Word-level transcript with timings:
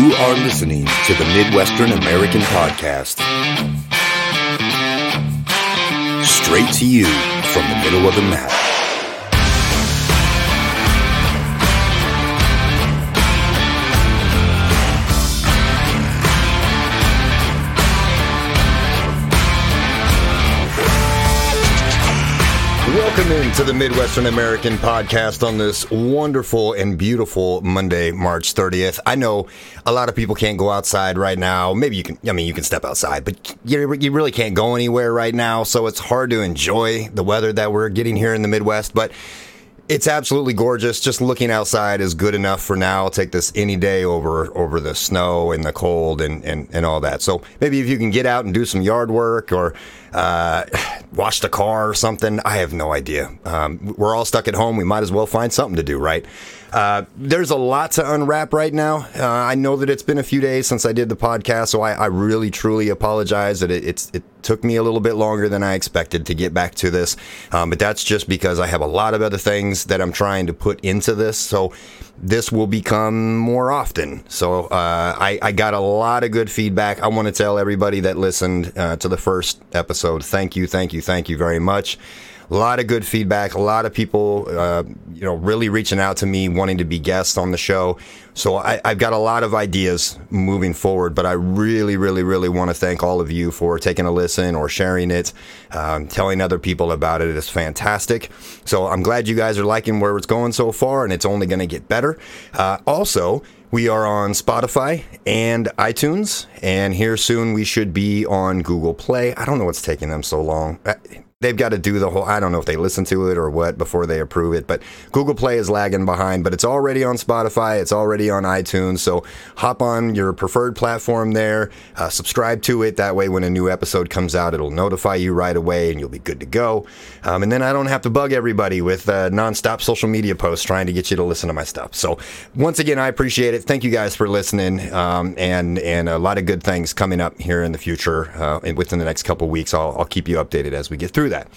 You 0.00 0.14
are 0.14 0.34
listening 0.36 0.86
to 1.06 1.12
the 1.12 1.26
Midwestern 1.26 1.92
American 1.92 2.40
Podcast. 2.40 3.20
Straight 6.24 6.72
to 6.76 6.86
you 6.86 7.04
from 7.52 7.68
the 7.68 7.76
middle 7.84 8.08
of 8.08 8.14
the 8.14 8.22
map. 8.22 8.59
Welcome 22.90 23.30
into 23.30 23.62
the 23.62 23.72
Midwestern 23.72 24.26
American 24.26 24.72
podcast 24.72 25.46
on 25.46 25.58
this 25.58 25.88
wonderful 25.92 26.72
and 26.72 26.98
beautiful 26.98 27.60
Monday, 27.60 28.10
March 28.10 28.52
30th. 28.52 28.98
I 29.06 29.14
know 29.14 29.46
a 29.86 29.92
lot 29.92 30.08
of 30.08 30.16
people 30.16 30.34
can't 30.34 30.58
go 30.58 30.70
outside 30.70 31.16
right 31.16 31.38
now. 31.38 31.72
Maybe 31.72 31.96
you 31.96 32.02
can, 32.02 32.18
I 32.28 32.32
mean, 32.32 32.48
you 32.48 32.52
can 32.52 32.64
step 32.64 32.84
outside, 32.84 33.24
but 33.24 33.56
you, 33.64 33.94
you 33.94 34.10
really 34.10 34.32
can't 34.32 34.56
go 34.56 34.74
anywhere 34.74 35.12
right 35.12 35.32
now. 35.32 35.62
So 35.62 35.86
it's 35.86 36.00
hard 36.00 36.30
to 36.30 36.40
enjoy 36.40 37.08
the 37.10 37.22
weather 37.22 37.52
that 37.52 37.70
we're 37.72 37.90
getting 37.90 38.16
here 38.16 38.34
in 38.34 38.42
the 38.42 38.48
Midwest. 38.48 38.92
But 38.92 39.12
it's 39.90 40.06
absolutely 40.06 40.52
gorgeous. 40.52 41.00
Just 41.00 41.20
looking 41.20 41.50
outside 41.50 42.00
is 42.00 42.14
good 42.14 42.36
enough 42.36 42.62
for 42.62 42.76
now. 42.76 43.02
I'll 43.02 43.10
take 43.10 43.32
this 43.32 43.50
any 43.56 43.74
day 43.76 44.04
over 44.04 44.56
over 44.56 44.78
the 44.78 44.94
snow 44.94 45.50
and 45.50 45.64
the 45.64 45.72
cold 45.72 46.20
and, 46.20 46.44
and, 46.44 46.68
and 46.72 46.86
all 46.86 47.00
that. 47.00 47.22
So 47.22 47.42
maybe 47.60 47.80
if 47.80 47.88
you 47.88 47.98
can 47.98 48.10
get 48.10 48.24
out 48.24 48.44
and 48.44 48.54
do 48.54 48.64
some 48.64 48.82
yard 48.82 49.10
work 49.10 49.50
or 49.50 49.74
uh, 50.12 50.64
wash 51.12 51.40
the 51.40 51.48
car 51.48 51.88
or 51.88 51.94
something, 51.94 52.38
I 52.44 52.58
have 52.58 52.72
no 52.72 52.92
idea. 52.92 53.36
Um, 53.44 53.96
we're 53.98 54.14
all 54.14 54.24
stuck 54.24 54.46
at 54.46 54.54
home. 54.54 54.76
We 54.76 54.84
might 54.84 55.02
as 55.02 55.10
well 55.10 55.26
find 55.26 55.52
something 55.52 55.74
to 55.74 55.82
do, 55.82 55.98
right? 55.98 56.24
Uh, 56.72 57.04
there's 57.16 57.50
a 57.50 57.56
lot 57.56 57.92
to 57.92 58.14
unwrap 58.14 58.52
right 58.52 58.72
now. 58.72 59.08
Uh, 59.16 59.26
I 59.26 59.54
know 59.54 59.76
that 59.76 59.90
it's 59.90 60.02
been 60.02 60.18
a 60.18 60.22
few 60.22 60.40
days 60.40 60.66
since 60.66 60.86
I 60.86 60.92
did 60.92 61.08
the 61.08 61.16
podcast, 61.16 61.68
so 61.68 61.82
I, 61.82 61.92
I 61.92 62.06
really 62.06 62.50
truly 62.50 62.88
apologize 62.88 63.60
that 63.60 63.70
it, 63.70 63.84
it, 64.14 64.22
took 64.42 64.64
me 64.64 64.76
a 64.76 64.82
little 64.82 65.00
bit 65.00 65.16
longer 65.16 65.50
than 65.50 65.62
I 65.62 65.74
expected 65.74 66.24
to 66.24 66.34
get 66.34 66.54
back 66.54 66.74
to 66.76 66.90
this. 66.90 67.14
Um, 67.52 67.68
but 67.68 67.78
that's 67.78 68.02
just 68.02 68.26
because 68.26 68.58
I 68.58 68.68
have 68.68 68.80
a 68.80 68.86
lot 68.86 69.12
of 69.12 69.20
other 69.20 69.36
things 69.36 69.84
that 69.84 70.00
I'm 70.00 70.12
trying 70.12 70.46
to 70.46 70.54
put 70.54 70.80
into 70.80 71.14
this. 71.14 71.36
So 71.36 71.74
this 72.16 72.50
will 72.50 72.66
become 72.66 73.36
more 73.36 73.70
often. 73.70 74.26
So 74.30 74.64
uh, 74.64 75.14
I, 75.18 75.38
I, 75.42 75.52
got 75.52 75.74
a 75.74 75.78
lot 75.78 76.24
of 76.24 76.30
good 76.30 76.50
feedback. 76.50 77.02
I 77.02 77.08
want 77.08 77.28
to 77.28 77.32
tell 77.32 77.58
everybody 77.58 78.00
that 78.00 78.16
listened 78.16 78.72
uh, 78.78 78.96
to 78.96 79.08
the 79.08 79.18
first 79.18 79.60
episode, 79.72 80.24
thank 80.24 80.56
you, 80.56 80.66
thank 80.66 80.94
you, 80.94 81.02
thank 81.02 81.28
you 81.28 81.36
very 81.36 81.58
much 81.58 81.98
a 82.50 82.54
lot 82.54 82.80
of 82.80 82.86
good 82.88 83.06
feedback. 83.06 83.54
A 83.54 83.60
lot 83.60 83.86
of 83.86 83.94
people, 83.94 84.46
uh, 84.48 84.82
you 85.14 85.22
know, 85.22 85.34
really 85.34 85.68
reaching 85.68 86.00
out 86.00 86.16
to 86.18 86.26
me, 86.26 86.48
wanting 86.48 86.78
to 86.78 86.84
be 86.84 86.98
guests 86.98 87.38
on 87.38 87.52
the 87.52 87.56
show. 87.56 87.96
So 88.34 88.56
I, 88.56 88.80
have 88.84 88.98
got 88.98 89.12
a 89.12 89.18
lot 89.18 89.44
of 89.44 89.54
ideas 89.54 90.18
moving 90.30 90.74
forward. 90.74 91.14
But 91.14 91.26
I 91.26 91.32
really, 91.32 91.96
really, 91.96 92.24
really 92.24 92.48
want 92.48 92.70
to 92.70 92.74
thank 92.74 93.02
all 93.02 93.20
of 93.20 93.30
you 93.30 93.52
for 93.52 93.78
taking 93.78 94.04
a 94.04 94.10
listen 94.10 94.56
or 94.56 94.68
sharing 94.68 95.10
it, 95.10 95.32
um, 95.70 96.08
telling 96.08 96.40
other 96.40 96.58
people 96.58 96.90
about 96.90 97.22
it. 97.22 97.34
It's 97.36 97.48
fantastic. 97.48 98.30
So 98.64 98.88
I'm 98.88 99.02
glad 99.02 99.28
you 99.28 99.36
guys 99.36 99.56
are 99.56 99.64
liking 99.64 100.00
where 100.00 100.16
it's 100.16 100.26
going 100.26 100.52
so 100.52 100.72
far, 100.72 101.04
and 101.04 101.12
it's 101.12 101.24
only 101.24 101.46
going 101.46 101.60
to 101.60 101.66
get 101.66 101.88
better. 101.88 102.18
Uh, 102.54 102.78
also. 102.86 103.42
We 103.72 103.86
are 103.88 104.04
on 104.04 104.32
Spotify 104.32 105.04
and 105.24 105.66
iTunes, 105.78 106.46
and 106.60 106.92
here 106.92 107.16
soon 107.16 107.52
we 107.52 107.62
should 107.62 107.94
be 107.94 108.26
on 108.26 108.62
Google 108.62 108.94
Play. 108.94 109.32
I 109.36 109.44
don't 109.44 109.60
know 109.60 109.64
what's 109.64 109.80
taking 109.80 110.10
them 110.10 110.24
so 110.24 110.42
long. 110.42 110.80
Uh, 110.84 110.94
they've 111.40 111.56
got 111.56 111.70
to 111.70 111.78
do 111.78 111.98
the 111.98 112.10
whole. 112.10 112.24
I 112.24 112.38
don't 112.38 112.52
know 112.52 112.58
if 112.58 112.66
they 112.66 112.76
listen 112.76 113.06
to 113.06 113.30
it 113.30 113.38
or 113.38 113.48
what 113.48 113.78
before 113.78 114.04
they 114.04 114.20
approve 114.20 114.54
it, 114.54 114.66
but 114.66 114.82
Google 115.10 115.34
Play 115.34 115.56
is 115.56 115.70
lagging 115.70 116.04
behind. 116.04 116.44
But 116.44 116.52
it's 116.52 116.66
already 116.66 117.02
on 117.02 117.16
Spotify. 117.16 117.80
It's 117.80 117.92
already 117.92 118.28
on 118.28 118.42
iTunes. 118.42 118.98
So 118.98 119.24
hop 119.56 119.80
on 119.80 120.14
your 120.14 120.34
preferred 120.34 120.76
platform 120.76 121.32
there. 121.32 121.70
Uh, 121.96 122.10
subscribe 122.10 122.60
to 122.62 122.82
it. 122.82 122.98
That 122.98 123.16
way, 123.16 123.30
when 123.30 123.42
a 123.42 123.48
new 123.48 123.70
episode 123.70 124.10
comes 124.10 124.34
out, 124.34 124.52
it'll 124.52 124.70
notify 124.70 125.14
you 125.14 125.32
right 125.32 125.56
away, 125.56 125.90
and 125.90 125.98
you'll 125.98 126.10
be 126.10 126.18
good 126.18 126.40
to 126.40 126.46
go. 126.46 126.86
Um, 127.24 127.42
and 127.42 127.50
then 127.50 127.62
I 127.62 127.72
don't 127.72 127.86
have 127.86 128.02
to 128.02 128.10
bug 128.10 128.32
everybody 128.32 128.82
with 128.82 129.08
uh, 129.08 129.30
nonstop 129.30 129.80
social 129.80 130.10
media 130.10 130.34
posts 130.34 130.66
trying 130.66 130.86
to 130.88 130.92
get 130.92 131.10
you 131.10 131.16
to 131.16 131.24
listen 131.24 131.46
to 131.48 131.54
my 131.54 131.64
stuff. 131.64 131.94
So 131.94 132.18
once 132.54 132.78
again, 132.78 132.98
I 132.98 133.08
appreciate 133.08 133.54
it. 133.54 133.64
Thank 133.64 133.82
you 133.82 133.90
guys 133.90 134.14
for 134.14 134.28
listening, 134.28 134.92
um, 134.92 135.34
and 135.38 135.78
and 135.78 136.10
a 136.10 136.18
lot 136.18 136.36
of 136.36 136.44
good 136.44 136.62
things 136.62 136.92
coming 136.92 137.20
up 137.20 137.40
here 137.40 137.62
in 137.62 137.72
the 137.72 137.78
future. 137.78 138.30
Uh, 138.32 138.60
within 138.74 138.98
the 138.98 139.06
next 139.06 139.22
couple 139.22 139.48
weeks, 139.48 139.72
I'll, 139.72 139.96
I'll 139.98 140.04
keep 140.04 140.28
you 140.28 140.36
updated 140.36 140.72
as 140.72 140.90
we 140.90 140.98
get 140.98 141.12
through 141.12 141.29
that. 141.30 141.48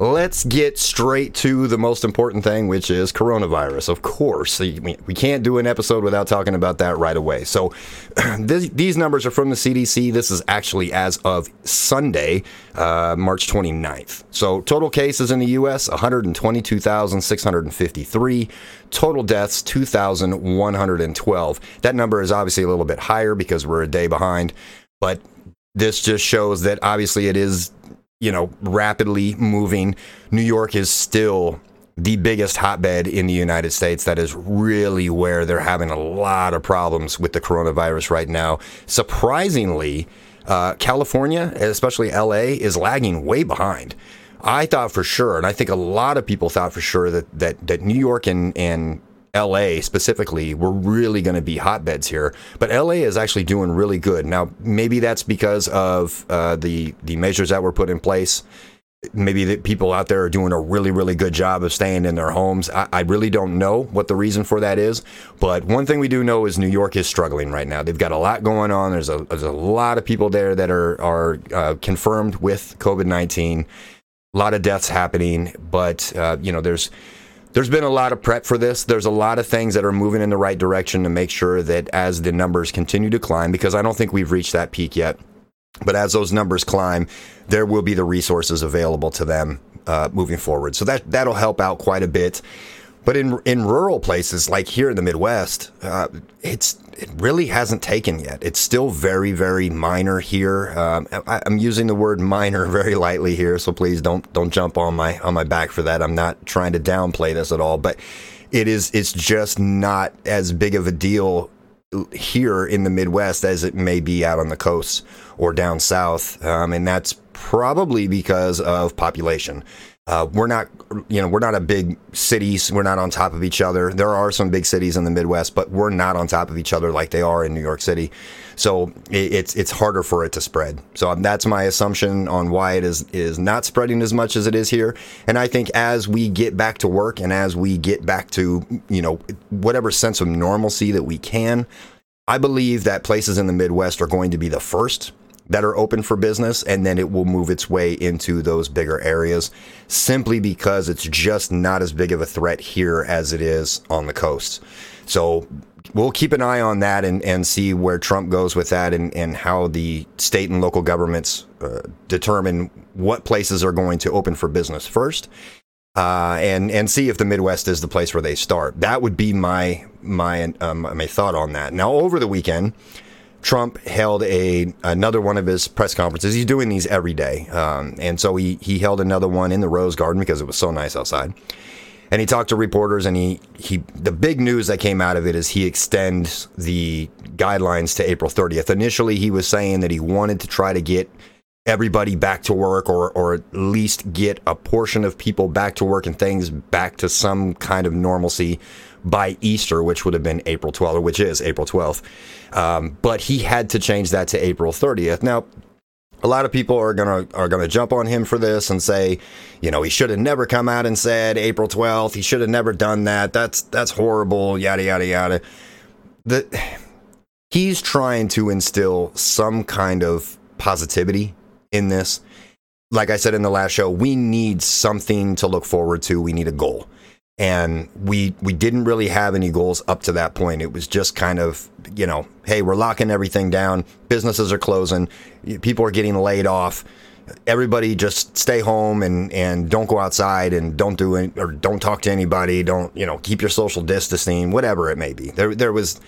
Let's 0.00 0.44
get 0.44 0.78
straight 0.78 1.34
to 1.34 1.66
the 1.66 1.76
most 1.76 2.04
important 2.04 2.42
thing, 2.42 2.68
which 2.68 2.90
is 2.90 3.12
coronavirus. 3.12 3.90
Of 3.90 4.00
course, 4.00 4.58
we 4.58 5.14
can't 5.14 5.42
do 5.42 5.58
an 5.58 5.66
episode 5.66 6.02
without 6.02 6.26
talking 6.26 6.54
about 6.54 6.78
that 6.78 6.96
right 6.96 7.18
away. 7.18 7.44
So, 7.44 7.74
this, 8.38 8.70
these 8.70 8.96
numbers 8.96 9.26
are 9.26 9.30
from 9.30 9.50
the 9.50 9.56
CDC. 9.56 10.10
This 10.10 10.30
is 10.30 10.40
actually 10.48 10.90
as 10.90 11.18
of 11.18 11.50
Sunday, 11.64 12.44
uh, 12.76 13.14
March 13.18 13.46
29th. 13.46 14.24
So, 14.30 14.62
total 14.62 14.88
cases 14.88 15.30
in 15.30 15.38
the 15.38 15.48
U.S. 15.48 15.86
122,653. 15.90 18.48
Total 18.88 19.22
deaths 19.22 19.60
2,112. 19.60 21.60
That 21.82 21.94
number 21.94 22.22
is 22.22 22.32
obviously 22.32 22.62
a 22.62 22.68
little 22.68 22.86
bit 22.86 23.00
higher 23.00 23.34
because 23.34 23.66
we're 23.66 23.82
a 23.82 23.86
day 23.86 24.06
behind, 24.06 24.54
but 24.98 25.20
this 25.74 26.00
just 26.00 26.24
shows 26.24 26.62
that 26.62 26.78
obviously 26.82 27.28
it 27.28 27.36
is 27.36 27.70
you 28.20 28.30
know, 28.30 28.50
rapidly 28.60 29.34
moving. 29.36 29.96
New 30.30 30.42
York 30.42 30.74
is 30.74 30.90
still 30.90 31.58
the 31.96 32.16
biggest 32.16 32.58
hotbed 32.58 33.08
in 33.08 33.26
the 33.26 33.32
United 33.32 33.70
States. 33.70 34.04
That 34.04 34.18
is 34.18 34.34
really 34.34 35.08
where 35.08 35.46
they're 35.46 35.60
having 35.60 35.90
a 35.90 35.98
lot 35.98 36.52
of 36.52 36.62
problems 36.62 37.18
with 37.18 37.32
the 37.32 37.40
coronavirus 37.40 38.10
right 38.10 38.28
now. 38.28 38.58
Surprisingly, 38.84 40.06
uh, 40.46 40.74
California, 40.74 41.52
especially 41.56 42.10
LA, 42.10 42.56
is 42.60 42.76
lagging 42.76 43.24
way 43.24 43.42
behind. 43.42 43.94
I 44.42 44.66
thought 44.66 44.92
for 44.92 45.02
sure, 45.02 45.38
and 45.38 45.46
I 45.46 45.52
think 45.52 45.70
a 45.70 45.74
lot 45.74 46.18
of 46.18 46.26
people 46.26 46.50
thought 46.50 46.72
for 46.74 46.80
sure 46.80 47.10
that 47.10 47.38
that, 47.38 47.66
that 47.66 47.80
New 47.80 47.98
York 47.98 48.26
and, 48.26 48.56
and 48.56 49.00
LA 49.34 49.80
specifically 49.80 50.54
were 50.54 50.72
really 50.72 51.22
going 51.22 51.36
to 51.36 51.42
be 51.42 51.56
hotbeds 51.56 52.08
here, 52.08 52.34
but 52.58 52.70
LA 52.70 53.04
is 53.04 53.16
actually 53.16 53.44
doing 53.44 53.70
really 53.70 53.98
good. 53.98 54.26
Now, 54.26 54.50
maybe 54.58 55.00
that's 55.00 55.22
because 55.22 55.68
of 55.68 56.24
uh, 56.28 56.56
the 56.56 56.94
the 57.02 57.16
measures 57.16 57.50
that 57.50 57.62
were 57.62 57.72
put 57.72 57.90
in 57.90 58.00
place. 58.00 58.42
Maybe 59.14 59.44
the 59.44 59.56
people 59.56 59.94
out 59.94 60.08
there 60.08 60.22
are 60.24 60.28
doing 60.28 60.52
a 60.52 60.60
really, 60.60 60.90
really 60.90 61.14
good 61.14 61.32
job 61.32 61.62
of 61.62 61.72
staying 61.72 62.04
in 62.04 62.16
their 62.16 62.32
homes. 62.32 62.68
I, 62.68 62.86
I 62.92 63.00
really 63.00 63.30
don't 63.30 63.56
know 63.56 63.84
what 63.84 64.08
the 64.08 64.14
reason 64.14 64.44
for 64.44 64.60
that 64.60 64.78
is, 64.78 65.02
but 65.38 65.64
one 65.64 65.86
thing 65.86 66.00
we 66.00 66.08
do 66.08 66.22
know 66.22 66.44
is 66.44 66.58
New 66.58 66.68
York 66.68 66.96
is 66.96 67.06
struggling 67.06 67.50
right 67.50 67.66
now. 67.66 67.82
They've 67.82 67.96
got 67.96 68.12
a 68.12 68.18
lot 68.18 68.42
going 68.42 68.70
on. 68.70 68.92
There's 68.92 69.08
a 69.08 69.18
there's 69.24 69.42
a 69.42 69.52
lot 69.52 69.96
of 69.96 70.04
people 70.04 70.28
there 70.28 70.54
that 70.54 70.70
are 70.70 71.00
are 71.00 71.38
uh, 71.54 71.74
confirmed 71.80 72.36
with 72.36 72.76
COVID 72.78 73.06
nineteen. 73.06 73.64
A 74.34 74.38
lot 74.38 74.54
of 74.54 74.62
deaths 74.62 74.88
happening, 74.88 75.54
but 75.70 76.14
uh, 76.14 76.36
you 76.40 76.52
know 76.52 76.60
there's 76.60 76.90
there's 77.52 77.70
been 77.70 77.84
a 77.84 77.90
lot 77.90 78.12
of 78.12 78.22
prep 78.22 78.44
for 78.44 78.58
this. 78.58 78.84
There's 78.84 79.06
a 79.06 79.10
lot 79.10 79.38
of 79.38 79.46
things 79.46 79.74
that 79.74 79.84
are 79.84 79.92
moving 79.92 80.22
in 80.22 80.30
the 80.30 80.36
right 80.36 80.58
direction 80.58 81.02
to 81.02 81.08
make 81.08 81.30
sure 81.30 81.62
that 81.62 81.88
as 81.90 82.22
the 82.22 82.32
numbers 82.32 82.70
continue 82.70 83.10
to 83.10 83.18
climb, 83.18 83.52
because 83.52 83.74
I 83.74 83.82
don't 83.82 83.96
think 83.96 84.12
we've 84.12 84.30
reached 84.30 84.52
that 84.52 84.70
peak 84.70 84.96
yet, 84.96 85.18
but 85.84 85.96
as 85.96 86.12
those 86.12 86.32
numbers 86.32 86.64
climb, 86.64 87.08
there 87.48 87.66
will 87.66 87.82
be 87.82 87.94
the 87.94 88.04
resources 88.04 88.62
available 88.62 89.10
to 89.12 89.24
them 89.24 89.60
uh, 89.86 90.08
moving 90.12 90.36
forward. 90.36 90.76
So 90.76 90.84
that 90.84 91.10
that'll 91.10 91.34
help 91.34 91.60
out 91.60 91.78
quite 91.78 92.02
a 92.02 92.08
bit. 92.08 92.42
But 93.04 93.16
in 93.16 93.38
in 93.44 93.64
rural 93.64 94.00
places 94.00 94.48
like 94.48 94.68
here 94.68 94.90
in 94.90 94.96
the 94.96 95.02
Midwest, 95.02 95.70
uh, 95.82 96.08
it's 96.42 96.78
it 96.92 97.08
really 97.16 97.46
hasn't 97.46 97.82
taken 97.82 98.18
yet. 98.18 98.42
It's 98.42 98.60
still 98.60 98.90
very 98.90 99.32
very 99.32 99.70
minor 99.70 100.20
here. 100.20 100.70
Um, 100.78 101.08
I, 101.26 101.40
am 101.46 101.58
using 101.58 101.86
the 101.86 101.94
word 101.94 102.20
minor 102.20 102.66
very 102.78 102.94
lightly 102.94 103.34
here, 103.36 103.58
so 103.58 103.72
please 103.72 104.02
don't 104.02 104.30
don't 104.32 104.50
jump 104.50 104.76
on 104.76 104.94
my 104.94 105.18
on 105.20 105.34
my 105.34 105.44
back 105.44 105.70
for 105.70 105.82
that. 105.82 106.02
I'm 106.02 106.14
not 106.14 106.44
trying 106.46 106.72
to 106.72 106.80
downplay 106.80 107.32
this 107.32 107.52
at 107.52 107.60
all, 107.60 107.78
but 107.78 107.96
it 108.52 108.68
is 108.68 108.90
it's 108.92 109.12
just 109.12 109.58
not 109.58 110.12
as 110.26 110.52
big 110.52 110.74
of 110.74 110.86
a 110.86 110.92
deal 110.92 111.50
here 112.12 112.66
in 112.66 112.84
the 112.84 112.90
Midwest 112.90 113.44
as 113.44 113.64
it 113.64 113.74
may 113.74 113.98
be 113.98 114.24
out 114.24 114.38
on 114.38 114.48
the 114.48 114.56
coast 114.56 115.04
or 115.38 115.52
down 115.52 115.80
south, 115.80 116.42
um, 116.44 116.72
and 116.72 116.86
that's 116.86 117.14
probably 117.32 118.06
because 118.06 118.60
of 118.60 118.94
population. 118.96 119.64
Uh, 120.10 120.26
we're 120.32 120.48
not, 120.48 120.66
you 121.08 121.20
know, 121.20 121.28
we're 121.28 121.38
not 121.38 121.54
a 121.54 121.60
big 121.60 121.96
cities. 122.12 122.72
We're 122.72 122.82
not 122.82 122.98
on 122.98 123.10
top 123.10 123.32
of 123.32 123.44
each 123.44 123.60
other. 123.60 123.92
There 123.92 124.08
are 124.08 124.32
some 124.32 124.50
big 124.50 124.66
cities 124.66 124.96
in 124.96 125.04
the 125.04 125.10
Midwest, 125.10 125.54
but 125.54 125.70
we're 125.70 125.90
not 125.90 126.16
on 126.16 126.26
top 126.26 126.50
of 126.50 126.58
each 126.58 126.72
other 126.72 126.90
like 126.90 127.10
they 127.10 127.22
are 127.22 127.44
in 127.44 127.54
New 127.54 127.60
York 127.60 127.80
City. 127.80 128.10
So 128.56 128.92
it, 129.08 129.32
it's 129.32 129.54
it's 129.54 129.70
harder 129.70 130.02
for 130.02 130.24
it 130.24 130.32
to 130.32 130.40
spread. 130.40 130.82
So 130.94 131.14
that's 131.14 131.46
my 131.46 131.62
assumption 131.62 132.26
on 132.26 132.50
why 132.50 132.72
it 132.72 132.82
is 132.82 133.04
is 133.12 133.38
not 133.38 133.64
spreading 133.64 134.02
as 134.02 134.12
much 134.12 134.34
as 134.34 134.48
it 134.48 134.54
is 134.56 134.68
here. 134.68 134.96
And 135.28 135.38
I 135.38 135.46
think 135.46 135.70
as 135.74 136.08
we 136.08 136.28
get 136.28 136.56
back 136.56 136.78
to 136.78 136.88
work 136.88 137.20
and 137.20 137.32
as 137.32 137.54
we 137.54 137.78
get 137.78 138.04
back 138.04 138.32
to 138.32 138.66
you 138.88 139.02
know 139.02 139.20
whatever 139.50 139.92
sense 139.92 140.20
of 140.20 140.26
normalcy 140.26 140.90
that 140.90 141.04
we 141.04 141.18
can, 141.18 141.68
I 142.26 142.38
believe 142.38 142.82
that 142.82 143.04
places 143.04 143.38
in 143.38 143.46
the 143.46 143.52
Midwest 143.52 144.02
are 144.02 144.08
going 144.08 144.32
to 144.32 144.38
be 144.38 144.48
the 144.48 144.60
first 144.60 145.12
that 145.50 145.64
are 145.64 145.76
open 145.76 146.02
for 146.02 146.16
business, 146.16 146.62
and 146.62 146.86
then 146.86 146.96
it 146.96 147.10
will 147.10 147.24
move 147.24 147.50
its 147.50 147.68
way 147.68 147.92
into 147.94 148.40
those 148.40 148.68
bigger 148.68 149.00
areas 149.00 149.50
simply 149.88 150.40
because 150.40 150.88
it's 150.88 151.02
just 151.02 151.52
not 151.52 151.82
as 151.82 151.92
big 151.92 152.12
of 152.12 152.20
a 152.20 152.26
threat 152.26 152.60
here 152.60 153.04
as 153.06 153.32
it 153.32 153.42
is 153.42 153.82
on 153.90 154.06
the 154.06 154.12
coast. 154.12 154.62
So 155.06 155.46
we'll 155.92 156.12
keep 156.12 156.32
an 156.32 156.40
eye 156.40 156.60
on 156.60 156.78
that 156.78 157.04
and, 157.04 157.20
and 157.24 157.44
see 157.44 157.74
where 157.74 157.98
Trump 157.98 158.30
goes 158.30 158.54
with 158.54 158.70
that 158.70 158.94
and, 158.94 159.12
and 159.14 159.36
how 159.36 159.66
the 159.66 160.06
state 160.18 160.50
and 160.50 160.60
local 160.60 160.82
governments 160.82 161.46
uh, 161.60 161.80
determine 162.06 162.70
what 162.94 163.24
places 163.24 163.64
are 163.64 163.72
going 163.72 163.98
to 163.98 164.12
open 164.12 164.36
for 164.36 164.48
business 164.48 164.86
first. 164.86 165.28
Uh, 165.96 166.38
and 166.40 166.70
and 166.70 166.88
see 166.88 167.08
if 167.08 167.18
the 167.18 167.24
Midwest 167.24 167.66
is 167.66 167.80
the 167.80 167.88
place 167.88 168.14
where 168.14 168.22
they 168.22 168.36
start. 168.36 168.80
That 168.80 169.02
would 169.02 169.16
be 169.16 169.32
my 169.32 169.84
my 170.00 170.54
um, 170.60 170.82
my 170.82 171.06
thought 171.08 171.34
on 171.34 171.52
that. 171.54 171.72
Now, 171.72 171.90
over 171.90 172.20
the 172.20 172.28
weekend, 172.28 172.74
Trump 173.42 173.78
held 173.86 174.22
a 174.24 174.72
another 174.84 175.20
one 175.20 175.38
of 175.38 175.46
his 175.46 175.68
press 175.68 175.94
conferences. 175.94 176.34
He's 176.34 176.44
doing 176.44 176.68
these 176.68 176.86
every 176.86 177.14
day, 177.14 177.48
um, 177.48 177.94
and 177.98 178.20
so 178.20 178.36
he 178.36 178.58
he 178.60 178.78
held 178.78 179.00
another 179.00 179.28
one 179.28 179.52
in 179.52 179.60
the 179.60 179.68
Rose 179.68 179.96
Garden 179.96 180.20
because 180.20 180.40
it 180.40 180.46
was 180.46 180.56
so 180.56 180.70
nice 180.70 180.96
outside. 180.96 181.32
And 182.12 182.18
he 182.20 182.26
talked 182.26 182.48
to 182.48 182.56
reporters, 182.56 183.06
and 183.06 183.16
he 183.16 183.40
he 183.56 183.78
the 183.94 184.12
big 184.12 184.40
news 184.40 184.66
that 184.66 184.78
came 184.78 185.00
out 185.00 185.16
of 185.16 185.26
it 185.26 185.34
is 185.34 185.48
he 185.48 185.64
extends 185.64 186.48
the 186.58 187.08
guidelines 187.36 187.96
to 187.96 188.10
April 188.10 188.30
30th. 188.30 188.68
Initially, 188.68 189.16
he 189.16 189.30
was 189.30 189.48
saying 189.48 189.80
that 189.80 189.90
he 189.90 190.00
wanted 190.00 190.40
to 190.40 190.46
try 190.46 190.72
to 190.72 190.82
get 190.82 191.10
everybody 191.66 192.16
back 192.16 192.42
to 192.42 192.52
work 192.52 192.88
or 192.88 193.10
or 193.12 193.34
at 193.34 193.42
least 193.52 194.12
get 194.12 194.40
a 194.46 194.54
portion 194.54 195.04
of 195.04 195.16
people 195.16 195.46
back 195.48 195.76
to 195.76 195.84
work 195.84 196.06
and 196.06 196.18
things 196.18 196.50
back 196.50 196.96
to 196.96 197.08
some 197.08 197.54
kind 197.54 197.86
of 197.86 197.92
normalcy 197.92 198.58
by 199.04 199.36
Easter, 199.40 199.82
which 199.82 200.04
would 200.04 200.14
have 200.14 200.22
been 200.22 200.42
April 200.46 200.72
12th, 200.72 200.94
or 200.94 201.00
which 201.00 201.20
is 201.20 201.40
April 201.40 201.66
12th. 201.66 202.02
Um, 202.56 202.98
but 203.02 203.20
he 203.20 203.38
had 203.38 203.70
to 203.70 203.78
change 203.78 204.10
that 204.10 204.28
to 204.28 204.38
April 204.38 204.72
30th. 204.72 205.22
Now, 205.22 205.44
a 206.22 206.28
lot 206.28 206.44
of 206.44 206.52
people 206.52 206.76
are 206.76 206.92
gonna 206.92 207.26
are 207.34 207.48
gonna 207.48 207.68
jump 207.68 207.92
on 207.92 208.06
him 208.06 208.24
for 208.24 208.38
this 208.38 208.70
and 208.70 208.82
say, 208.82 209.18
you 209.60 209.70
know, 209.70 209.82
he 209.82 209.90
should 209.90 210.10
have 210.10 210.18
never 210.18 210.46
come 210.46 210.68
out 210.68 210.86
and 210.86 210.98
said 210.98 211.38
April 211.38 211.68
12th. 211.68 212.14
He 212.14 212.22
should 212.22 212.40
have 212.40 212.50
never 212.50 212.72
done 212.72 213.04
that. 213.04 213.32
That's 213.32 213.62
that's 213.62 213.90
horrible. 213.90 214.58
Yada 214.58 214.82
yada 214.82 215.06
yada. 215.06 215.40
The 216.26 216.62
he's 217.50 217.80
trying 217.80 218.28
to 218.28 218.50
instill 218.50 219.12
some 219.14 219.64
kind 219.64 220.02
of 220.02 220.36
positivity 220.58 221.34
in 221.72 221.88
this. 221.88 222.20
Like 222.90 223.08
I 223.08 223.16
said 223.16 223.34
in 223.34 223.42
the 223.42 223.50
last 223.50 223.70
show, 223.70 223.88
we 223.88 224.16
need 224.16 224.62
something 224.62 225.36
to 225.36 225.46
look 225.46 225.64
forward 225.64 226.02
to. 226.02 226.20
We 226.20 226.32
need 226.32 226.48
a 226.48 226.52
goal 226.52 226.88
and 227.40 227.88
we 228.04 228.34
we 228.42 228.52
didn't 228.52 228.84
really 228.84 229.08
have 229.08 229.34
any 229.34 229.50
goals 229.50 229.82
up 229.88 230.02
to 230.02 230.12
that 230.12 230.34
point. 230.34 230.60
It 230.60 230.74
was 230.74 230.86
just 230.86 231.16
kind 231.16 231.38
of 231.40 231.68
you 231.96 232.06
know, 232.06 232.28
hey, 232.44 232.62
we're 232.62 232.76
locking 232.76 233.10
everything 233.10 233.48
down. 233.50 233.84
Businesses 234.08 234.52
are 234.52 234.58
closing. 234.58 235.08
People 235.62 235.84
are 235.86 235.90
getting 235.90 236.14
laid 236.14 236.46
off. 236.46 236.84
Everybody 237.46 237.94
just 237.94 238.36
stay 238.36 238.60
home 238.60 239.02
and 239.02 239.32
and 239.32 239.70
don't 239.70 239.88
go 239.88 239.98
outside 239.98 240.52
and 240.52 240.76
don't 240.76 240.96
do 240.96 241.16
any, 241.16 241.32
or 241.36 241.52
don't 241.52 241.80
talk 241.80 242.02
to 242.02 242.10
anybody. 242.10 242.62
Don't 242.62 242.94
you 242.96 243.06
know 243.06 243.18
keep 243.18 243.40
your 243.42 243.48
social 243.48 243.82
distancing, 243.82 244.50
whatever 244.50 244.90
it 244.90 244.98
may 244.98 245.12
be. 245.12 245.30
There 245.30 245.54
there 245.54 245.72
was 245.72 246.00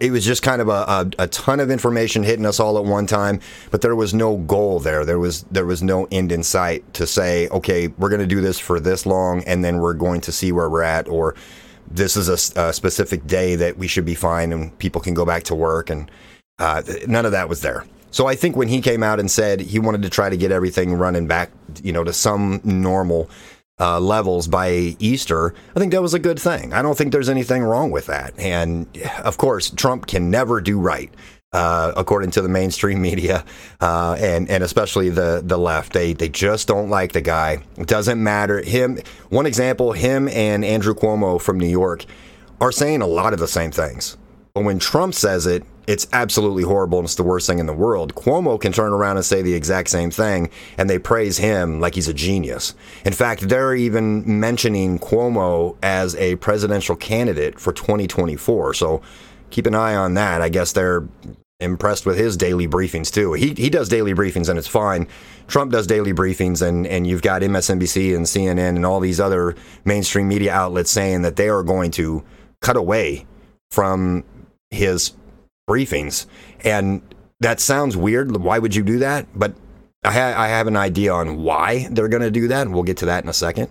it 0.00 0.10
was 0.10 0.24
just 0.24 0.42
kind 0.42 0.60
of 0.60 0.68
a, 0.68 0.72
a, 0.72 1.10
a, 1.20 1.26
ton 1.28 1.60
of 1.60 1.70
information 1.70 2.22
hitting 2.22 2.44
us 2.44 2.60
all 2.60 2.76
at 2.76 2.84
one 2.84 3.06
time, 3.06 3.40
but 3.70 3.80
there 3.80 3.96
was 3.96 4.12
no 4.12 4.36
goal 4.36 4.80
there. 4.80 5.04
There 5.04 5.18
was 5.18 5.42
there 5.44 5.66
was 5.66 5.82
no 5.82 6.06
end 6.10 6.32
in 6.32 6.42
sight 6.42 6.92
to 6.94 7.06
say, 7.06 7.48
okay, 7.48 7.88
we're 7.88 8.10
going 8.10 8.20
to 8.20 8.26
do 8.26 8.40
this 8.40 8.58
for 8.58 8.80
this 8.80 9.06
long, 9.06 9.42
and 9.44 9.64
then 9.64 9.78
we're 9.78 9.94
going 9.94 10.20
to 10.22 10.32
see 10.32 10.52
where 10.52 10.68
we're 10.68 10.82
at, 10.82 11.08
or 11.08 11.34
this 11.90 12.16
is 12.16 12.28
a, 12.28 12.60
a 12.68 12.72
specific 12.72 13.26
day 13.26 13.56
that 13.56 13.78
we 13.78 13.88
should 13.88 14.04
be 14.04 14.14
fine 14.14 14.52
and 14.52 14.78
people 14.78 15.00
can 15.00 15.14
go 15.14 15.24
back 15.24 15.44
to 15.44 15.54
work, 15.54 15.90
and 15.90 16.10
uh, 16.58 16.82
none 17.06 17.24
of 17.24 17.32
that 17.32 17.48
was 17.48 17.62
there. 17.62 17.84
So 18.10 18.26
I 18.26 18.34
think 18.34 18.56
when 18.56 18.68
he 18.68 18.80
came 18.80 19.02
out 19.02 19.20
and 19.20 19.30
said 19.30 19.60
he 19.60 19.78
wanted 19.78 20.02
to 20.02 20.10
try 20.10 20.30
to 20.30 20.36
get 20.36 20.50
everything 20.50 20.94
running 20.94 21.26
back, 21.26 21.50
you 21.82 21.92
know, 21.92 22.04
to 22.04 22.12
some 22.12 22.60
normal 22.64 23.28
uh, 23.80 24.00
levels 24.00 24.48
by 24.48 24.96
Easter, 24.98 25.54
I 25.74 25.78
think 25.78 25.92
that 25.92 26.02
was 26.02 26.14
a 26.14 26.18
good 26.18 26.38
thing. 26.38 26.72
I 26.72 26.82
don't 26.82 26.96
think 26.96 27.12
there's 27.12 27.28
anything 27.28 27.62
wrong 27.62 27.90
with 27.90 28.06
that. 28.06 28.38
And 28.38 28.86
of 29.24 29.38
course, 29.38 29.70
Trump 29.70 30.06
can 30.06 30.30
never 30.30 30.60
do 30.60 30.78
right. 30.78 31.12
Uh, 31.50 31.94
according 31.96 32.30
to 32.30 32.42
the 32.42 32.48
mainstream 32.48 33.00
media, 33.10 33.42
uh, 33.80 34.14
and 34.18 34.50
and 34.50 34.62
especially 34.62 35.08
the 35.08 35.40
the 35.42 35.56
left, 35.56 35.94
they 35.94 36.12
they 36.12 36.28
just 36.28 36.68
don't 36.68 36.90
like 36.90 37.12
the 37.12 37.22
guy. 37.22 37.56
It 37.78 37.86
doesn't 37.86 38.22
matter. 38.22 38.60
Him, 38.60 38.98
one 39.30 39.46
example, 39.46 39.92
him 39.92 40.28
and 40.28 40.62
Andrew 40.62 40.92
Cuomo 40.92 41.40
from 41.40 41.58
New 41.58 41.66
York 41.66 42.04
are 42.60 42.70
saying 42.70 43.00
a 43.00 43.06
lot 43.06 43.32
of 43.32 43.38
the 43.38 43.48
same 43.48 43.70
things. 43.70 44.18
But 44.52 44.64
when 44.64 44.78
Trump 44.78 45.14
says 45.14 45.46
it, 45.46 45.64
it's 45.88 46.06
absolutely 46.12 46.64
horrible 46.64 46.98
and 46.98 47.06
it's 47.06 47.14
the 47.14 47.22
worst 47.22 47.46
thing 47.46 47.58
in 47.58 47.64
the 47.64 47.72
world. 47.72 48.14
Cuomo 48.14 48.60
can 48.60 48.72
turn 48.72 48.92
around 48.92 49.16
and 49.16 49.24
say 49.24 49.40
the 49.40 49.54
exact 49.54 49.88
same 49.88 50.10
thing, 50.10 50.50
and 50.76 50.88
they 50.88 50.98
praise 50.98 51.38
him 51.38 51.80
like 51.80 51.94
he's 51.94 52.08
a 52.08 52.14
genius. 52.14 52.74
In 53.06 53.14
fact, 53.14 53.48
they're 53.48 53.74
even 53.74 54.38
mentioning 54.38 54.98
Cuomo 54.98 55.76
as 55.82 56.14
a 56.16 56.36
presidential 56.36 56.94
candidate 56.94 57.58
for 57.58 57.72
2024. 57.72 58.74
So 58.74 59.00
keep 59.48 59.64
an 59.64 59.74
eye 59.74 59.94
on 59.94 60.12
that. 60.12 60.42
I 60.42 60.50
guess 60.50 60.72
they're 60.72 61.08
impressed 61.58 62.04
with 62.04 62.18
his 62.18 62.36
daily 62.36 62.68
briefings 62.68 63.10
too. 63.10 63.32
He 63.32 63.54
he 63.54 63.70
does 63.70 63.88
daily 63.88 64.12
briefings 64.12 64.50
and 64.50 64.58
it's 64.58 64.68
fine. 64.68 65.08
Trump 65.46 65.72
does 65.72 65.86
daily 65.86 66.12
briefings 66.12 66.60
and 66.60 66.86
and 66.86 67.06
you've 67.06 67.22
got 67.22 67.40
MSNBC 67.40 68.14
and 68.14 68.26
CNN 68.26 68.76
and 68.76 68.84
all 68.84 69.00
these 69.00 69.18
other 69.18 69.56
mainstream 69.86 70.28
media 70.28 70.52
outlets 70.52 70.90
saying 70.90 71.22
that 71.22 71.36
they 71.36 71.48
are 71.48 71.62
going 71.62 71.90
to 71.92 72.22
cut 72.60 72.76
away 72.76 73.26
from 73.70 74.22
his 74.70 75.14
briefings. 75.68 76.26
And 76.64 77.02
that 77.40 77.60
sounds 77.60 77.96
weird. 77.96 78.36
Why 78.36 78.58
would 78.58 78.74
you 78.74 78.82
do 78.82 78.98
that? 78.98 79.26
But 79.34 79.54
I, 80.04 80.12
ha- 80.12 80.34
I 80.36 80.48
have 80.48 80.66
an 80.66 80.76
idea 80.76 81.12
on 81.12 81.42
why 81.42 81.88
they're 81.90 82.08
going 82.08 82.22
to 82.22 82.30
do 82.30 82.48
that, 82.48 82.62
and 82.62 82.74
we'll 82.74 82.82
get 82.82 82.96
to 82.98 83.06
that 83.06 83.22
in 83.22 83.30
a 83.30 83.34
second. 83.34 83.68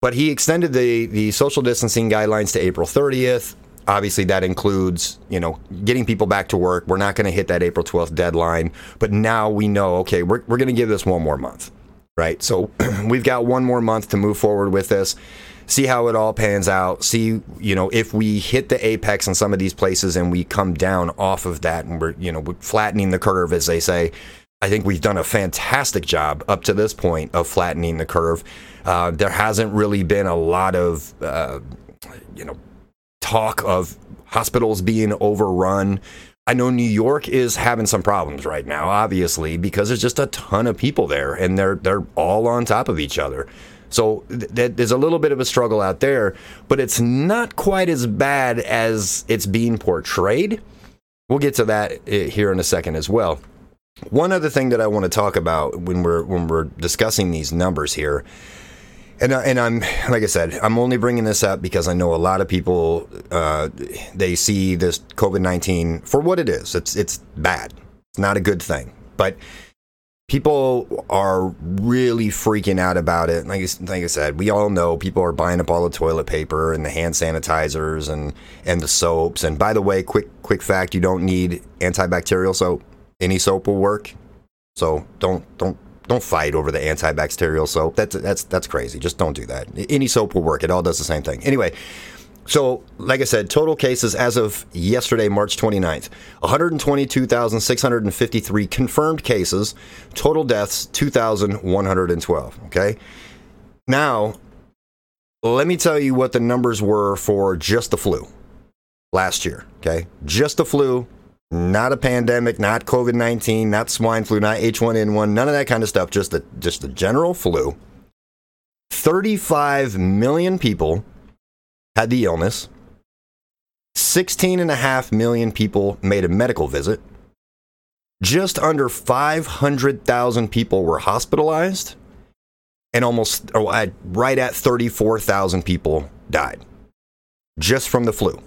But 0.00 0.14
he 0.14 0.30
extended 0.30 0.72
the, 0.72 1.06
the 1.06 1.30
social 1.30 1.62
distancing 1.62 2.10
guidelines 2.10 2.52
to 2.52 2.60
April 2.60 2.86
30th. 2.86 3.54
Obviously, 3.88 4.24
that 4.24 4.44
includes, 4.44 5.18
you 5.28 5.40
know, 5.40 5.58
getting 5.84 6.04
people 6.04 6.26
back 6.26 6.48
to 6.48 6.56
work. 6.56 6.86
We're 6.86 6.96
not 6.96 7.16
going 7.16 7.24
to 7.24 7.30
hit 7.32 7.48
that 7.48 7.62
April 7.62 7.84
12th 7.84 8.14
deadline, 8.14 8.72
but 8.98 9.10
now 9.10 9.50
we 9.50 9.66
know, 9.66 9.96
okay, 9.96 10.22
we're, 10.22 10.42
we're 10.46 10.56
going 10.56 10.68
to 10.68 10.74
give 10.74 10.88
this 10.88 11.04
one 11.04 11.22
more 11.22 11.36
month, 11.36 11.72
right? 12.16 12.40
So 12.42 12.70
we've 13.06 13.24
got 13.24 13.44
one 13.46 13.64
more 13.64 13.80
month 13.80 14.08
to 14.10 14.16
move 14.16 14.38
forward 14.38 14.70
with 14.70 14.88
this 14.88 15.16
see 15.66 15.86
how 15.86 16.08
it 16.08 16.16
all 16.16 16.32
pans 16.32 16.68
out. 16.68 17.04
See, 17.04 17.40
you 17.58 17.74
know, 17.74 17.88
if 17.90 18.12
we 18.12 18.38
hit 18.38 18.68
the 18.68 18.84
apex 18.84 19.26
in 19.26 19.34
some 19.34 19.52
of 19.52 19.58
these 19.58 19.74
places 19.74 20.16
and 20.16 20.30
we 20.30 20.44
come 20.44 20.74
down 20.74 21.10
off 21.10 21.46
of 21.46 21.60
that 21.62 21.84
and 21.84 22.00
we're, 22.00 22.14
you 22.18 22.32
know, 22.32 22.40
we're 22.40 22.54
flattening 22.54 23.10
the 23.10 23.18
curve, 23.18 23.52
as 23.52 23.66
they 23.66 23.80
say. 23.80 24.12
I 24.60 24.68
think 24.68 24.84
we've 24.84 25.00
done 25.00 25.18
a 25.18 25.24
fantastic 25.24 26.06
job 26.06 26.44
up 26.46 26.62
to 26.64 26.72
this 26.72 26.94
point 26.94 27.34
of 27.34 27.48
flattening 27.48 27.96
the 27.96 28.06
curve. 28.06 28.44
Uh, 28.84 29.10
there 29.10 29.30
hasn't 29.30 29.72
really 29.72 30.04
been 30.04 30.26
a 30.26 30.36
lot 30.36 30.76
of, 30.76 31.12
uh, 31.20 31.58
you 32.36 32.44
know, 32.44 32.56
talk 33.20 33.62
of 33.64 33.96
hospitals 34.26 34.80
being 34.80 35.14
overrun. 35.20 36.00
I 36.46 36.54
know 36.54 36.70
New 36.70 36.82
York 36.82 37.28
is 37.28 37.56
having 37.56 37.86
some 37.86 38.02
problems 38.02 38.44
right 38.44 38.66
now, 38.66 38.88
obviously, 38.88 39.56
because 39.56 39.88
there's 39.88 40.00
just 40.00 40.18
a 40.18 40.26
ton 40.26 40.66
of 40.66 40.76
people 40.76 41.06
there, 41.06 41.34
and 41.34 41.56
they're 41.56 41.76
they're 41.76 42.04
all 42.16 42.48
on 42.48 42.64
top 42.64 42.88
of 42.88 42.98
each 42.98 43.18
other. 43.18 43.46
So 43.92 44.24
th- 44.28 44.72
there's 44.76 44.90
a 44.90 44.96
little 44.96 45.18
bit 45.18 45.32
of 45.32 45.40
a 45.40 45.44
struggle 45.44 45.80
out 45.80 46.00
there, 46.00 46.34
but 46.68 46.80
it's 46.80 47.00
not 47.00 47.56
quite 47.56 47.88
as 47.88 48.06
bad 48.06 48.58
as 48.58 49.24
it's 49.28 49.46
being 49.46 49.78
portrayed. 49.78 50.60
We'll 51.28 51.38
get 51.38 51.54
to 51.56 51.64
that 51.66 52.00
eh, 52.06 52.28
here 52.28 52.52
in 52.52 52.58
a 52.58 52.64
second 52.64 52.96
as 52.96 53.08
well. 53.08 53.40
One 54.10 54.32
other 54.32 54.50
thing 54.50 54.70
that 54.70 54.80
I 54.80 54.86
want 54.86 55.04
to 55.04 55.08
talk 55.08 55.36
about 55.36 55.80
when 55.82 56.02
we're 56.02 56.24
when 56.24 56.48
we're 56.48 56.64
discussing 56.64 57.30
these 57.30 57.52
numbers 57.52 57.92
here, 57.92 58.24
and 59.20 59.32
and 59.32 59.60
I'm 59.60 59.80
like 60.08 60.22
I 60.22 60.26
said, 60.26 60.54
I'm 60.54 60.78
only 60.78 60.96
bringing 60.96 61.24
this 61.24 61.42
up 61.42 61.62
because 61.62 61.88
I 61.88 61.92
know 61.92 62.14
a 62.14 62.16
lot 62.16 62.40
of 62.40 62.48
people 62.48 63.08
uh, 63.30 63.68
they 64.14 64.34
see 64.34 64.74
this 64.74 64.98
COVID 65.16 65.40
nineteen 65.40 66.00
for 66.00 66.20
what 66.20 66.38
it 66.38 66.48
is. 66.48 66.74
It's 66.74 66.96
it's 66.96 67.18
bad. 67.36 67.74
It's 68.10 68.18
not 68.18 68.36
a 68.36 68.40
good 68.40 68.62
thing, 68.62 68.92
but 69.16 69.36
people 70.32 71.04
are 71.10 71.48
really 71.60 72.28
freaking 72.28 72.80
out 72.80 72.96
about 72.96 73.28
it. 73.28 73.46
Like, 73.46 73.60
like 73.82 74.02
I 74.02 74.06
said, 74.06 74.38
we 74.38 74.48
all 74.48 74.70
know 74.70 74.96
people 74.96 75.22
are 75.22 75.30
buying 75.30 75.60
up 75.60 75.70
all 75.70 75.86
the 75.86 75.94
toilet 75.94 76.26
paper 76.26 76.72
and 76.72 76.86
the 76.86 76.88
hand 76.88 77.12
sanitizers 77.12 78.10
and 78.10 78.32
and 78.64 78.80
the 78.80 78.88
soaps. 78.88 79.44
And 79.44 79.58
by 79.58 79.74
the 79.74 79.82
way, 79.82 80.02
quick 80.02 80.30
quick 80.40 80.62
fact: 80.62 80.94
you 80.94 81.02
don't 81.02 81.22
need 81.22 81.62
antibacterial 81.80 82.56
soap. 82.56 82.82
Any 83.20 83.38
soap 83.38 83.66
will 83.66 83.76
work. 83.76 84.14
So 84.74 85.06
don't 85.18 85.44
don't 85.58 85.76
don't 86.08 86.22
fight 86.22 86.54
over 86.54 86.72
the 86.72 86.78
antibacterial 86.78 87.68
soap. 87.68 87.96
That's 87.96 88.16
that's 88.16 88.44
that's 88.44 88.66
crazy. 88.66 88.98
Just 88.98 89.18
don't 89.18 89.34
do 89.34 89.44
that. 89.46 89.68
Any 89.90 90.06
soap 90.06 90.34
will 90.34 90.42
work. 90.42 90.64
It 90.64 90.70
all 90.70 90.82
does 90.82 90.96
the 90.96 91.04
same 91.04 91.22
thing. 91.22 91.44
Anyway, 91.44 91.74
so, 92.46 92.82
like 92.98 93.20
I 93.20 93.24
said, 93.24 93.48
total 93.48 93.76
cases 93.76 94.14
as 94.14 94.36
of 94.36 94.66
yesterday, 94.72 95.28
March 95.28 95.56
29th 95.56 96.08
122,653 96.40 98.66
confirmed 98.66 99.22
cases, 99.22 99.74
total 100.14 100.44
deaths 100.44 100.86
2,112. 100.86 102.60
Okay. 102.66 102.96
Now, 103.86 104.34
let 105.42 105.66
me 105.66 105.76
tell 105.76 105.98
you 105.98 106.14
what 106.14 106.32
the 106.32 106.40
numbers 106.40 106.82
were 106.82 107.16
for 107.16 107.56
just 107.56 107.90
the 107.90 107.96
flu 107.96 108.28
last 109.12 109.44
year. 109.44 109.66
Okay. 109.78 110.06
Just 110.24 110.56
the 110.56 110.64
flu 110.64 111.06
not 111.52 111.92
a 111.92 111.98
pandemic, 111.98 112.58
not 112.58 112.86
COVID 112.86 113.14
19, 113.14 113.68
not 113.68 113.90
swine 113.90 114.24
flu, 114.24 114.40
not 114.40 114.56
H1N1, 114.56 115.30
none 115.30 115.48
of 115.48 115.54
that 115.54 115.66
kind 115.66 115.82
of 115.82 115.88
stuff, 115.88 116.08
just 116.08 116.30
the, 116.30 116.42
just 116.58 116.80
the 116.80 116.88
general 116.88 117.34
flu. 117.34 117.76
35 118.90 119.98
million 119.98 120.58
people 120.58 121.04
had 121.96 122.10
the 122.10 122.24
illness. 122.24 122.68
16.5 123.96 125.12
million 125.12 125.52
people 125.52 125.98
made 126.02 126.24
a 126.24 126.28
medical 126.28 126.68
visit. 126.68 127.00
Just 128.22 128.58
under 128.58 128.88
500,000 128.88 130.48
people 130.48 130.84
were 130.84 131.00
hospitalized. 131.00 131.96
And 132.94 133.04
almost 133.04 133.50
oh, 133.54 133.90
right 134.04 134.38
at 134.38 134.54
34,000 134.54 135.64
people 135.64 136.10
died 136.30 136.64
just 137.58 137.88
from 137.88 138.04
the 138.04 138.12
flu. 138.12 138.40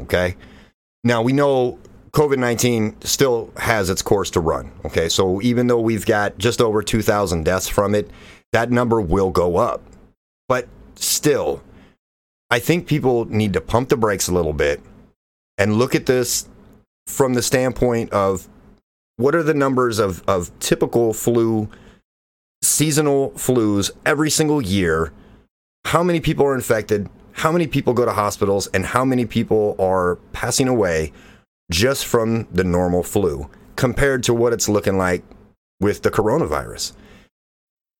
Okay. 0.00 0.36
Now 1.04 1.22
we 1.22 1.32
know 1.32 1.78
COVID 2.12 2.38
19 2.38 3.00
still 3.02 3.52
has 3.56 3.90
its 3.90 4.02
course 4.02 4.30
to 4.30 4.40
run. 4.40 4.72
Okay. 4.84 5.08
So 5.08 5.40
even 5.42 5.66
though 5.66 5.80
we've 5.80 6.06
got 6.06 6.38
just 6.38 6.60
over 6.60 6.82
2,000 6.82 7.44
deaths 7.44 7.68
from 7.68 7.94
it, 7.94 8.10
that 8.52 8.70
number 8.70 9.00
will 9.00 9.30
go 9.30 9.56
up. 9.56 9.82
But 10.48 10.68
still, 10.94 11.62
I 12.52 12.58
think 12.58 12.86
people 12.86 13.24
need 13.24 13.54
to 13.54 13.62
pump 13.62 13.88
the 13.88 13.96
brakes 13.96 14.28
a 14.28 14.34
little 14.34 14.52
bit 14.52 14.82
and 15.56 15.78
look 15.78 15.94
at 15.94 16.04
this 16.04 16.50
from 17.06 17.32
the 17.32 17.40
standpoint 17.40 18.10
of 18.10 18.46
what 19.16 19.34
are 19.34 19.42
the 19.42 19.54
numbers 19.54 19.98
of, 19.98 20.22
of 20.28 20.50
typical 20.58 21.14
flu, 21.14 21.70
seasonal 22.60 23.30
flus 23.30 23.90
every 24.04 24.28
single 24.28 24.60
year? 24.60 25.14
How 25.86 26.02
many 26.02 26.20
people 26.20 26.44
are 26.44 26.54
infected? 26.54 27.08
How 27.32 27.50
many 27.50 27.66
people 27.66 27.94
go 27.94 28.04
to 28.04 28.12
hospitals? 28.12 28.66
And 28.74 28.84
how 28.84 29.02
many 29.02 29.24
people 29.24 29.74
are 29.78 30.16
passing 30.34 30.68
away 30.68 31.10
just 31.70 32.04
from 32.04 32.46
the 32.52 32.64
normal 32.64 33.02
flu 33.02 33.48
compared 33.76 34.22
to 34.24 34.34
what 34.34 34.52
it's 34.52 34.68
looking 34.68 34.98
like 34.98 35.24
with 35.80 36.02
the 36.02 36.10
coronavirus. 36.10 36.92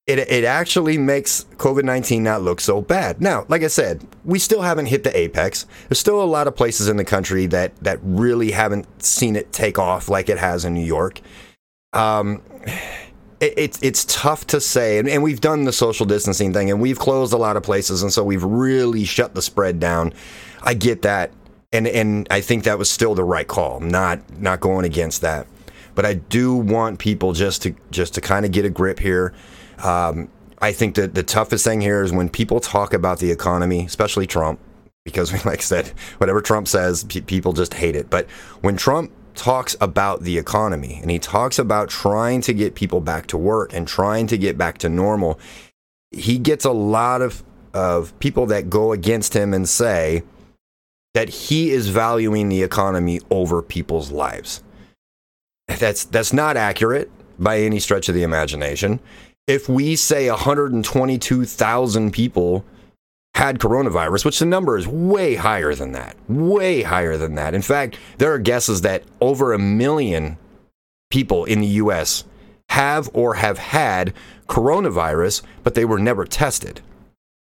It, 0.07 0.19
it 0.19 0.45
actually 0.45 0.99
makes 0.99 1.45
COVID 1.59 1.85
19 1.85 2.25
not 2.25 2.43
look 2.43 2.61
so 2.61 2.81
bad. 2.81 3.21
Now, 3.21 3.47
like 3.49 3.63
I 3.63 3.69
said, 3.69 4.05
we 4.25 4.41
still 4.41 4.63
haven't 4.63 4.87
hit 4.87 5.05
the 5.05 5.17
apex. 5.17 5.65
There's 5.89 6.01
still 6.01 6.21
a 6.21 6.25
lot 6.25 6.49
of 6.49 6.57
places 6.57 6.89
in 6.89 6.97
the 6.97 7.05
country 7.05 7.47
that, 7.47 7.77
that 7.77 8.01
really 8.03 8.51
haven't 8.51 9.03
seen 9.03 9.37
it 9.37 9.53
take 9.53 9.79
off 9.79 10.09
like 10.09 10.29
it 10.29 10.39
has 10.39 10.65
in 10.65 10.75
New 10.75 10.85
York. 10.85 11.21
Um, 11.93 12.43
it, 13.43 13.55
it's 13.57 13.83
it's 13.83 14.05
tough 14.07 14.47
to 14.49 14.61
say, 14.61 14.99
and, 14.99 15.09
and 15.09 15.23
we've 15.23 15.41
done 15.41 15.65
the 15.65 15.73
social 15.73 16.07
distancing 16.07 16.53
thing, 16.53 16.71
and 16.71 16.81
we've 16.81 16.99
closed 16.99 17.33
a 17.33 17.37
lot 17.37 17.57
of 17.57 17.63
places, 17.63 18.03
and 18.03 18.13
so 18.13 18.25
we've 18.25 18.45
really 18.45 19.05
shut 19.05 19.35
the 19.35 19.43
spread 19.43 19.79
down. 19.79 20.15
I 20.63 20.75
get 20.75 21.03
that, 21.03 21.33
and 21.73 21.87
and 21.87 22.27
I 22.31 22.41
think 22.41 22.65
that 22.65 22.79
was 22.79 22.91
still 22.91 23.15
the 23.15 23.25
right 23.25 23.47
call. 23.47 23.81
not 23.81 24.41
not 24.41 24.61
going 24.61 24.85
against 24.85 25.21
that, 25.21 25.47
but 25.95 26.07
I 26.07 26.15
do 26.15 26.55
want 26.55 26.99
people 26.99 27.33
just 27.33 27.63
to 27.63 27.75
just 27.91 28.15
to 28.15 28.21
kind 28.21 28.47
of 28.47 28.53
get 28.53 28.65
a 28.65 28.71
grip 28.71 28.99
here. 28.99 29.35
Um, 29.83 30.29
I 30.61 30.73
think 30.73 30.95
that 30.95 31.15
the 31.15 31.23
toughest 31.23 31.65
thing 31.65 31.81
here 31.81 32.03
is 32.03 32.13
when 32.13 32.29
people 32.29 32.61
talk 32.61 32.95
about 32.95 33.19
the 33.19 33.31
economy, 33.31 33.85
especially 33.85 34.27
Trump, 34.27 34.61
because 35.05 35.33
like 35.45 35.59
I 35.59 35.63
said, 35.63 35.89
whatever 36.19 36.41
Trump 36.41 36.69
says, 36.69 37.05
pe- 37.05 37.21
people 37.21 37.53
just 37.53 37.75
hate 37.75 37.97
it. 37.97 38.09
But 38.11 38.31
when 38.61 38.77
Trump 38.77 39.13
talks 39.35 39.75
about 39.81 40.23
the 40.23 40.37
economy 40.39 40.99
and 41.01 41.11
he 41.11 41.19
talks 41.19 41.59
about 41.59 41.89
trying 41.89 42.43
to 42.43 42.53
get 42.53 42.75
people 42.75 43.01
back 43.01 43.27
to 43.29 43.39
work 43.39 43.73
and 43.73 43.89
trying 43.89 44.27
to 44.29 44.37
get 44.39 44.59
back 44.59 44.79
to 44.79 44.89
normal, 44.89 45.41
he 46.11 46.39
gets 46.39 46.65
a 46.65 46.73
lot 46.73 47.23
of 47.23 47.43
of 47.75 48.17
people 48.19 48.45
that 48.45 48.69
go 48.69 48.93
against 48.93 49.35
him 49.35 49.55
and 49.55 49.67
say, 49.67 50.23
that 51.15 51.29
he 51.29 51.71
is 51.71 51.89
valuing 51.89 52.49
the 52.49 52.63
economy 52.63 53.21
over 53.31 53.63
people's 53.63 54.11
lives. 54.11 54.63
That's 55.69 56.05
that's 56.05 56.33
not 56.33 56.57
accurate 56.57 57.11
by 57.39 57.61
any 57.61 57.81
stretch 57.81 58.09
of 58.09 58.15
the 58.15 58.23
imagination. 58.23 59.01
If 59.49 59.69
we 59.69 59.97
say 59.97 60.31
122,000 60.31 62.13
people 62.13 62.65
had 63.35 63.59
coronavirus, 63.59 64.25
which 64.25 64.39
the 64.39 64.47
number 64.47 64.77
is 64.77 64.87
way 64.87 65.35
higher 65.35 65.75
than 65.75 65.93
that, 65.93 66.17
way 66.29 66.83
higher 66.83 67.17
than 67.17 67.35
that. 67.35 67.55
In 67.55 67.63
fact, 67.63 67.99
there 68.19 68.33
are 68.33 68.39
guesses 68.39 68.83
that 68.83 69.03
over 69.21 69.53
a 69.53 69.59
million 69.59 70.39
people 71.11 71.45
in 71.45 71.61
the 71.61 71.67
US 71.67 72.25
have 72.69 73.11
or 73.13 73.35
have 73.35 73.59
had 73.59 74.15
coronavirus, 74.49 75.43
but 75.65 75.75
they 75.75 75.85
were 75.85 75.99
never 75.99 76.25
tested. 76.25 76.81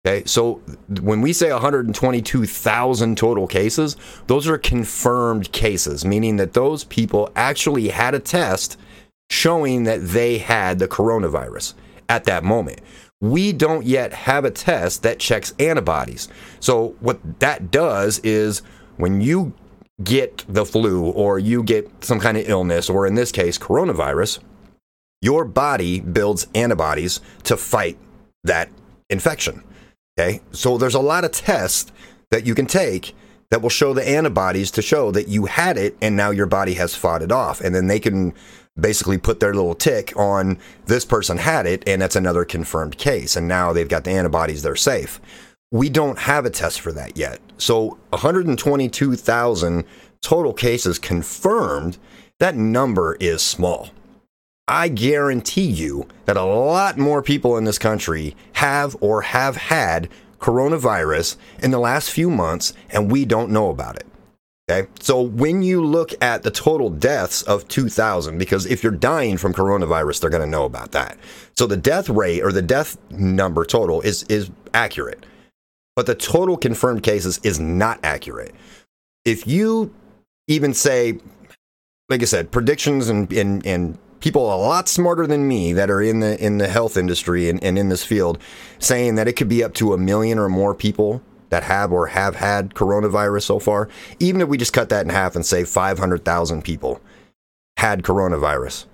Okay, 0.05 0.23
so 0.25 0.61
when 1.01 1.21
we 1.21 1.33
say 1.33 1.51
122,000 1.51 3.17
total 3.17 3.47
cases, 3.47 3.97
those 4.27 4.47
are 4.47 4.57
confirmed 4.57 5.51
cases, 5.51 6.05
meaning 6.05 6.35
that 6.37 6.53
those 6.53 6.83
people 6.83 7.31
actually 7.35 7.89
had 7.89 8.13
a 8.13 8.19
test 8.19 8.77
showing 9.29 9.83
that 9.83 10.09
they 10.09 10.37
had 10.37 10.79
the 10.79 10.87
coronavirus 10.87 11.73
at 12.09 12.25
that 12.25 12.43
moment. 12.43 12.81
We 13.19 13.51
don't 13.51 13.85
yet 13.85 14.13
have 14.13 14.45
a 14.45 14.51
test 14.51 15.03
that 15.03 15.19
checks 15.19 15.53
antibodies. 15.59 16.27
So, 16.59 16.95
what 16.99 17.39
that 17.39 17.71
does 17.71 18.19
is 18.19 18.61
when 18.97 19.21
you 19.21 19.53
get 20.03 20.45
the 20.47 20.65
flu 20.65 21.05
or 21.05 21.39
you 21.39 21.63
get 21.63 22.03
some 22.03 22.19
kind 22.19 22.37
of 22.37 22.47
illness, 22.47 22.89
or 22.89 23.07
in 23.07 23.15
this 23.15 23.31
case, 23.31 23.57
coronavirus, 23.57 24.39
your 25.21 25.45
body 25.45 25.99
builds 25.99 26.47
antibodies 26.53 27.19
to 27.43 27.57
fight 27.57 27.97
that 28.43 28.69
infection. 29.09 29.63
Okay. 30.19 30.41
So 30.51 30.77
there's 30.77 30.95
a 30.95 30.99
lot 30.99 31.25
of 31.25 31.31
tests 31.31 31.91
that 32.31 32.45
you 32.45 32.55
can 32.55 32.65
take 32.65 33.15
that 33.49 33.61
will 33.61 33.69
show 33.69 33.93
the 33.93 34.07
antibodies 34.07 34.71
to 34.71 34.81
show 34.81 35.11
that 35.11 35.27
you 35.27 35.45
had 35.45 35.77
it 35.77 35.95
and 36.01 36.17
now 36.17 36.31
your 36.31 36.47
body 36.47 36.73
has 36.73 36.95
fought 36.95 37.21
it 37.21 37.31
off. 37.31 37.61
And 37.61 37.73
then 37.73 37.87
they 37.87 37.99
can 37.99 38.33
basically 38.79 39.17
put 39.17 39.39
their 39.39 39.53
little 39.53 39.75
tick 39.75 40.15
on 40.17 40.57
this 40.85 41.05
person 41.05 41.37
had 41.37 41.65
it 41.65 41.83
and 41.87 42.01
that's 42.01 42.15
another 42.15 42.45
confirmed 42.45 42.97
case. 42.97 43.35
And 43.35 43.47
now 43.47 43.73
they've 43.73 43.87
got 43.87 44.03
the 44.03 44.11
antibodies, 44.11 44.63
they're 44.63 44.75
safe. 44.75 45.19
We 45.71 45.89
don't 45.89 46.19
have 46.19 46.45
a 46.45 46.49
test 46.49 46.79
for 46.79 46.91
that 46.93 47.17
yet. 47.17 47.41
So 47.57 47.97
122,000 48.09 49.83
total 50.21 50.53
cases 50.53 50.99
confirmed, 50.99 51.97
that 52.39 52.55
number 52.55 53.17
is 53.19 53.41
small. 53.41 53.89
I 54.67 54.89
guarantee 54.89 55.67
you 55.67 56.07
that 56.25 56.35
a 56.35 56.43
lot 56.43 56.97
more 56.97 57.21
people 57.21 57.57
in 57.57 57.63
this 57.63 57.79
country 57.79 58.35
have 58.53 58.97
or 58.99 59.21
have 59.21 59.55
had 59.55 60.09
coronavirus 60.39 61.37
in 61.59 61.71
the 61.71 61.79
last 61.79 62.11
few 62.11 62.29
months, 62.29 62.73
and 62.89 63.11
we 63.11 63.25
don't 63.25 63.51
know 63.51 63.69
about 63.69 63.95
it. 63.95 64.06
Okay. 64.69 64.89
So 64.99 65.21
when 65.21 65.61
you 65.61 65.85
look 65.85 66.13
at 66.21 66.43
the 66.43 66.51
total 66.51 66.89
deaths 66.89 67.41
of 67.43 67.67
2,000, 67.69 68.37
because 68.37 68.65
if 68.65 68.83
you're 68.83 68.91
dying 68.91 69.37
from 69.37 69.53
coronavirus, 69.53 70.19
they're 70.19 70.29
going 70.29 70.43
to 70.43 70.49
know 70.49 70.65
about 70.65 70.91
that. 70.91 71.17
So 71.55 71.67
the 71.67 71.77
death 71.77 72.09
rate 72.09 72.43
or 72.43 72.51
the 72.51 72.61
death 72.61 72.97
number 73.09 73.63
total 73.63 74.01
is, 74.01 74.23
is 74.23 74.51
accurate, 74.73 75.25
but 75.95 76.05
the 76.05 76.15
total 76.15 76.57
confirmed 76.57 77.03
cases 77.03 77.39
is 77.43 77.61
not 77.61 77.99
accurate. 78.03 78.53
If 79.23 79.47
you 79.47 79.93
even 80.47 80.73
say, 80.73 81.19
like 82.09 82.21
I 82.21 82.25
said, 82.25 82.51
predictions 82.51 83.07
and, 83.07 83.31
and, 83.31 83.65
and 83.65 83.97
people 84.19 84.53
a 84.53 84.57
lot 84.57 84.89
smarter 84.89 85.25
than 85.25 85.47
me 85.47 85.71
that 85.73 85.89
are 85.89 86.01
in 86.01 86.19
the 86.19 86.43
in 86.43 86.57
the 86.57 86.67
health 86.67 86.97
industry 86.97 87.49
and, 87.49 87.63
and 87.63 87.77
in 87.77 87.89
this 87.89 88.03
field 88.03 88.39
saying 88.79 89.15
that 89.15 89.27
it 89.27 89.33
could 89.33 89.47
be 89.47 89.63
up 89.63 89.73
to 89.75 89.93
a 89.93 89.97
million 89.97 90.39
or 90.39 90.49
more 90.49 90.73
people 90.73 91.21
that 91.49 91.63
have 91.63 91.91
or 91.91 92.07
have 92.07 92.35
had 92.35 92.73
coronavirus 92.73 93.43
so 93.43 93.59
far. 93.59 93.89
Even 94.19 94.41
if 94.41 94.47
we 94.47 94.57
just 94.57 94.73
cut 94.73 94.89
that 94.89 95.05
in 95.05 95.09
half 95.09 95.35
and 95.35 95.45
say 95.45 95.63
500,000 95.63 96.63
people 96.63 97.01
had 97.77 98.03
coronavirus 98.03 98.85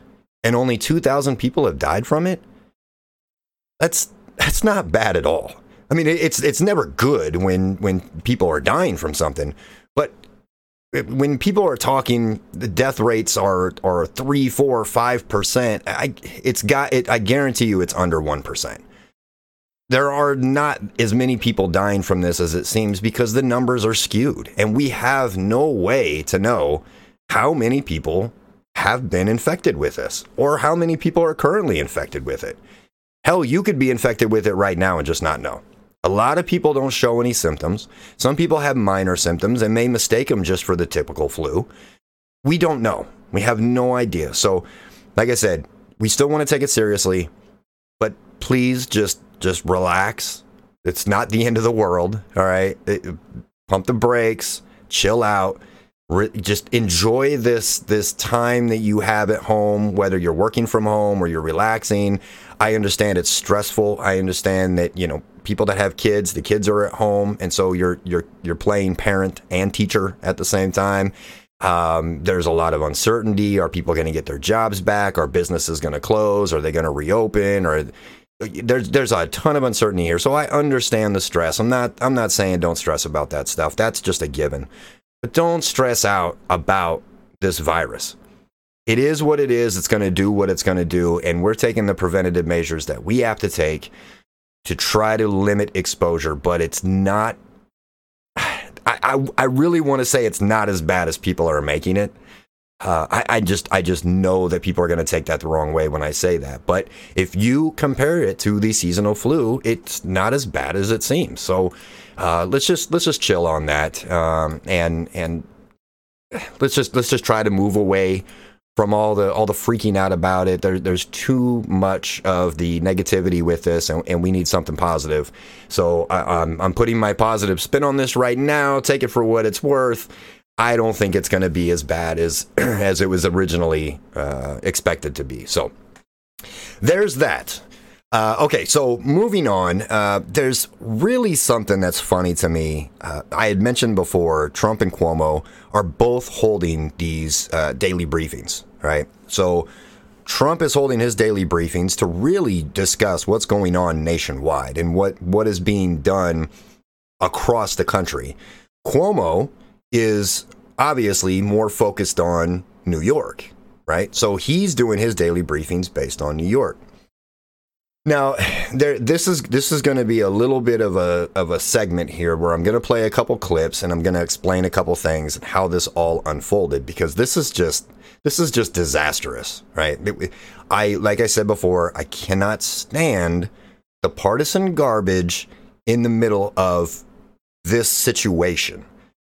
and 0.43 0.55
only 0.55 0.77
2,000 0.77 1.37
people 1.37 1.65
have 1.65 1.79
died 1.79 2.05
from 2.05 2.27
it, 2.27 2.41
that's 3.79 4.09
that's 4.37 4.63
not 4.63 4.91
bad 4.91 5.15
at 5.15 5.25
all. 5.25 5.55
I 5.91 5.95
mean, 5.95 6.07
it's 6.07 6.41
it's 6.41 6.61
never 6.61 6.85
good 6.85 7.35
when 7.35 7.75
when 7.75 8.01
people 8.21 8.49
are 8.49 8.59
dying 8.59 8.97
from 8.97 9.13
something, 9.13 9.53
but 9.95 10.11
when 10.93 11.37
people 11.37 11.67
are 11.67 11.75
talking, 11.75 12.39
the 12.51 12.67
death 12.67 12.99
rates 12.99 13.37
are 13.37 13.73
are 13.83 14.05
three, 14.05 14.49
four, 14.49 14.85
five 14.85 15.27
percent. 15.27 15.83
I 15.85 16.13
it's 16.21 16.61
got 16.63 16.93
it. 16.93 17.09
I 17.09 17.19
guarantee 17.19 17.65
you, 17.65 17.81
it's 17.81 17.93
under 17.93 18.21
one 18.21 18.41
percent. 18.41 18.83
There 19.89 20.11
are 20.11 20.35
not 20.35 20.81
as 20.97 21.13
many 21.13 21.37
people 21.37 21.67
dying 21.67 22.01
from 22.01 22.21
this 22.21 22.39
as 22.39 22.55
it 22.55 22.65
seems 22.65 23.01
because 23.01 23.33
the 23.33 23.43
numbers 23.43 23.85
are 23.85 23.93
skewed, 23.93 24.49
and 24.57 24.75
we 24.75 24.89
have 24.89 25.37
no 25.37 25.69
way 25.69 26.23
to 26.23 26.39
know 26.39 26.83
how 27.29 27.53
many 27.53 27.81
people 27.81 28.33
have 28.75 29.09
been 29.09 29.27
infected 29.27 29.77
with 29.77 29.97
this 29.97 30.25
or 30.35 30.59
how 30.59 30.75
many 30.75 30.97
people 30.97 31.23
are 31.23 31.35
currently 31.35 31.79
infected 31.79 32.25
with 32.25 32.43
it. 32.43 32.57
Hell, 33.23 33.45
you 33.45 33.63
could 33.63 33.79
be 33.79 33.91
infected 33.91 34.31
with 34.31 34.47
it 34.47 34.53
right 34.53 34.77
now 34.77 34.97
and 34.97 35.05
just 35.05 35.21
not 35.21 35.39
know. 35.39 35.61
A 36.03 36.09
lot 36.09 36.37
of 36.37 36.45
people 36.45 36.73
don't 36.73 36.89
show 36.89 37.21
any 37.21 37.31
symptoms. 37.31 37.87
Some 38.17 38.35
people 38.35 38.59
have 38.59 38.75
minor 38.75 39.15
symptoms 39.15 39.61
and 39.61 39.73
may 39.73 39.87
mistake 39.87 40.27
them 40.27 40.43
just 40.43 40.65
for 40.65 40.75
the 40.75 40.85
typical 40.85 41.29
flu. 41.29 41.65
We 42.43 42.57
don't 42.57 42.81
know. 42.81 43.07
We 43.31 43.41
have 43.41 43.61
no 43.61 43.95
idea. 43.95 44.33
So, 44.33 44.65
like 45.15 45.29
I 45.29 45.35
said, 45.35 45.65
we 45.99 46.09
still 46.09 46.27
want 46.27 46.45
to 46.45 46.53
take 46.53 46.61
it 46.61 46.69
seriously, 46.69 47.29
please 48.43 48.85
just 48.85 49.21
just 49.39 49.63
relax. 49.63 50.43
It's 50.83 51.07
not 51.07 51.29
the 51.29 51.45
end 51.45 51.57
of 51.57 51.63
the 51.63 51.71
world, 51.71 52.19
all 52.35 52.43
right? 52.43 52.77
It, 52.85 53.05
pump 53.69 53.87
the 53.87 53.93
brakes, 53.93 54.61
chill 54.89 55.23
out, 55.23 55.61
re- 56.09 56.29
just 56.29 56.67
enjoy 56.73 57.37
this 57.37 57.79
this 57.79 58.11
time 58.11 58.67
that 58.67 58.79
you 58.79 58.99
have 58.99 59.29
at 59.29 59.43
home, 59.43 59.95
whether 59.95 60.17
you're 60.17 60.33
working 60.33 60.67
from 60.67 60.83
home 60.83 61.23
or 61.23 61.27
you're 61.27 61.41
relaxing. 61.41 62.19
I 62.59 62.75
understand 62.75 63.17
it's 63.17 63.29
stressful. 63.29 63.99
I 64.01 64.19
understand 64.19 64.77
that 64.77 64.97
you 64.97 65.07
know 65.07 65.23
people 65.45 65.65
that 65.67 65.77
have 65.77 65.95
kids, 65.95 66.33
the 66.33 66.41
kids 66.41 66.67
are 66.67 66.85
at 66.85 66.93
home, 66.95 67.37
and 67.39 67.53
so 67.53 67.71
you're 67.71 68.01
you're 68.03 68.25
you're 68.41 68.55
playing 68.55 68.97
parent 68.97 69.41
and 69.51 69.73
teacher 69.73 70.17
at 70.21 70.35
the 70.35 70.45
same 70.45 70.73
time. 70.73 71.13
Um, 71.61 72.21
there's 72.25 72.45
a 72.45 72.51
lot 72.51 72.73
of 72.73 72.81
uncertainty. 72.81 73.57
Are 73.57 73.69
people 73.69 73.93
going 73.93 74.05
to 74.05 74.11
get 74.11 74.25
their 74.25 74.37
jobs 74.37 74.81
back? 74.81 75.17
Are 75.17 75.27
businesses 75.27 75.79
going 75.79 75.93
to 75.93 76.01
close? 76.01 76.51
Are 76.51 76.59
they 76.59 76.73
going 76.73 76.83
to 76.83 76.91
reopen? 76.91 77.65
Or 77.65 77.85
there's 78.43 78.89
there's 78.89 79.11
a 79.11 79.27
ton 79.27 79.55
of 79.55 79.63
uncertainty 79.63 80.03
here. 80.03 80.19
So 80.19 80.33
I 80.33 80.47
understand 80.47 81.15
the 81.15 81.21
stress. 81.21 81.59
I'm 81.59 81.69
not 81.69 81.93
I'm 82.01 82.13
not 82.13 82.31
saying 82.31 82.59
don't 82.59 82.77
stress 82.77 83.05
about 83.05 83.29
that 83.31 83.47
stuff. 83.47 83.75
That's 83.75 84.01
just 84.01 84.21
a 84.21 84.27
given. 84.27 84.67
But 85.21 85.33
don't 85.33 85.63
stress 85.63 86.03
out 86.03 86.37
about 86.49 87.01
this 87.39 87.59
virus. 87.59 88.15
It 88.85 88.99
is 88.99 89.23
what 89.23 89.39
it 89.39 89.49
is. 89.49 89.77
It's 89.77 89.87
going 89.87 90.01
to 90.01 90.11
do 90.11 90.29
what 90.29 90.49
it's 90.49 90.63
going 90.63 90.77
to 90.77 90.85
do. 90.85 91.19
And 91.19 91.41
we're 91.41 91.53
taking 91.53 91.85
the 91.85 91.95
preventative 91.95 92.45
measures 92.45 92.87
that 92.87 93.03
we 93.03 93.19
have 93.19 93.39
to 93.39 93.49
take 93.49 93.91
to 94.65 94.75
try 94.75 95.15
to 95.15 95.27
limit 95.27 95.71
exposure. 95.73 96.35
But 96.35 96.61
it's 96.61 96.83
not, 96.83 97.37
I, 98.35 98.71
I, 98.85 99.25
I 99.37 99.43
really 99.45 99.79
want 99.79 99.99
to 100.01 100.05
say 100.05 100.25
it's 100.25 100.41
not 100.41 100.67
as 100.67 100.81
bad 100.81 101.07
as 101.07 101.17
people 101.17 101.49
are 101.49 101.61
making 101.61 101.95
it. 101.95 102.13
Uh, 102.83 103.07
I, 103.09 103.25
I, 103.29 103.39
just 103.39 103.67
I 103.71 103.81
just 103.81 104.03
know 104.03 104.49
that 104.49 104.61
people 104.61 104.83
are 104.83 104.87
going 104.87 104.99
to 104.99 105.05
take 105.05 105.25
that 105.25 105.39
the 105.39 105.47
wrong 105.47 105.71
way 105.71 105.87
when 105.87 106.03
I 106.03 106.11
say 106.11 106.35
that. 106.37 106.65
But 106.65 106.89
if 107.15 107.33
you 107.33 107.71
compare 107.71 108.21
it 108.21 108.39
to 108.39 108.59
the 108.59 108.73
seasonal 108.73 109.15
flu, 109.15 109.61
it's 109.63 110.03
not 110.03 110.33
as 110.33 110.45
bad 110.45 110.75
as 110.75 110.91
it 110.91 111.01
seems. 111.01 111.39
So 111.39 111.73
uh, 112.17 112.45
let's 112.45 112.67
just 112.67 112.91
let's 112.91 113.05
just 113.05 113.21
chill 113.21 113.47
on 113.47 113.67
that, 113.67 114.09
um, 114.11 114.61
and 114.65 115.09
and 115.13 115.43
let's 116.59 116.75
just 116.75 116.93
let's 116.95 117.09
just 117.09 117.23
try 117.23 117.41
to 117.41 117.49
move 117.49 117.75
away 117.77 118.23
from 118.75 118.93
all 118.93 119.15
the 119.15 119.31
all 119.31 119.45
the 119.45 119.53
freaking 119.53 119.95
out 119.95 120.11
about 120.11 120.47
it. 120.47 120.61
There, 120.61 120.79
there's 120.79 121.05
too 121.05 121.63
much 121.67 122.21
of 122.25 122.57
the 122.57 122.81
negativity 122.81 123.41
with 123.41 123.63
this, 123.63 123.89
and, 123.89 124.03
and 124.07 124.21
we 124.21 124.31
need 124.31 124.47
something 124.47 124.75
positive. 124.75 125.31
So 125.69 126.05
I, 126.09 126.41
I'm 126.41 126.59
I'm 126.59 126.73
putting 126.73 126.97
my 126.97 127.13
positive 127.13 127.61
spin 127.61 127.83
on 127.83 127.97
this 127.97 128.15
right 128.15 128.37
now. 128.37 128.79
Take 128.79 129.03
it 129.03 129.07
for 129.07 129.23
what 129.23 129.45
it's 129.45 129.63
worth. 129.63 130.09
I 130.57 130.77
don't 130.77 130.95
think 130.95 131.15
it's 131.15 131.29
going 131.29 131.41
to 131.41 131.49
be 131.49 131.71
as 131.71 131.83
bad 131.83 132.19
as 132.19 132.47
as 132.57 133.01
it 133.01 133.09
was 133.09 133.25
originally 133.25 133.99
uh, 134.15 134.59
expected 134.63 135.15
to 135.15 135.23
be. 135.23 135.45
So 135.45 135.71
there's 136.81 137.15
that. 137.15 137.61
Uh, 138.11 138.35
okay, 138.41 138.63
so 138.63 138.99
moving 138.99 139.47
on, 139.47 139.81
uh, 139.83 140.21
there's 140.27 140.67
really 140.79 141.33
something 141.33 141.79
that's 141.79 141.99
funny 141.99 142.35
to 142.35 142.47
me. 142.47 142.91
Uh, 143.01 143.23
I 143.31 143.47
had 143.47 143.59
mentioned 143.59 143.95
before, 143.95 144.49
Trump 144.49 144.81
and 144.81 144.93
Cuomo 144.93 145.43
are 145.73 145.81
both 145.81 146.27
holding 146.27 146.93
these 146.99 147.51
uh, 147.51 147.73
daily 147.73 148.05
briefings, 148.05 148.65
right? 148.83 149.07
So 149.25 149.67
Trump 150.25 150.61
is 150.61 150.75
holding 150.75 150.99
his 150.99 151.15
daily 151.15 151.43
briefings 151.43 151.97
to 151.97 152.05
really 152.05 152.61
discuss 152.61 153.25
what's 153.25 153.45
going 153.45 153.75
on 153.75 154.03
nationwide 154.03 154.77
and 154.77 154.93
what, 154.93 155.19
what 155.19 155.47
is 155.47 155.59
being 155.59 156.01
done 156.01 156.49
across 157.19 157.73
the 157.73 157.85
country. 157.85 158.37
Cuomo 158.85 159.49
is 159.93 160.45
obviously 160.77 161.41
more 161.41 161.69
focused 161.69 162.19
on 162.19 162.65
New 162.85 162.99
York, 162.99 163.51
right? 163.85 164.13
So 164.13 164.35
he's 164.35 164.75
doing 164.75 164.99
his 164.99 165.15
daily 165.15 165.43
briefings 165.43 165.93
based 165.93 166.21
on 166.21 166.35
New 166.35 166.47
York. 166.47 166.77
Now, 168.05 168.35
there, 168.73 168.99
this 168.99 169.27
is 169.29 169.43
this 169.43 169.71
is 169.71 169.81
going 169.81 169.97
to 169.97 170.03
be 170.03 170.19
a 170.19 170.29
little 170.29 170.59
bit 170.59 170.81
of 170.81 170.97
a 170.97 171.29
of 171.35 171.51
a 171.51 171.59
segment 171.59 172.09
here 172.09 172.35
where 172.35 172.51
I'm 172.51 172.63
going 172.63 172.73
to 172.73 172.81
play 172.81 173.03
a 173.03 173.09
couple 173.09 173.37
clips 173.37 173.81
and 173.81 173.93
I'm 173.93 174.03
going 174.03 174.15
to 174.15 174.21
explain 174.21 174.65
a 174.65 174.69
couple 174.69 174.93
things 174.95 175.37
and 175.37 175.45
how 175.45 175.69
this 175.69 175.87
all 175.87 176.21
unfolded 176.25 176.85
because 176.85 177.15
this 177.15 177.37
is 177.37 177.49
just 177.49 177.89
this 178.23 178.39
is 178.39 178.51
just 178.51 178.73
disastrous, 178.73 179.63
right? 179.73 179.99
I 180.69 180.95
like 180.95 181.21
I 181.21 181.27
said 181.27 181.47
before, 181.47 181.95
I 181.95 182.03
cannot 182.03 182.61
stand 182.61 183.49
the 184.01 184.09
partisan 184.09 184.75
garbage 184.75 185.47
in 185.85 186.03
the 186.03 186.09
middle 186.09 186.51
of 186.57 187.03
this 187.63 187.87
situation. 187.87 188.83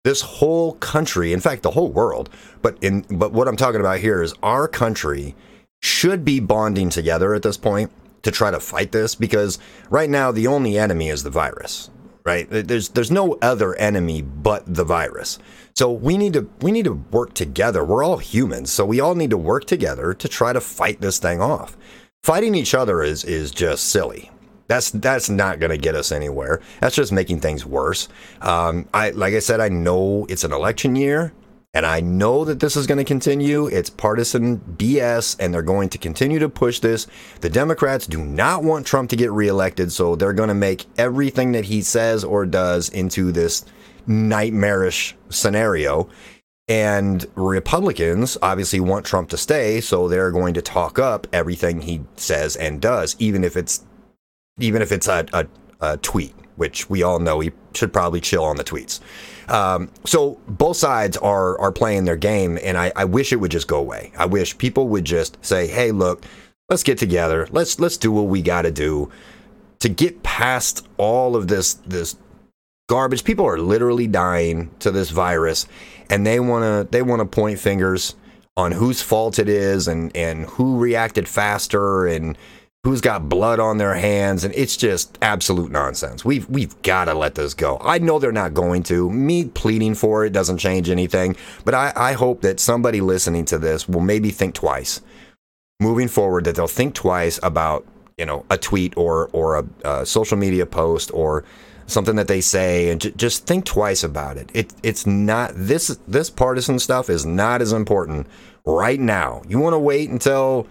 This 0.06 0.22
whole 0.22 0.74
country, 0.74 1.34
in 1.34 1.40
fact, 1.40 1.64
the 1.64 1.72
whole 1.72 1.92
world, 1.92 2.30
but 2.62 2.78
in 2.80 3.02
but 3.10 3.34
what 3.34 3.48
I'm 3.48 3.58
talking 3.58 3.82
about 3.82 3.98
here 3.98 4.22
is 4.22 4.36
our 4.44 4.68
country 4.68 5.36
should 5.82 6.24
be 6.24 6.39
bonding 6.39 6.91
together 6.91 7.34
at 7.34 7.41
this 7.41 7.58
point 7.58 7.91
to 8.22 8.30
try 8.30 8.52
to 8.52 8.60
fight 8.60 8.91
this 8.91 9.15
because 9.15 9.58
right 9.89 10.08
now 10.08 10.32
the 10.32 10.46
only 10.46 10.78
enemy 10.78 11.10
is 11.10 11.24
the 11.24 11.32
virus 11.32 11.89
right? 12.24 12.48
There's 12.50 12.89
there's 12.89 13.12
no 13.12 13.38
other 13.41 13.76
enemy 13.76 14.22
but 14.22 14.63
the 14.65 14.84
virus. 14.84 15.39
So 15.76 15.91
we 15.91 16.18
need 16.18 16.34
to 16.34 16.50
we 16.62 16.72
need 16.72 16.86
to 16.86 17.04
work 17.12 17.34
together. 17.34 17.84
We're 17.84 18.04
all 18.04 18.18
humans 18.18 18.72
so 18.72 18.86
we 18.86 19.00
all 19.00 19.15
need 19.15 19.30
to 19.32 19.38
work 19.38 19.65
together 19.65 20.13
to 20.13 20.28
try 20.28 20.54
to 20.54 20.62
fight 20.62 21.02
this 21.02 21.20
thing 21.20 21.41
off. 21.41 21.78
Fighting 22.24 22.54
each 22.54 22.76
other 22.76 23.02
is 23.02 23.24
is 23.24 23.52
just 23.52 23.86
silly 23.86 24.30
that's 24.67 24.91
that's 24.91 25.30
not 25.30 25.60
going 25.60 25.71
to 25.71 25.78
get 25.78 25.95
us 25.95 26.12
anywhere. 26.12 26.62
That's 26.82 26.95
just 26.95 27.12
making 27.12 27.41
things 27.41 27.65
worse. 27.65 28.08
Um, 28.41 28.88
I 28.93 29.12
like 29.12 29.34
I 29.34 29.39
said, 29.39 29.60
I 29.60 29.69
know 29.69 30.25
it's 30.30 30.43
an 30.43 30.54
election 30.54 30.95
year. 30.95 31.34
And 31.75 31.86
I 31.86 31.99
know 31.99 32.45
that 32.45 32.62
this 32.62 32.78
is 32.78 32.88
going 32.88 32.99
to 32.99 33.04
continue. 33.04 33.67
It's 33.67 33.89
partisan 33.89 34.60
BS, 34.60 35.36
and 35.41 35.54
they're 35.54 35.62
going 35.62 35.89
to 35.89 35.97
continue 35.97 36.39
to 36.39 36.47
push 36.47 36.80
this. 36.80 37.06
The 37.41 37.49
Democrats 37.49 38.08
do 38.08 38.23
not 38.23 38.63
want 38.63 38.88
Trump 38.88 39.10
to 39.10 39.17
get 39.17 39.30
reelected, 39.30 39.91
so 39.91 40.15
they're 40.15 40.32
going 40.32 40.47
to 40.47 40.56
make 40.56 40.86
everything 40.97 41.51
that 41.51 41.65
he 41.65 41.82
says 41.82 42.23
or 42.23 42.45
does 42.45 42.88
into 42.88 43.34
this 43.34 43.65
nightmarish 44.08 45.17
scenario. 45.28 46.08
And 46.69 47.25
Republicans 47.36 48.38
obviously 48.41 48.80
want 48.80 49.06
Trump 49.06 49.28
to 49.32 49.38
stay, 49.38 49.82
so 49.82 50.08
they're 50.08 50.32
going 50.32 50.54
to 50.54 50.62
talk 50.62 50.97
up 50.97 51.28
everything 51.34 51.82
he 51.82 52.06
says 52.15 52.56
and 52.56 52.82
does, 52.82 53.17
even 53.19 53.43
if 53.43 53.58
it's 53.58 53.84
even 54.60 54.82
if 54.82 54.91
it's 54.91 55.08
a, 55.08 55.26
a, 55.34 55.46
a 55.82 55.98
tweet, 55.98 56.34
which 56.56 56.89
we 56.89 57.04
all 57.04 57.20
know 57.20 57.39
he 57.39 57.52
should 57.74 57.91
probably 57.91 58.22
chill 58.22 58.44
on 58.44 58.56
the 58.56 58.63
tweets. 58.63 59.00
Um, 59.50 59.91
so 60.06 60.39
both 60.48 60.78
sides 60.78 61.18
are 61.18 61.60
are 61.60 61.72
playing 61.72 62.06
their 62.06 62.15
game, 62.15 62.58
and 62.63 62.78
I, 62.78 62.91
I 62.96 63.06
wish 63.06 63.32
it 63.32 63.38
would 63.38 63.52
just 63.52 63.68
go 63.68 63.78
away. 63.78 64.12
I 64.18 64.26
wish 64.26 64.58
people 64.58 64.88
would 64.89 65.06
just 65.06 65.38
say, 65.46 65.68
"Hey, 65.68 65.91
look, 65.91 66.26
let's 66.70 66.84
get 66.84 66.98
together. 66.98 67.48
Let's 67.52 67.80
let's 67.80 67.98
do 67.98 68.12
what 68.12 68.24
we 68.24 68.41
got 68.41 68.63
to 68.63 68.72
do 68.72 69.12
to 69.80 69.89
get 69.89 70.24
past 70.24 70.88
all 70.98 71.36
of 71.36 71.48
this 71.48 71.76
this 71.76 72.15
garbage. 72.88 73.24
People 73.24 73.46
are 73.46 73.60
literally 73.60 74.08
dying 74.08 74.72
to 74.80 74.91
this 74.91 75.10
virus, 75.10 75.68
and 76.10 76.26
they 76.26 76.39
wanna 76.39 76.88
they 76.89 77.02
wanna 77.02 77.26
point 77.26 77.60
fingers 77.60 78.15
on 78.58 78.72
whose 78.72 79.02
fault 79.02 79.38
it 79.38 79.50
is 79.50 79.88
and 79.88 80.15
and 80.15 80.46
who 80.46 80.80
reacted 80.80 81.28
faster 81.28 82.08
and 82.08 82.38
who's 82.86 83.02
got 83.02 83.28
blood 83.28 83.60
on 83.60 83.80
their 83.80 83.95
hands, 83.95 84.43
and 84.43 84.54
it's 84.56 84.78
just 84.78 85.17
absolute 85.19 85.71
nonsense. 85.71 86.24
We've 86.24 86.48
we've 86.48 86.80
got 86.84 87.06
to 87.06 87.15
let 87.15 87.34
this 87.34 87.56
go. 87.56 87.80
I 87.82 87.98
know 87.98 88.19
they're 88.19 88.32
not 88.32 88.54
going 88.54 88.84
to. 88.84 89.10
Me 89.12 89.45
pleading 89.45 89.95
for 89.95 90.24
it 90.24 90.32
doesn't 90.32 90.60
change 90.60 90.88
anything, 90.91 91.36
but 91.65 91.74
I, 91.74 91.91
I 91.95 92.13
hope 92.13 92.41
that 92.41 92.60
somebody 92.60 93.02
listening 93.02 93.43
to 93.45 93.58
this 93.58 93.89
will 93.89 94.02
maybe 94.02 94.30
think 94.30 94.54
twice 94.54 95.02
moving 95.80 96.08
forward. 96.08 96.43
That 96.43 96.56
they'll 96.56 96.67
think 96.67 96.93
twice 96.93 97.39
about 97.41 97.88
you 98.19 98.26
know 98.26 98.45
a 98.52 98.58
tweet 98.58 98.95
or 98.95 99.32
or 99.34 99.58
a, 99.58 99.65
a 99.84 100.06
social 100.06 100.38
media 100.38 100.67
post 100.67 101.10
or 101.12 101.43
something 101.88 102.15
that 102.17 102.28
they 102.28 102.41
say 102.41 102.89
and 102.89 103.02
j- 103.02 103.13
just 103.17 103.48
think 103.48 103.65
twice 103.65 104.04
about 104.04 104.38
it. 104.38 104.52
It 104.54 104.74
it's 104.84 105.08
not 105.08 105.54
this 105.56 105.88
this 106.08 106.30
partisan 106.30 106.78
stuff 106.78 107.10
is 107.10 107.26
not 107.26 107.63
as 107.63 107.74
important 107.74 108.28
right 108.63 109.00
now. 109.00 109.41
You 109.48 109.58
want 109.58 109.74
to 109.74 109.80
wait 109.80 110.12
until 110.12 110.67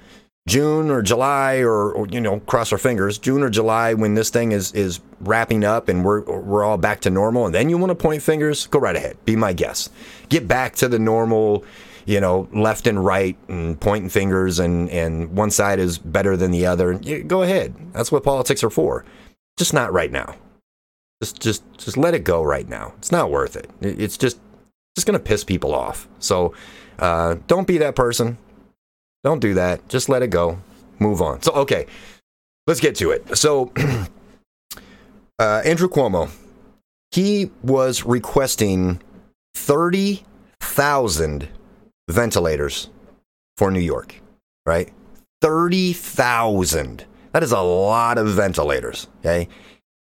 June 0.46 0.90
or 0.90 1.00
July 1.00 1.56
or, 1.60 1.92
or, 1.92 2.06
you 2.08 2.20
know 2.20 2.40
cross 2.40 2.70
our 2.70 2.78
fingers 2.78 3.16
June 3.18 3.42
or 3.42 3.48
July 3.48 3.94
when 3.94 4.14
this 4.14 4.28
thing 4.28 4.52
is 4.52 4.72
is 4.72 5.00
wrapping 5.20 5.64
up 5.64 5.88
and 5.88 6.04
we're 6.04 6.20
we're 6.20 6.62
all 6.62 6.76
back 6.76 7.00
to 7.00 7.10
normal. 7.10 7.46
And 7.46 7.54
then 7.54 7.70
you 7.70 7.78
want 7.78 7.90
to 7.90 7.94
point 7.94 8.22
fingers 8.22 8.66
go 8.66 8.78
right 8.78 8.94
ahead. 8.94 9.16
Be 9.24 9.36
my 9.36 9.52
guest. 9.54 9.90
Get 10.28 10.46
back 10.46 10.74
to 10.76 10.88
the 10.88 10.98
normal 10.98 11.64
you 12.04 12.20
know 12.20 12.46
left 12.52 12.86
and 12.86 13.02
right 13.02 13.38
and 13.48 13.80
pointing 13.80 14.10
fingers 14.10 14.58
and 14.58 14.90
and 14.90 15.34
one 15.34 15.50
side 15.50 15.78
is 15.78 15.96
better 15.96 16.36
than 16.36 16.50
the 16.50 16.66
other. 16.66 16.94
Go 16.94 17.42
ahead. 17.42 17.74
That's 17.94 18.12
what 18.12 18.22
politics 18.22 18.62
are 18.62 18.70
for. 18.70 19.06
Just 19.56 19.72
not 19.72 19.94
right 19.94 20.12
now. 20.12 20.36
Just 21.22 21.40
just 21.40 21.64
just 21.78 21.96
let 21.96 22.12
it 22.12 22.22
go 22.22 22.42
right 22.42 22.68
now. 22.68 22.92
It's 22.98 23.12
not 23.12 23.30
worth 23.30 23.56
it. 23.56 23.70
It's 23.80 24.18
just 24.18 24.38
just 24.94 25.06
to 25.06 25.18
piss 25.18 25.42
people 25.42 25.74
off. 25.74 26.06
So 26.18 26.52
uh, 26.98 27.36
don't 27.46 27.66
be 27.66 27.78
that 27.78 27.96
person 27.96 28.36
don't 29.24 29.40
do 29.40 29.54
that. 29.54 29.88
Just 29.88 30.08
let 30.08 30.22
it 30.22 30.28
go. 30.28 30.58
Move 31.00 31.20
on. 31.20 31.42
So, 31.42 31.52
okay, 31.52 31.86
let's 32.66 32.80
get 32.80 32.94
to 32.96 33.10
it. 33.10 33.36
So, 33.36 33.72
uh, 35.38 35.62
Andrew 35.64 35.88
Cuomo, 35.88 36.30
he 37.10 37.50
was 37.62 38.04
requesting 38.04 39.00
30,000 39.54 41.48
ventilators 42.08 42.90
for 43.56 43.70
New 43.70 43.80
York, 43.80 44.14
right? 44.66 44.92
30,000. 45.40 47.04
That 47.32 47.42
is 47.42 47.52
a 47.52 47.60
lot 47.60 48.18
of 48.18 48.28
ventilators, 48.28 49.08
okay? 49.20 49.48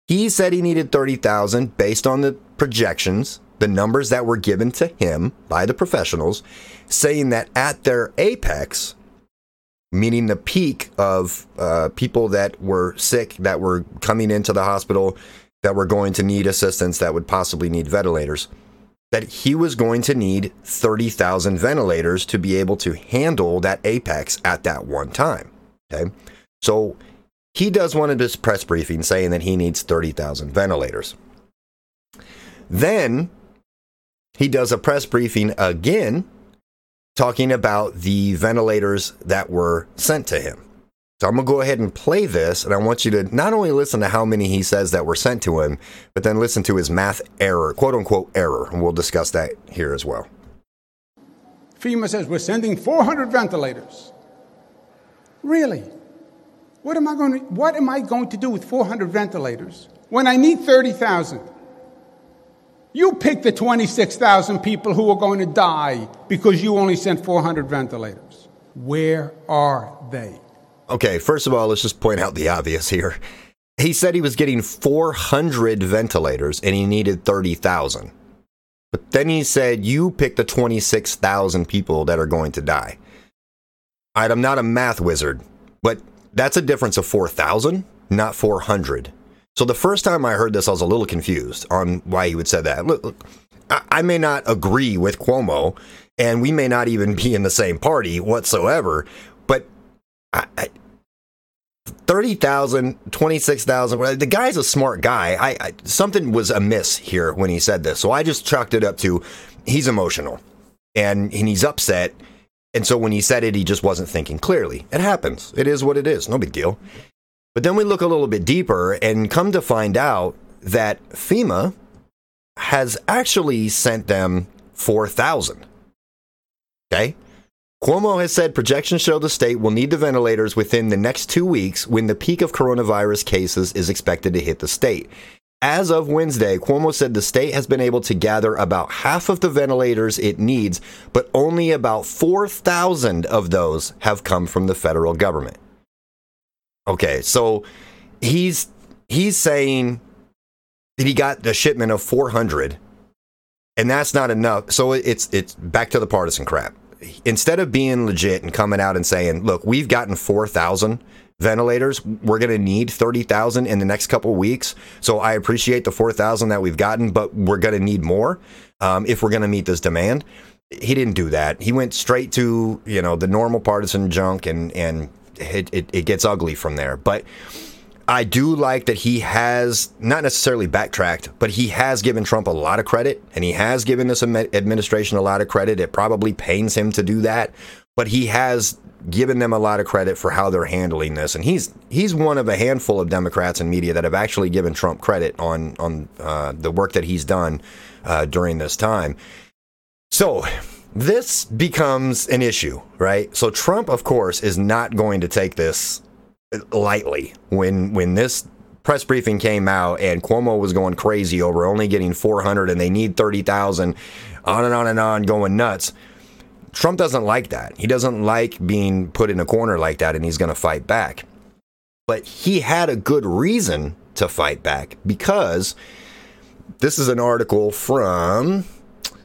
He 0.06 0.28
said 0.28 0.52
he 0.52 0.62
needed 0.62 0.92
30,000 0.92 1.76
based 1.76 2.06
on 2.06 2.20
the 2.20 2.32
projections 2.56 3.40
the 3.58 3.68
numbers 3.68 4.10
that 4.10 4.26
were 4.26 4.36
given 4.36 4.70
to 4.72 4.88
him 4.98 5.32
by 5.48 5.64
the 5.64 5.74
professionals, 5.74 6.42
saying 6.86 7.30
that 7.30 7.48
at 7.54 7.84
their 7.84 8.12
apex, 8.18 8.94
meaning 9.94 10.26
the 10.26 10.36
peak 10.36 10.90
of 10.98 11.46
uh, 11.58 11.88
people 11.94 12.28
that 12.28 12.60
were 12.60 12.96
sick, 12.96 13.36
that 13.38 13.60
were 13.60 13.84
coming 14.00 14.30
into 14.30 14.52
the 14.52 14.64
hospital, 14.64 15.16
that 15.62 15.74
were 15.74 15.86
going 15.86 16.12
to 16.14 16.22
need 16.22 16.46
assistance, 16.46 16.98
that 16.98 17.14
would 17.14 17.26
possibly 17.26 17.68
need 17.70 17.88
ventilators, 17.88 18.48
that 19.12 19.24
he 19.24 19.54
was 19.54 19.74
going 19.74 20.02
to 20.02 20.14
need 20.14 20.52
30,000 20.64 21.56
ventilators 21.58 22.26
to 22.26 22.38
be 22.38 22.56
able 22.56 22.76
to 22.76 22.94
handle 22.94 23.60
that 23.60 23.80
apex 23.84 24.40
at 24.44 24.64
that 24.64 24.86
one 24.86 25.10
time. 25.10 25.50
Okay. 25.92 26.10
So 26.60 26.96
he 27.54 27.70
does 27.70 27.94
one 27.94 28.10
of 28.10 28.18
his 28.18 28.36
press 28.36 28.64
briefings 28.64 29.04
saying 29.04 29.30
that 29.30 29.42
he 29.42 29.56
needs 29.56 29.82
30,000 29.82 30.50
ventilators. 30.50 31.14
Then 32.68 33.30
he 34.36 34.48
does 34.48 34.72
a 34.72 34.78
press 34.78 35.06
briefing 35.06 35.54
again 35.56 36.24
talking 37.14 37.52
about 37.52 37.94
the 37.94 38.34
ventilators 38.34 39.12
that 39.24 39.50
were 39.50 39.86
sent 39.96 40.26
to 40.28 40.40
him. 40.40 40.60
So 41.20 41.28
I'm 41.28 41.36
going 41.36 41.46
to 41.46 41.52
go 41.52 41.60
ahead 41.60 41.78
and 41.78 41.94
play 41.94 42.26
this, 42.26 42.64
and 42.64 42.74
I 42.74 42.76
want 42.76 43.04
you 43.04 43.10
to 43.12 43.34
not 43.34 43.52
only 43.52 43.70
listen 43.70 44.00
to 44.00 44.08
how 44.08 44.24
many 44.24 44.48
he 44.48 44.62
says 44.62 44.90
that 44.90 45.06
were 45.06 45.14
sent 45.14 45.42
to 45.44 45.60
him, 45.60 45.78
but 46.12 46.24
then 46.24 46.40
listen 46.40 46.62
to 46.64 46.76
his 46.76 46.90
math 46.90 47.22
error, 47.40 47.72
quote 47.72 47.94
unquote 47.94 48.30
error, 48.34 48.68
and 48.72 48.82
we'll 48.82 48.92
discuss 48.92 49.30
that 49.30 49.52
here 49.70 49.94
as 49.94 50.04
well. 50.04 50.26
FEMA 51.78 52.08
says 52.08 52.26
we're 52.26 52.38
sending 52.38 52.76
400 52.76 53.30
ventilators. 53.30 54.12
Really? 55.42 55.84
What 56.82 56.96
am 56.96 57.06
I 57.06 57.14
going 57.14 57.32
to, 57.32 57.38
what 57.46 57.76
am 57.76 57.88
I 57.88 58.00
going 58.00 58.28
to 58.30 58.36
do 58.36 58.50
with 58.50 58.64
400 58.64 59.08
ventilators 59.08 59.88
when 60.08 60.26
I 60.26 60.36
need 60.36 60.60
30,000? 60.60 61.40
You 62.96 63.12
pick 63.14 63.42
the 63.42 63.50
26,000 63.50 64.60
people 64.60 64.94
who 64.94 65.10
are 65.10 65.16
going 65.16 65.40
to 65.40 65.46
die 65.46 66.06
because 66.28 66.62
you 66.62 66.78
only 66.78 66.94
sent 66.94 67.24
400 67.24 67.68
ventilators. 67.68 68.48
Where 68.76 69.34
are 69.48 69.98
they? 70.12 70.40
Okay, 70.88 71.18
first 71.18 71.48
of 71.48 71.54
all, 71.54 71.66
let's 71.66 71.82
just 71.82 71.98
point 71.98 72.20
out 72.20 72.36
the 72.36 72.48
obvious 72.48 72.90
here. 72.90 73.16
He 73.78 73.92
said 73.92 74.14
he 74.14 74.20
was 74.20 74.36
getting 74.36 74.62
400 74.62 75.82
ventilators 75.82 76.60
and 76.60 76.72
he 76.72 76.86
needed 76.86 77.24
30,000. 77.24 78.12
But 78.92 79.10
then 79.10 79.28
he 79.28 79.42
said, 79.42 79.84
You 79.84 80.12
pick 80.12 80.36
the 80.36 80.44
26,000 80.44 81.66
people 81.66 82.04
that 82.04 82.20
are 82.20 82.26
going 82.26 82.52
to 82.52 82.62
die. 82.62 82.98
I'm 84.14 84.40
not 84.40 84.58
a 84.58 84.62
math 84.62 85.00
wizard, 85.00 85.40
but 85.82 85.98
that's 86.32 86.56
a 86.56 86.62
difference 86.62 86.96
of 86.96 87.06
4,000, 87.06 87.84
not 88.08 88.36
400. 88.36 89.12
So 89.56 89.64
the 89.64 89.74
first 89.74 90.04
time 90.04 90.24
I 90.24 90.32
heard 90.32 90.52
this, 90.52 90.66
I 90.66 90.72
was 90.72 90.80
a 90.80 90.86
little 90.86 91.06
confused 91.06 91.66
on 91.70 91.98
why 92.00 92.28
he 92.28 92.34
would 92.34 92.48
say 92.48 92.60
that. 92.62 92.86
Look, 92.86 93.04
look 93.04 93.24
I, 93.70 94.02
may 94.02 94.18
not 94.18 94.42
agree 94.46 94.96
with 94.96 95.18
Cuomo, 95.18 95.76
and 96.18 96.42
we 96.42 96.52
may 96.52 96.68
not 96.68 96.88
even 96.88 97.14
be 97.14 97.34
in 97.34 97.42
the 97.42 97.50
same 97.50 97.78
party 97.78 98.20
whatsoever, 98.20 99.06
but 99.46 99.66
I, 100.32 100.46
I 100.58 100.68
30,000, 102.06 102.98
26,000. 103.12 104.18
The 104.18 104.26
guy's 104.26 104.56
a 104.56 104.64
smart 104.64 105.00
guy. 105.00 105.36
I, 105.40 105.56
I, 105.60 105.72
something 105.84 106.32
was 106.32 106.50
amiss 106.50 106.96
here 106.96 107.32
when 107.32 107.50
he 107.50 107.58
said 107.58 107.82
this. 107.82 108.00
So 108.00 108.10
I 108.10 108.22
just 108.22 108.46
chalked 108.46 108.74
it 108.74 108.84
up 108.84 108.98
to 108.98 109.22
he's 109.66 109.88
emotional 109.88 110.40
and, 110.94 111.32
and 111.32 111.48
he's 111.48 111.64
upset. 111.64 112.14
And 112.74 112.86
so 112.86 112.98
when 112.98 113.12
he 113.12 113.20
said 113.20 113.44
it, 113.44 113.54
he 113.54 113.64
just 113.64 113.82
wasn't 113.82 114.08
thinking 114.08 114.38
clearly. 114.38 114.86
It 114.92 115.00
happens. 115.00 115.54
It 115.56 115.66
is 115.66 115.84
what 115.84 115.96
it 115.96 116.06
is. 116.06 116.28
No 116.28 116.38
big 116.38 116.52
deal. 116.52 116.78
But 117.54 117.62
then 117.62 117.76
we 117.76 117.84
look 117.84 118.00
a 118.00 118.06
little 118.06 118.26
bit 118.26 118.44
deeper 118.44 118.94
and 118.94 119.30
come 119.30 119.52
to 119.52 119.62
find 119.62 119.96
out 119.96 120.34
that 120.60 121.02
FEMA 121.10 121.72
has 122.56 122.98
actually 123.06 123.68
sent 123.68 124.08
them 124.08 124.48
4,000. 124.74 125.64
Okay? 126.92 127.14
Cuomo 127.82 128.20
has 128.20 128.32
said 128.32 128.54
projections 128.54 129.02
show 129.02 129.18
the 129.18 129.28
state 129.28 129.60
will 129.60 129.70
need 129.70 129.90
the 129.90 129.96
ventilators 129.96 130.56
within 130.56 130.88
the 130.88 130.96
next 130.96 131.28
two 131.28 131.44
weeks 131.44 131.86
when 131.86 132.06
the 132.06 132.14
peak 132.14 132.40
of 132.40 132.52
coronavirus 132.52 133.26
cases 133.26 133.72
is 133.74 133.90
expected 133.90 134.32
to 134.32 134.40
hit 134.40 134.60
the 134.60 134.68
state. 134.68 135.10
As 135.60 135.90
of 135.90 136.08
Wednesday, 136.08 136.58
Cuomo 136.58 136.92
said 136.92 137.14
the 137.14 137.22
state 137.22 137.54
has 137.54 137.66
been 137.66 137.80
able 137.80 138.00
to 138.02 138.14
gather 138.14 138.54
about 138.54 138.90
half 138.90 139.28
of 139.28 139.40
the 139.40 139.48
ventilators 139.48 140.18
it 140.18 140.38
needs, 140.38 140.80
but 141.12 141.30
only 141.34 141.70
about 141.70 142.04
4,000 142.04 143.26
of 143.26 143.50
those 143.50 143.92
have 144.00 144.24
come 144.24 144.46
from 144.46 144.66
the 144.66 144.74
federal 144.74 145.14
government. 145.14 145.56
Okay, 146.86 147.22
so 147.22 147.64
he's 148.20 148.68
he's 149.08 149.36
saying 149.36 150.00
that 150.98 151.06
he 151.06 151.14
got 151.14 151.42
the 151.42 151.54
shipment 151.54 151.92
of 151.92 152.02
400 152.02 152.78
and 153.76 153.90
that's 153.90 154.14
not 154.14 154.30
enough. 154.30 154.70
So 154.70 154.92
it's 154.92 155.28
it's 155.32 155.54
back 155.54 155.90
to 155.90 155.98
the 155.98 156.06
partisan 156.06 156.44
crap. 156.44 156.74
Instead 157.24 157.58
of 157.60 157.70
being 157.70 158.06
legit 158.06 158.42
and 158.42 158.52
coming 158.52 158.80
out 158.80 158.96
and 158.96 159.04
saying, 159.04 159.44
"Look, 159.44 159.64
we've 159.64 159.88
gotten 159.88 160.14
4,000 160.14 161.02
ventilators. 161.40 162.04
We're 162.04 162.38
going 162.38 162.50
to 162.50 162.58
need 162.58 162.90
30,000 162.90 163.66
in 163.66 163.80
the 163.80 163.84
next 163.84 164.06
couple 164.06 164.34
weeks. 164.36 164.76
So 165.00 165.18
I 165.18 165.32
appreciate 165.32 165.82
the 165.84 165.90
4,000 165.90 166.48
that 166.50 166.62
we've 166.62 166.76
gotten, 166.76 167.10
but 167.10 167.34
we're 167.34 167.58
going 167.58 167.74
to 167.74 167.80
need 167.80 168.04
more 168.04 168.38
um, 168.80 169.04
if 169.06 169.22
we're 169.22 169.30
going 169.30 169.42
to 169.42 169.48
meet 169.48 169.66
this 169.66 169.80
demand." 169.80 170.24
He 170.70 170.94
didn't 170.94 171.14
do 171.14 171.30
that. 171.30 171.60
He 171.62 171.72
went 171.72 171.94
straight 171.94 172.32
to, 172.32 172.80
you 172.84 173.02
know, 173.02 173.16
the 173.16 173.28
normal 173.28 173.60
partisan 173.60 174.10
junk 174.10 174.46
and 174.46 174.72
and 174.72 175.08
it, 175.40 175.72
it, 175.72 175.90
it 175.92 176.04
gets 176.06 176.24
ugly 176.24 176.54
from 176.54 176.76
there. 176.76 176.96
But 176.96 177.24
I 178.06 178.24
do 178.24 178.54
like 178.54 178.86
that 178.86 178.98
he 178.98 179.20
has 179.20 179.92
not 179.98 180.22
necessarily 180.22 180.66
backtracked, 180.66 181.30
but 181.38 181.50
he 181.50 181.68
has 181.68 182.02
given 182.02 182.24
Trump 182.24 182.46
a 182.46 182.50
lot 182.50 182.78
of 182.78 182.84
credit 182.84 183.22
and 183.34 183.42
he 183.42 183.52
has 183.52 183.84
given 183.84 184.08
this 184.08 184.22
administration 184.22 185.16
a 185.16 185.22
lot 185.22 185.40
of 185.40 185.48
credit. 185.48 185.80
It 185.80 185.92
probably 185.92 186.34
pains 186.34 186.76
him 186.76 186.92
to 186.92 187.02
do 187.02 187.22
that, 187.22 187.54
but 187.96 188.08
he 188.08 188.26
has 188.26 188.78
given 189.08 189.38
them 189.38 189.52
a 189.52 189.58
lot 189.58 189.80
of 189.80 189.86
credit 189.86 190.18
for 190.18 190.30
how 190.30 190.50
they're 190.50 190.64
handling 190.66 191.14
this. 191.14 191.34
And 191.34 191.44
he's 191.44 191.72
he's 191.88 192.14
one 192.14 192.36
of 192.36 192.48
a 192.48 192.56
handful 192.56 193.00
of 193.00 193.08
Democrats 193.08 193.60
and 193.60 193.70
media 193.70 193.94
that 193.94 194.04
have 194.04 194.14
actually 194.14 194.50
given 194.50 194.74
Trump 194.74 195.00
credit 195.00 195.34
on 195.38 195.74
on 195.78 196.08
uh, 196.18 196.52
the 196.56 196.70
work 196.70 196.92
that 196.92 197.04
he's 197.04 197.24
done 197.24 197.62
uh, 198.04 198.26
during 198.26 198.58
this 198.58 198.76
time. 198.76 199.16
So 200.10 200.44
this 200.94 201.44
becomes 201.44 202.28
an 202.28 202.42
issue, 202.42 202.80
right? 202.98 203.34
So 203.36 203.50
Trump, 203.50 203.88
of 203.88 204.04
course, 204.04 204.42
is 204.42 204.56
not 204.58 204.94
going 204.96 205.20
to 205.22 205.28
take 205.28 205.56
this 205.56 206.02
lightly. 206.70 207.34
When 207.48 207.92
when 207.92 208.14
this 208.14 208.46
press 208.84 209.02
briefing 209.02 209.38
came 209.38 209.66
out 209.66 210.00
and 210.00 210.22
Cuomo 210.22 210.58
was 210.58 210.72
going 210.72 210.94
crazy 210.94 211.42
over 211.42 211.64
only 211.64 211.88
getting 211.88 212.12
400 212.12 212.68
and 212.68 212.80
they 212.80 212.90
need 212.90 213.16
30,000, 213.16 213.96
on 214.44 214.64
and 214.64 214.74
on 214.74 214.86
and 214.86 215.00
on, 215.00 215.22
going 215.22 215.56
nuts. 215.56 215.92
Trump 216.72 216.98
doesn't 216.98 217.24
like 217.24 217.48
that. 217.48 217.76
He 217.78 217.86
doesn't 217.86 218.22
like 218.24 218.64
being 218.64 219.10
put 219.10 219.30
in 219.30 219.40
a 219.40 219.46
corner 219.46 219.78
like 219.78 219.98
that, 219.98 220.16
and 220.16 220.24
he's 220.24 220.38
going 220.38 220.48
to 220.48 220.54
fight 220.54 220.86
back. 220.86 221.24
But 222.06 222.26
he 222.26 222.60
had 222.60 222.90
a 222.90 222.96
good 222.96 223.24
reason 223.24 223.96
to 224.16 224.28
fight 224.28 224.62
back 224.62 224.96
because 225.06 225.74
this 226.80 226.98
is 226.98 227.08
an 227.08 227.18
article 227.18 227.70
from 227.70 228.64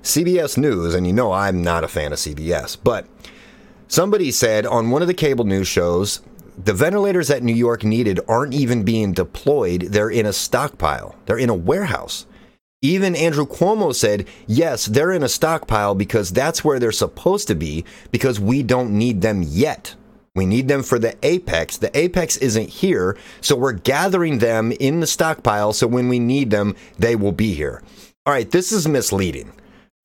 CBS 0.03 0.57
News, 0.57 0.95
and 0.95 1.05
you 1.05 1.11
know 1.11 1.31
I'm 1.31 1.61
not 1.61 1.83
a 1.83 1.87
fan 1.87 2.13
of 2.13 2.19
CBS, 2.19 2.77
but 2.81 3.05
somebody 3.87 4.31
said 4.31 4.65
on 4.65 4.91
one 4.91 5.01
of 5.01 5.09
the 5.09 5.13
cable 5.13 5.45
news 5.45 5.67
shows 5.67 6.21
the 6.61 6.73
ventilators 6.73 7.27
that 7.27 7.43
New 7.43 7.53
York 7.53 7.83
needed 7.83 8.19
aren't 8.27 8.53
even 8.53 8.83
being 8.83 9.13
deployed, 9.13 9.81
they're 9.81 10.09
in 10.09 10.25
a 10.25 10.33
stockpile, 10.33 11.15
they're 11.25 11.37
in 11.37 11.49
a 11.49 11.55
warehouse. 11.55 12.25
Even 12.81 13.13
Andrew 13.15 13.45
Cuomo 13.45 13.93
said, 13.93 14.25
yes, 14.47 14.85
they're 14.85 15.11
in 15.11 15.23
a 15.23 15.29
stockpile 15.29 15.95
because 15.95 16.31
that's 16.31 16.63
where 16.63 16.79
they're 16.79 16.93
supposed 16.93 17.47
to 17.49 17.55
be 17.55 17.83
because 18.11 18.39
we 18.39 18.63
don't 18.63 18.91
need 18.91 19.21
them 19.21 19.43
yet. 19.43 19.95
We 20.33 20.45
need 20.45 20.69
them 20.69 20.83
for 20.83 20.97
the 20.97 21.17
apex. 21.23 21.75
The 21.75 21.97
apex 21.97 22.37
isn't 22.37 22.69
here, 22.69 23.17
so 23.41 23.57
we're 23.57 23.73
gathering 23.73 24.39
them 24.39 24.71
in 24.79 25.01
the 25.01 25.07
stockpile 25.07 25.73
so 25.73 25.87
when 25.87 26.07
we 26.07 26.19
need 26.19 26.51
them, 26.51 26.75
they 26.97 27.17
will 27.17 27.33
be 27.33 27.53
here. 27.53 27.83
All 28.25 28.33
right, 28.33 28.49
this 28.49 28.71
is 28.71 28.87
misleading 28.87 29.51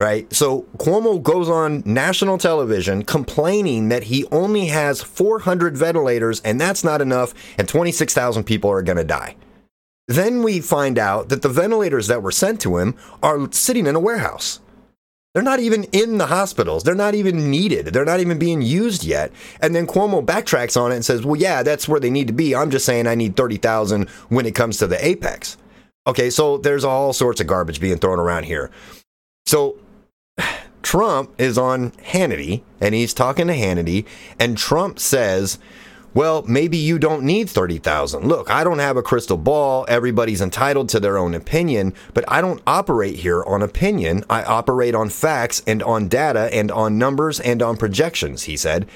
right? 0.05 0.31
So 0.31 0.67
Cuomo 0.77 1.21
goes 1.21 1.49
on 1.49 1.81
national 1.83 2.37
television 2.37 3.03
complaining 3.03 3.89
that 3.89 4.03
he 4.03 4.23
only 4.31 4.67
has 4.67 5.01
400 5.01 5.75
ventilators 5.75 6.41
and 6.41 6.61
that's 6.61 6.83
not 6.83 7.01
enough, 7.01 7.33
and 7.57 7.67
26,000 7.67 8.43
people 8.43 8.69
are 8.69 8.83
going 8.83 8.99
to 8.99 9.03
die. 9.03 9.35
Then 10.07 10.43
we 10.43 10.61
find 10.61 10.99
out 10.99 11.29
that 11.29 11.41
the 11.41 11.49
ventilators 11.49 12.05
that 12.05 12.21
were 12.21 12.31
sent 12.31 12.61
to 12.61 12.77
him 12.77 12.93
are 13.23 13.51
sitting 13.51 13.87
in 13.87 13.95
a 13.95 13.99
warehouse. 13.99 14.59
They're 15.33 15.41
not 15.41 15.59
even 15.59 15.85
in 15.85 16.19
the 16.19 16.27
hospitals. 16.27 16.83
They're 16.83 16.93
not 16.93 17.15
even 17.15 17.49
needed. 17.49 17.87
They're 17.87 18.05
not 18.05 18.19
even 18.19 18.37
being 18.37 18.61
used 18.61 19.03
yet. 19.03 19.31
And 19.59 19.73
then 19.73 19.87
Cuomo 19.87 20.23
backtracks 20.23 20.79
on 20.79 20.91
it 20.91 20.97
and 20.97 21.03
says, 21.03 21.25
well, 21.25 21.35
yeah, 21.35 21.63
that's 21.63 21.87
where 21.87 21.99
they 21.99 22.11
need 22.11 22.27
to 22.27 22.33
be. 22.33 22.55
I'm 22.55 22.69
just 22.69 22.85
saying 22.85 23.07
I 23.07 23.15
need 23.15 23.35
30,000 23.35 24.07
when 24.29 24.45
it 24.45 24.53
comes 24.53 24.77
to 24.77 24.85
the 24.85 25.03
apex. 25.03 25.57
Okay, 26.05 26.29
so 26.29 26.59
there's 26.59 26.83
all 26.83 27.11
sorts 27.11 27.41
of 27.41 27.47
garbage 27.47 27.81
being 27.81 27.97
thrown 27.97 28.19
around 28.19 28.43
here. 28.43 28.69
So 29.47 29.79
Trump 30.81 31.31
is 31.39 31.57
on 31.57 31.91
Hannity 31.91 32.61
and 32.79 32.93
he's 32.93 33.13
talking 33.13 33.47
to 33.47 33.53
Hannity, 33.53 34.05
and 34.39 34.57
Trump 34.57 34.99
says, 34.99 35.57
well, 36.13 36.43
maybe 36.43 36.77
you 36.77 36.97
don't 36.97 37.23
need 37.23 37.49
30,000. 37.49 38.25
Look, 38.25 38.49
I 38.49 38.63
don't 38.63 38.79
have 38.79 38.95
a 38.95 39.01
crystal 39.01 39.35
ball. 39.35 39.85
Everybody's 39.89 40.41
entitled 40.41 40.87
to 40.89 40.99
their 40.99 41.17
own 41.17 41.33
opinion, 41.33 41.93
but 42.13 42.23
I 42.29 42.39
don't 42.39 42.61
operate 42.65 43.17
here 43.17 43.43
on 43.43 43.61
opinion. 43.61 44.23
I 44.29 44.43
operate 44.43 44.95
on 44.95 45.09
facts 45.09 45.61
and 45.67 45.83
on 45.83 46.07
data 46.07 46.49
and 46.53 46.71
on 46.71 46.97
numbers 46.97 47.41
and 47.41 47.61
on 47.61 47.75
projections, 47.75 48.43
he 48.43 48.55
said. 48.55 48.87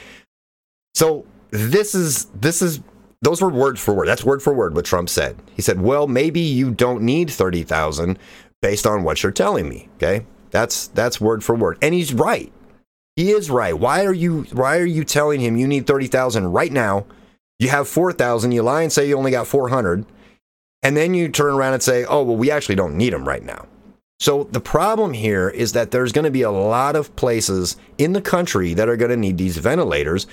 So 0.94 1.26
this 1.50 1.94
is 1.94 2.26
this 2.28 2.62
is 2.62 2.80
those 3.22 3.42
were 3.42 3.50
word 3.50 3.78
for 3.78 3.94
word. 3.94 4.08
That's 4.08 4.24
word 4.24 4.42
for 4.42 4.54
word 4.54 4.76
what 4.76 4.86
Trump 4.86 5.10
said. 5.10 5.36
He 5.54 5.62
said, 5.62 5.82
"Well, 5.82 6.08
maybe 6.08 6.40
you 6.40 6.72
don't 6.72 7.02
need 7.02 7.30
30,000 7.30 8.18
based 8.62 8.88
on 8.88 9.04
what 9.04 9.24
you're 9.24 9.32
telling 9.34 9.68
me." 9.68 9.90
Okay? 9.96 10.26
That's 10.52 10.88
that's 10.88 11.22
word 11.22 11.44
for 11.44 11.56
word. 11.56 11.78
And 11.82 11.94
he's 11.94 12.14
right. 12.14 12.52
He 13.16 13.32
is 13.32 13.50
right. 13.50 13.78
Why 13.78 14.06
are 14.06 14.14
you 14.14 14.44
why 14.54 14.78
are 14.78 14.86
you 14.86 15.04
telling 15.04 15.42
him 15.42 15.58
you 15.58 15.68
need 15.68 15.86
30,000 15.86 16.52
right 16.52 16.72
now? 16.72 17.06
You 17.60 17.70
have 17.70 17.90
4,000, 17.90 18.54
you 18.54 18.62
lie 18.62 18.84
and 18.84 18.92
say 18.92 19.08
you 19.08 19.18
only 19.18 19.32
got 19.32 19.46
400, 19.46 20.06
and 20.82 20.96
then 20.96 21.14
you 21.14 21.28
turn 21.28 21.54
around 21.54 21.74
and 21.74 21.84
say, 21.84 22.06
"Oh, 22.06 22.24
well 22.24 22.38
we 22.38 22.50
actually 22.50 22.76
don't 22.76 22.96
need 22.96 23.12
them 23.12 23.28
right 23.28 23.44
now." 23.44 23.68
So 24.20 24.46
the 24.46 24.62
problem 24.62 25.14
here 25.14 25.50
is 25.50 25.74
that 25.74 25.92
there's 25.92 26.12
going 26.12 26.26
to 26.26 26.32
be 26.32 26.42
a 26.42 26.52
lot 26.52 26.96
of 26.96 27.16
places 27.16 27.78
in 27.98 28.14
the 28.14 28.22
country 28.22 28.74
that 28.74 28.90
are 28.90 28.98
going 28.98 29.12
to 29.12 29.18
need 29.18 29.38
these 29.38 29.58
ventilators. 29.58 30.28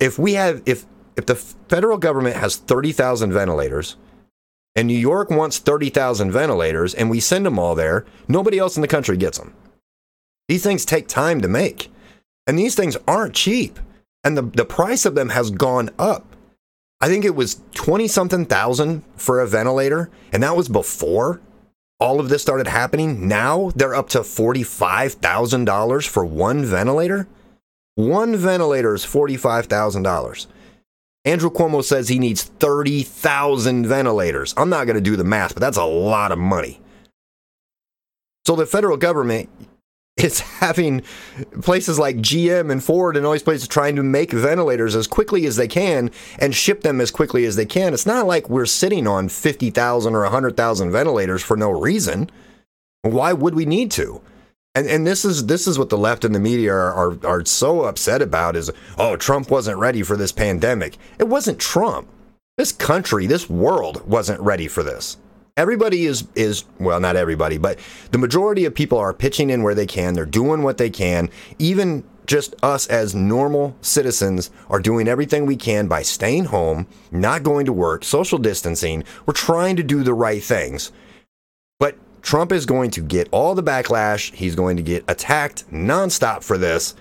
If 0.00 0.18
we 0.18 0.34
have 0.34 0.62
if 0.66 0.86
if 1.16 1.26
the 1.26 1.36
federal 1.36 1.98
government 1.98 2.36
has 2.36 2.56
30,000 2.56 3.32
ventilators 3.32 3.96
and 4.76 4.88
New 4.88 4.98
York 4.98 5.30
wants 5.30 5.58
30,000 5.58 6.30
ventilators 6.30 6.94
and 6.94 7.10
we 7.10 7.20
send 7.20 7.46
them 7.46 7.58
all 7.58 7.74
there, 7.74 8.04
nobody 8.28 8.58
else 8.58 8.76
in 8.76 8.82
the 8.82 8.88
country 8.88 9.16
gets 9.16 9.38
them. 9.38 9.54
These 10.48 10.62
things 10.62 10.84
take 10.84 11.08
time 11.08 11.40
to 11.40 11.48
make. 11.48 11.90
And 12.46 12.58
these 12.58 12.74
things 12.74 12.96
aren't 13.08 13.34
cheap. 13.34 13.78
And 14.22 14.36
the, 14.36 14.42
the 14.42 14.64
price 14.64 15.04
of 15.06 15.14
them 15.14 15.30
has 15.30 15.50
gone 15.50 15.90
up. 15.98 16.36
I 17.00 17.08
think 17.08 17.24
it 17.24 17.34
was 17.34 17.60
20 17.74 18.08
something 18.08 18.46
thousand 18.46 19.02
for 19.16 19.40
a 19.40 19.46
ventilator. 19.46 20.10
And 20.32 20.42
that 20.42 20.56
was 20.56 20.68
before 20.68 21.40
all 22.00 22.20
of 22.20 22.28
this 22.28 22.42
started 22.42 22.66
happening. 22.66 23.28
Now 23.28 23.70
they're 23.74 23.94
up 23.94 24.08
to 24.10 24.20
$45,000 24.20 26.08
for 26.08 26.24
one 26.24 26.64
ventilator. 26.64 27.28
One 27.94 28.36
ventilator 28.36 28.94
is 28.94 29.04
$45,000. 29.04 30.46
Andrew 31.24 31.50
Cuomo 31.50 31.82
says 31.82 32.08
he 32.08 32.18
needs 32.18 32.42
30,000 32.42 33.86
ventilators. 33.86 34.52
I'm 34.56 34.68
not 34.68 34.86
going 34.86 34.96
to 34.96 35.00
do 35.00 35.16
the 35.16 35.24
math, 35.24 35.54
but 35.54 35.60
that's 35.60 35.78
a 35.78 35.84
lot 35.84 36.32
of 36.32 36.38
money. 36.38 36.80
So 38.46 38.56
the 38.56 38.66
federal 38.66 38.98
government 38.98 39.48
is 40.18 40.40
having 40.60 41.02
places 41.62 41.98
like 41.98 42.16
GM 42.18 42.70
and 42.70 42.84
Ford 42.84 43.16
and 43.16 43.24
all 43.24 43.32
these 43.32 43.42
places 43.42 43.66
trying 43.68 43.96
to 43.96 44.02
make 44.02 44.32
ventilators 44.32 44.94
as 44.94 45.06
quickly 45.06 45.46
as 45.46 45.56
they 45.56 45.68
can 45.68 46.10
and 46.38 46.54
ship 46.54 46.82
them 46.82 47.00
as 47.00 47.10
quickly 47.10 47.46
as 47.46 47.56
they 47.56 47.66
can. 47.66 47.94
It's 47.94 48.06
not 48.06 48.26
like 48.26 48.50
we're 48.50 48.66
sitting 48.66 49.06
on 49.06 49.30
50,000 49.30 50.14
or 50.14 50.22
100,000 50.22 50.90
ventilators 50.90 51.42
for 51.42 51.56
no 51.56 51.70
reason. 51.70 52.30
Why 53.02 53.32
would 53.32 53.54
we 53.54 53.64
need 53.64 53.90
to? 53.92 54.20
And 54.76 54.88
and 54.88 55.06
this 55.06 55.24
is 55.24 55.46
this 55.46 55.68
is 55.68 55.78
what 55.78 55.88
the 55.88 55.98
left 55.98 56.24
and 56.24 56.34
the 56.34 56.40
media 56.40 56.72
are, 56.72 56.92
are 56.92 57.18
are 57.24 57.44
so 57.44 57.84
upset 57.84 58.20
about 58.20 58.56
is 58.56 58.72
oh 58.98 59.16
Trump 59.16 59.50
wasn't 59.50 59.78
ready 59.78 60.02
for 60.02 60.16
this 60.16 60.32
pandemic. 60.32 60.96
It 61.18 61.28
wasn't 61.28 61.60
Trump. 61.60 62.08
This 62.56 62.72
country, 62.72 63.26
this 63.26 63.48
world 63.48 64.06
wasn't 64.06 64.40
ready 64.40 64.66
for 64.66 64.82
this. 64.82 65.16
Everybody 65.56 66.06
is 66.06 66.26
is 66.34 66.64
well, 66.80 66.98
not 66.98 67.14
everybody, 67.14 67.56
but 67.56 67.78
the 68.10 68.18
majority 68.18 68.64
of 68.64 68.74
people 68.74 68.98
are 68.98 69.14
pitching 69.14 69.50
in 69.50 69.62
where 69.62 69.76
they 69.76 69.86
can. 69.86 70.14
They're 70.14 70.26
doing 70.26 70.64
what 70.64 70.78
they 70.78 70.90
can. 70.90 71.30
Even 71.60 72.02
just 72.26 72.54
us 72.62 72.86
as 72.88 73.14
normal 73.14 73.76
citizens 73.80 74.50
are 74.68 74.80
doing 74.80 75.06
everything 75.06 75.46
we 75.46 75.56
can 75.56 75.86
by 75.86 76.02
staying 76.02 76.46
home, 76.46 76.86
not 77.12 77.42
going 77.42 77.66
to 77.66 77.72
work, 77.72 78.02
social 78.02 78.38
distancing. 78.38 79.04
We're 79.26 79.34
trying 79.34 79.76
to 79.76 79.82
do 79.82 80.02
the 80.02 80.14
right 80.14 80.42
things. 80.42 80.90
Trump 82.24 82.52
is 82.52 82.64
going 82.64 82.90
to 82.92 83.02
get 83.02 83.28
all 83.32 83.54
the 83.54 83.62
backlash. 83.62 84.32
He's 84.32 84.56
going 84.56 84.78
to 84.78 84.82
get 84.82 85.04
attacked 85.08 85.70
nonstop 85.70 86.42
for 86.42 86.56
this 86.56 86.94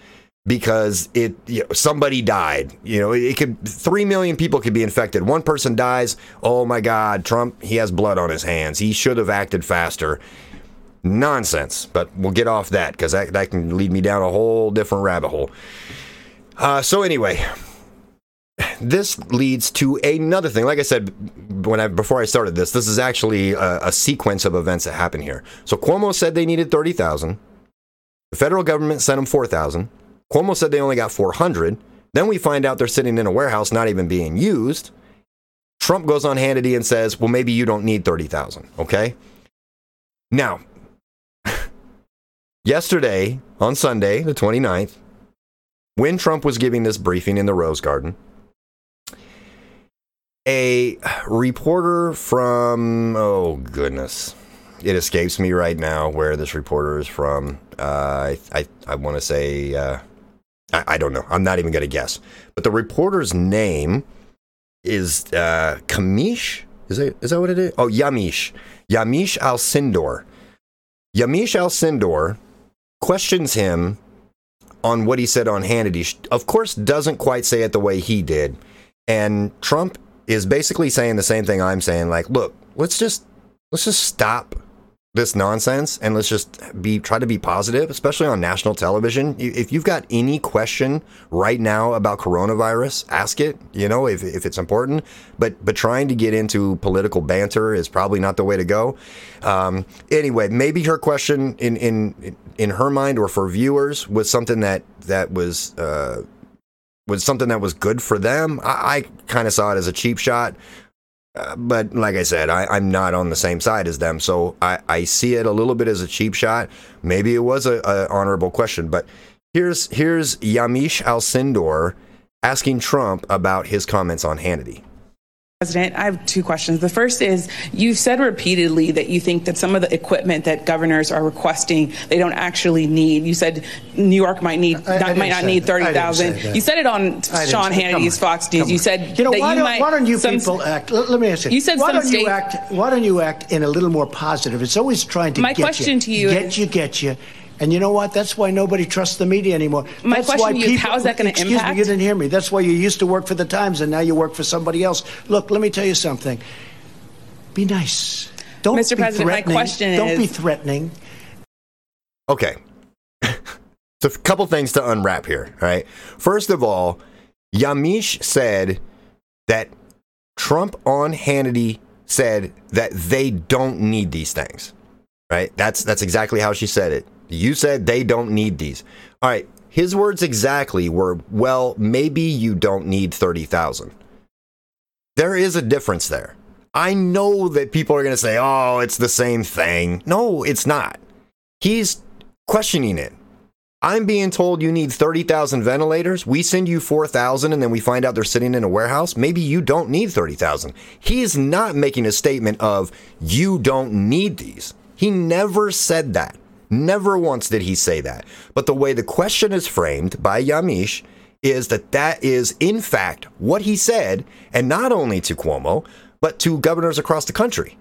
because 0.45 1.07
it 1.13 1.33
you 1.47 1.61
know, 1.61 1.67
somebody 1.71 2.21
died. 2.21 2.75
You 2.83 2.99
know, 2.99 3.13
it 3.13 3.37
could 3.37 3.57
three 3.65 4.03
million 4.03 4.35
people 4.35 4.59
could 4.59 4.73
be 4.73 4.83
infected. 4.83 5.23
One 5.23 5.41
person 5.41 5.75
dies. 5.75 6.17
Oh 6.43 6.65
my 6.65 6.81
God, 6.81 7.23
Trump! 7.23 7.63
He 7.63 7.77
has 7.77 7.89
blood 7.89 8.17
on 8.17 8.29
his 8.29 8.43
hands. 8.43 8.79
He 8.79 8.91
should 8.91 9.15
have 9.17 9.29
acted 9.29 9.63
faster. 9.63 10.19
Nonsense. 11.03 11.85
But 11.85 12.13
we'll 12.17 12.31
get 12.31 12.47
off 12.47 12.69
that 12.71 12.91
because 12.91 13.13
that 13.13 13.31
that 13.31 13.49
can 13.49 13.77
lead 13.77 13.93
me 13.93 14.01
down 14.01 14.21
a 14.21 14.29
whole 14.29 14.71
different 14.71 15.05
rabbit 15.05 15.29
hole. 15.29 15.51
Uh, 16.57 16.81
so 16.81 17.01
anyway, 17.01 17.43
this 18.81 19.17
leads 19.29 19.71
to 19.71 19.97
another 20.03 20.49
thing. 20.49 20.65
Like 20.65 20.79
I 20.79 20.83
said 20.83 21.13
when 21.65 21.79
I 21.79 21.87
before 21.87 22.21
I 22.21 22.25
started 22.25 22.55
this, 22.55 22.71
this 22.71 22.87
is 22.87 22.99
actually 22.99 23.53
a, 23.53 23.79
a 23.79 23.91
sequence 23.91 24.45
of 24.45 24.55
events 24.55 24.85
that 24.85 24.93
happen 24.93 25.21
here. 25.21 25.43
So 25.65 25.77
Cuomo 25.77 26.13
said 26.13 26.35
they 26.35 26.45
needed 26.45 26.69
thirty 26.71 26.93
thousand. 26.93 27.39
The 28.31 28.37
federal 28.37 28.63
government 28.63 29.01
sent 29.01 29.17
them 29.17 29.25
four 29.25 29.47
thousand. 29.47 29.89
Cuomo 30.31 30.55
said 30.55 30.71
they 30.71 30.81
only 30.81 30.95
got 30.95 31.11
four 31.11 31.33
hundred. 31.33 31.77
Then 32.13 32.27
we 32.27 32.37
find 32.37 32.65
out 32.65 32.77
they're 32.77 32.87
sitting 32.87 33.17
in 33.17 33.25
a 33.25 33.31
warehouse 33.31 33.71
not 33.71 33.87
even 33.87 34.07
being 34.07 34.37
used. 34.37 34.91
Trump 35.79 36.05
goes 36.05 36.23
on 36.23 36.37
Hannity 36.37 36.75
and 36.75 36.85
says, 36.85 37.19
"Well, 37.19 37.29
maybe 37.29 37.51
you 37.51 37.65
don't 37.65 37.83
need 37.83 38.05
thirty 38.05 38.27
thousand. 38.27 38.69
Okay." 38.77 39.15
Now, 40.31 40.61
yesterday 42.65 43.39
on 43.59 43.75
Sunday, 43.75 44.23
the 44.23 44.33
29th, 44.33 44.95
when 45.93 46.17
Trump 46.17 46.43
was 46.43 46.57
giving 46.57 46.81
this 46.81 46.97
briefing 46.97 47.37
in 47.37 47.45
the 47.45 47.53
Rose 47.53 47.81
Garden, 47.81 48.15
a 50.47 50.97
reporter 51.27 52.13
from 52.13 53.15
oh 53.15 53.57
goodness. 53.57 54.35
It 54.83 54.95
escapes 54.95 55.39
me 55.39 55.53
right 55.53 55.77
now 55.77 56.09
where 56.09 56.35
this 56.35 56.53
reporter 56.53 56.99
is 56.99 57.07
from. 57.07 57.59
Uh, 57.79 58.35
i 58.35 58.39
i, 58.51 58.67
I 58.87 58.95
want 58.95 59.15
to 59.15 59.21
say 59.21 59.73
uh, 59.73 59.99
I, 60.73 60.83
I, 60.87 60.97
don't 60.97 61.13
know. 61.13 61.25
I'm 61.29 61.43
not 61.43 61.59
even 61.59 61.71
to 61.71 61.87
guess. 61.87 62.19
But 62.55 62.63
the 62.63 62.71
reporter's 62.71 63.33
name 63.33 64.03
is 64.83 65.25
uh, 65.33 65.79
kamish? 65.87 66.63
Is 66.89 66.97
that, 66.97 67.15
is 67.23 67.29
that 67.31 67.39
what 67.39 67.49
it 67.49 67.57
is? 67.57 67.73
Oh 67.77 67.87
Yamiche. 67.87 68.51
Yamiche 68.91 69.37
Alcindor 69.39 70.25
Yamiche 71.15 71.59
Alcindor 71.59 72.37
questions 72.99 73.53
him 73.53 73.97
on 74.83 75.05
what 75.05 75.19
he 75.19 75.25
said 75.25 75.47
on 75.47 75.63
hannity 75.63 76.27
of 76.29 76.45
course 76.45 76.75
doesn't 76.75 77.17
quite 77.17 77.45
say 77.45 77.63
it 77.63 77.71
the 77.71 77.79
way 77.79 77.99
he 77.99 78.21
did. 78.21 78.57
And 79.07 79.59
trump 79.61 79.97
is 80.27 80.45
basically 80.45 80.89
saying 80.89 81.15
the 81.15 81.23
same 81.23 81.45
thing 81.45 81.61
I'm 81.61 81.81
saying. 81.81 82.09
Like, 82.09 82.29
look, 82.29 82.53
let's 82.75 82.97
just 82.97 83.25
let's 83.71 83.85
just 83.85 84.03
stop 84.03 84.55
this 85.15 85.35
nonsense 85.35 85.99
and 85.99 86.15
let's 86.15 86.27
just 86.27 86.59
be 86.81 86.97
try 86.99 87.19
to 87.19 87.27
be 87.27 87.37
positive, 87.37 87.91
especially 87.91 88.25
on 88.25 88.41
national 88.41 88.73
television. 88.73 89.35
If 89.37 89.71
you've 89.71 89.83
got 89.83 90.05
any 90.09 90.39
question 90.39 91.03
right 91.29 91.59
now 91.59 91.93
about 91.93 92.17
coronavirus, 92.17 93.05
ask 93.09 93.39
it. 93.39 93.59
You 93.73 93.87
know, 93.87 94.07
if 94.07 94.23
if 94.23 94.45
it's 94.45 94.57
important. 94.57 95.05
But 95.37 95.63
but 95.63 95.75
trying 95.75 96.07
to 96.07 96.15
get 96.15 96.33
into 96.33 96.77
political 96.77 97.21
banter 97.21 97.75
is 97.75 97.87
probably 97.87 98.19
not 98.19 98.37
the 98.37 98.43
way 98.43 98.57
to 98.57 98.65
go. 98.65 98.97
Um, 99.43 99.85
anyway, 100.09 100.47
maybe 100.47 100.83
her 100.83 100.97
question 100.97 101.55
in 101.59 101.77
in 101.77 102.35
in 102.57 102.71
her 102.71 102.89
mind 102.89 103.19
or 103.19 103.27
for 103.27 103.47
viewers 103.47 104.07
was 104.07 104.29
something 104.29 104.61
that 104.61 104.81
that 105.01 105.31
was. 105.31 105.77
Uh, 105.77 106.23
was 107.07 107.23
something 107.23 107.49
that 107.49 107.61
was 107.61 107.73
good 107.73 108.01
for 108.01 108.17
them. 108.17 108.59
I, 108.63 108.69
I 108.69 109.01
kind 109.27 109.47
of 109.47 109.53
saw 109.53 109.73
it 109.73 109.77
as 109.77 109.87
a 109.87 109.93
cheap 109.93 110.17
shot. 110.17 110.55
Uh, 111.35 111.55
but 111.55 111.95
like 111.95 112.15
I 112.15 112.23
said, 112.23 112.49
I, 112.49 112.77
am 112.77 112.91
not 112.91 113.15
on 113.15 113.31
the 113.31 113.35
same 113.35 113.59
side 113.59 113.87
as 113.87 113.97
them, 113.97 114.19
so 114.19 114.55
I, 114.61 114.79
I, 114.87 115.03
see 115.03 115.33
it 115.33 115.47
a 115.47 115.51
little 115.51 115.73
bit 115.73 115.87
as 115.87 115.99
a 115.99 116.07
cheap 116.07 116.35
shot. 116.35 116.69
Maybe 117.01 117.33
it 117.33 117.39
was 117.39 117.65
a, 117.65 117.81
a 117.85 118.07
honorable 118.09 118.51
question, 118.51 118.87
but 118.89 119.07
here's 119.51 119.87
here's 119.87 120.35
Yamiche 120.37 121.01
Alcindor 121.01 121.95
asking 122.43 122.79
Trump 122.81 123.25
about 123.31 123.65
his 123.65 123.83
comments 123.83 124.23
on 124.23 124.37
Hannity. 124.37 124.83
President, 125.63 125.95
I 125.95 126.03
have 126.03 126.25
two 126.25 126.43
questions. 126.43 126.81
The 126.81 126.89
first 126.89 127.21
is 127.21 127.47
you've 127.71 127.97
said 127.97 128.19
repeatedly 128.19 128.91
that 128.91 129.07
you 129.07 129.21
think 129.21 129.45
that 129.45 129.55
some 129.55 129.75
of 129.75 129.81
the 129.81 129.93
equipment 129.93 130.43
that 130.43 130.65
governors 130.65 131.09
are 131.09 131.23
requesting 131.23 131.93
they 132.09 132.17
don't 132.17 132.33
actually 132.33 132.85
need. 132.85 133.23
You 133.23 133.33
said 133.33 133.63
New 133.95 134.15
York 134.15 134.41
might 134.41 134.59
need 134.59 134.85
I, 134.85 135.11
I 135.11 135.13
might 135.13 135.29
not 135.29 135.45
need 135.45 135.65
thirty 135.65 135.93
thousand. 135.93 136.53
You 136.53 136.59
said 136.59 136.79
it 136.79 136.85
on 136.85 137.21
Sean 137.21 137.71
Hannity's 137.71 138.17
Fox 138.17 138.51
News. 138.51 138.69
You 138.69 138.77
said 138.77 139.17
you 139.17 139.23
know 139.23 139.31
why, 139.31 139.37
you 139.37 139.55
don't, 139.55 139.63
might, 139.63 139.79
why 139.79 139.91
don't 139.91 140.05
you 140.05 140.17
some, 140.17 140.37
people 140.37 140.61
act? 140.61 140.91
Let, 140.91 141.09
let, 141.09 141.21
me 141.21 141.29
ask 141.29 141.45
you. 141.45 141.51
You 141.51 141.61
said 141.61 141.79
why 141.79 141.93
don't 141.93 142.03
state, 142.03 142.21
you 142.21 142.27
act? 142.27 142.71
Why 142.73 142.89
don't 142.89 143.05
you 143.05 143.21
act 143.21 143.53
in 143.53 143.63
a 143.63 143.69
little 143.69 143.89
more 143.89 144.05
positive? 144.05 144.61
It's 144.61 144.75
always 144.75 145.05
trying 145.05 145.33
to 145.35 145.41
my 145.41 145.53
get 145.53 145.63
question 145.63 145.95
you, 145.95 146.01
to 146.01 146.11
you 146.11 146.29
get 146.29 146.45
is, 146.45 146.57
you, 146.57 146.65
get 146.65 147.01
you. 147.01 147.15
And 147.59 147.71
you 147.71 147.79
know 147.79 147.91
what? 147.91 148.13
That's 148.13 148.37
why 148.37 148.51
nobody 148.51 148.85
trusts 148.85 149.17
the 149.17 149.25
media 149.25 149.55
anymore. 149.55 149.85
My 150.03 150.17
That's 150.17 150.27
question 150.27 150.41
why 150.41 150.51
to 150.53 150.57
you 150.57 150.65
people, 150.65 150.89
how 150.89 150.95
is 150.97 151.03
that 151.03 151.17
going 151.17 151.25
to 151.25 151.29
Excuse 151.29 151.61
me, 151.61 151.69
you 151.69 151.83
didn't 151.83 151.99
hear 151.99 152.15
me. 152.15 152.27
That's 152.27 152.51
why 152.51 152.61
you 152.61 152.71
used 152.71 152.99
to 152.99 153.05
work 153.07 153.27
for 153.27 153.35
the 153.35 153.45
Times 153.45 153.79
and 153.81 153.91
now 153.91 153.99
you 153.99 154.15
work 154.15 154.33
for 154.33 154.43
somebody 154.43 154.83
else. 154.83 155.03
Look, 155.29 155.51
let 155.51 155.61
me 155.61 155.69
tell 155.69 155.85
you 155.85 155.95
something. 155.95 156.39
Be 157.53 157.65
nice. 157.65 158.31
Don't 158.63 158.77
Mr. 158.77 158.91
be 158.91 159.03
President, 159.03 159.27
my 159.27 159.33
threatening. 159.33 159.55
question 159.55 159.97
Don't 159.97 160.09
is- 160.09 160.17
be 160.19 160.27
threatening. 160.27 160.91
Okay. 162.29 162.55
so 163.23 163.29
a 164.03 164.09
couple 164.09 164.45
things 164.47 164.71
to 164.73 164.89
unwrap 164.89 165.25
here, 165.25 165.55
all 165.61 165.67
right? 165.67 165.87
First 166.17 166.49
of 166.49 166.63
all, 166.63 166.99
Yamiche 167.55 168.23
said 168.23 168.79
that 169.47 169.69
Trump 170.37 170.75
on 170.87 171.13
Hannity 171.13 171.79
said 172.05 172.51
that 172.69 172.91
they 172.91 173.29
don't 173.29 173.79
need 173.79 174.11
these 174.11 174.33
things. 174.33 174.73
Right? 175.29 175.51
That's 175.57 175.83
that's 175.83 176.01
exactly 176.01 176.39
how 176.39 176.53
she 176.53 176.67
said 176.67 176.91
it. 176.91 177.07
You 177.29 177.53
said 177.53 177.85
they 177.85 178.03
don't 178.03 178.31
need 178.31 178.57
these. 178.57 178.83
All 179.21 179.29
right. 179.29 179.47
His 179.69 179.95
words 179.95 180.21
exactly 180.21 180.87
were, 180.87 181.19
well, 181.31 181.73
maybe 181.79 182.21
you 182.21 182.53
don't 182.53 182.85
need 182.85 183.11
30,000. 183.13 183.91
There 185.15 185.35
is 185.35 185.55
a 185.55 185.63
difference 185.63 186.07
there. 186.07 186.35
I 186.75 186.93
know 186.93 187.47
that 187.49 187.71
people 187.71 187.95
are 187.95 188.03
going 188.03 188.13
to 188.13 188.17
say, 188.17 188.37
oh, 188.39 188.79
it's 188.79 188.97
the 188.97 189.09
same 189.09 189.43
thing. 189.43 190.03
No, 190.05 190.43
it's 190.43 190.67
not. 190.67 190.99
He's 191.59 192.01
questioning 192.47 192.97
it. 192.97 193.13
I'm 193.81 194.05
being 194.05 194.31
told 194.31 194.61
you 194.61 194.71
need 194.71 194.93
30,000 194.93 195.61
ventilators. 195.61 196.25
We 196.25 196.41
send 196.41 196.69
you 196.69 196.79
4,000 196.79 197.51
and 197.51 197.61
then 197.61 197.69
we 197.69 197.79
find 197.79 198.05
out 198.05 198.15
they're 198.15 198.23
sitting 198.23 198.55
in 198.55 198.63
a 198.63 198.69
warehouse. 198.69 199.17
Maybe 199.17 199.41
you 199.41 199.61
don't 199.61 199.89
need 199.89 200.11
30,000. 200.11 200.73
He 200.99 201.21
is 201.21 201.37
not 201.37 201.75
making 201.75 202.05
a 202.05 202.11
statement 202.11 202.61
of 202.61 202.91
you 203.19 203.59
don't 203.59 203.91
need 203.91 204.37
these. 204.37 204.73
He 204.95 205.11
never 205.11 205.69
said 205.69 206.13
that. 206.13 206.37
Never 206.73 207.17
once 207.17 207.49
did 207.49 207.61
he 207.61 207.75
say 207.75 208.01
that. 208.01 208.25
But 208.53 208.65
the 208.65 208.73
way 208.73 208.93
the 208.93 209.03
question 209.03 209.51
is 209.51 209.67
framed 209.67 210.21
by 210.21 210.43
Yamiche 210.43 211.03
is 211.41 211.67
that 211.67 211.91
that 211.91 212.23
is, 212.23 212.55
in 212.59 212.81
fact, 212.81 213.25
what 213.37 213.61
he 213.63 213.75
said, 213.75 214.23
and 214.53 214.67
not 214.67 214.91
only 214.91 215.19
to 215.21 215.35
Cuomo, 215.35 215.85
but 216.21 216.39
to 216.39 216.57
governors 216.59 216.97
across 216.97 217.25
the 217.25 217.33
country. 217.33 217.77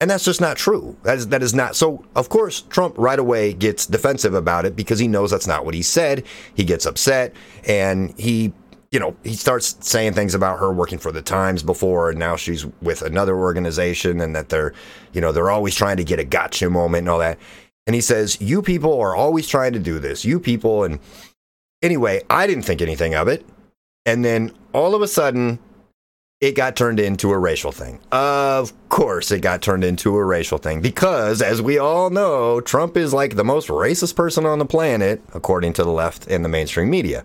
And 0.00 0.10
that's 0.10 0.24
just 0.24 0.40
not 0.40 0.56
true. 0.56 0.96
That 1.04 1.18
is, 1.18 1.28
that 1.28 1.42
is 1.42 1.54
not. 1.54 1.76
So, 1.76 2.04
of 2.16 2.28
course, 2.28 2.62
Trump 2.62 2.94
right 2.98 3.18
away 3.18 3.52
gets 3.52 3.86
defensive 3.86 4.34
about 4.34 4.64
it 4.64 4.74
because 4.74 4.98
he 4.98 5.06
knows 5.06 5.30
that's 5.30 5.46
not 5.46 5.64
what 5.64 5.74
he 5.74 5.82
said. 5.82 6.24
He 6.54 6.64
gets 6.64 6.84
upset 6.84 7.32
and 7.66 8.18
he, 8.18 8.52
you 8.90 8.98
know, 8.98 9.16
he 9.22 9.34
starts 9.34 9.76
saying 9.80 10.14
things 10.14 10.34
about 10.34 10.58
her 10.58 10.72
working 10.72 10.98
for 10.98 11.12
the 11.12 11.22
Times 11.22 11.62
before 11.62 12.10
and 12.10 12.18
now 12.18 12.36
she's 12.36 12.66
with 12.82 13.02
another 13.02 13.36
organization 13.36 14.20
and 14.20 14.34
that 14.34 14.48
they're, 14.48 14.72
you 15.12 15.20
know, 15.20 15.30
they're 15.30 15.50
always 15.50 15.74
trying 15.74 15.96
to 15.96 16.04
get 16.04 16.18
a 16.18 16.24
gotcha 16.24 16.68
moment 16.68 17.02
and 17.02 17.08
all 17.08 17.18
that. 17.18 17.38
And 17.86 17.94
he 17.94 18.00
says, 18.00 18.40
You 18.40 18.62
people 18.62 19.00
are 19.00 19.14
always 19.14 19.46
trying 19.46 19.72
to 19.74 19.78
do 19.78 19.98
this. 19.98 20.24
You 20.24 20.40
people. 20.40 20.84
And 20.84 20.98
anyway, 21.82 22.22
I 22.30 22.46
didn't 22.46 22.64
think 22.64 22.80
anything 22.80 23.14
of 23.14 23.28
it. 23.28 23.44
And 24.06 24.24
then 24.24 24.52
all 24.72 24.94
of 24.94 25.02
a 25.02 25.08
sudden, 25.08 25.58
it 26.40 26.54
got 26.54 26.76
turned 26.76 27.00
into 27.00 27.30
a 27.30 27.38
racial 27.38 27.72
thing. 27.72 28.00
Of 28.12 28.72
course, 28.90 29.30
it 29.30 29.40
got 29.40 29.62
turned 29.62 29.82
into 29.82 30.16
a 30.16 30.24
racial 30.24 30.58
thing 30.58 30.82
because, 30.82 31.40
as 31.40 31.62
we 31.62 31.78
all 31.78 32.10
know, 32.10 32.60
Trump 32.60 32.96
is 32.96 33.14
like 33.14 33.36
the 33.36 33.44
most 33.44 33.68
racist 33.68 34.14
person 34.14 34.44
on 34.44 34.58
the 34.58 34.66
planet, 34.66 35.22
according 35.32 35.72
to 35.74 35.84
the 35.84 35.90
left 35.90 36.26
and 36.26 36.44
the 36.44 36.48
mainstream 36.50 36.90
media. 36.90 37.24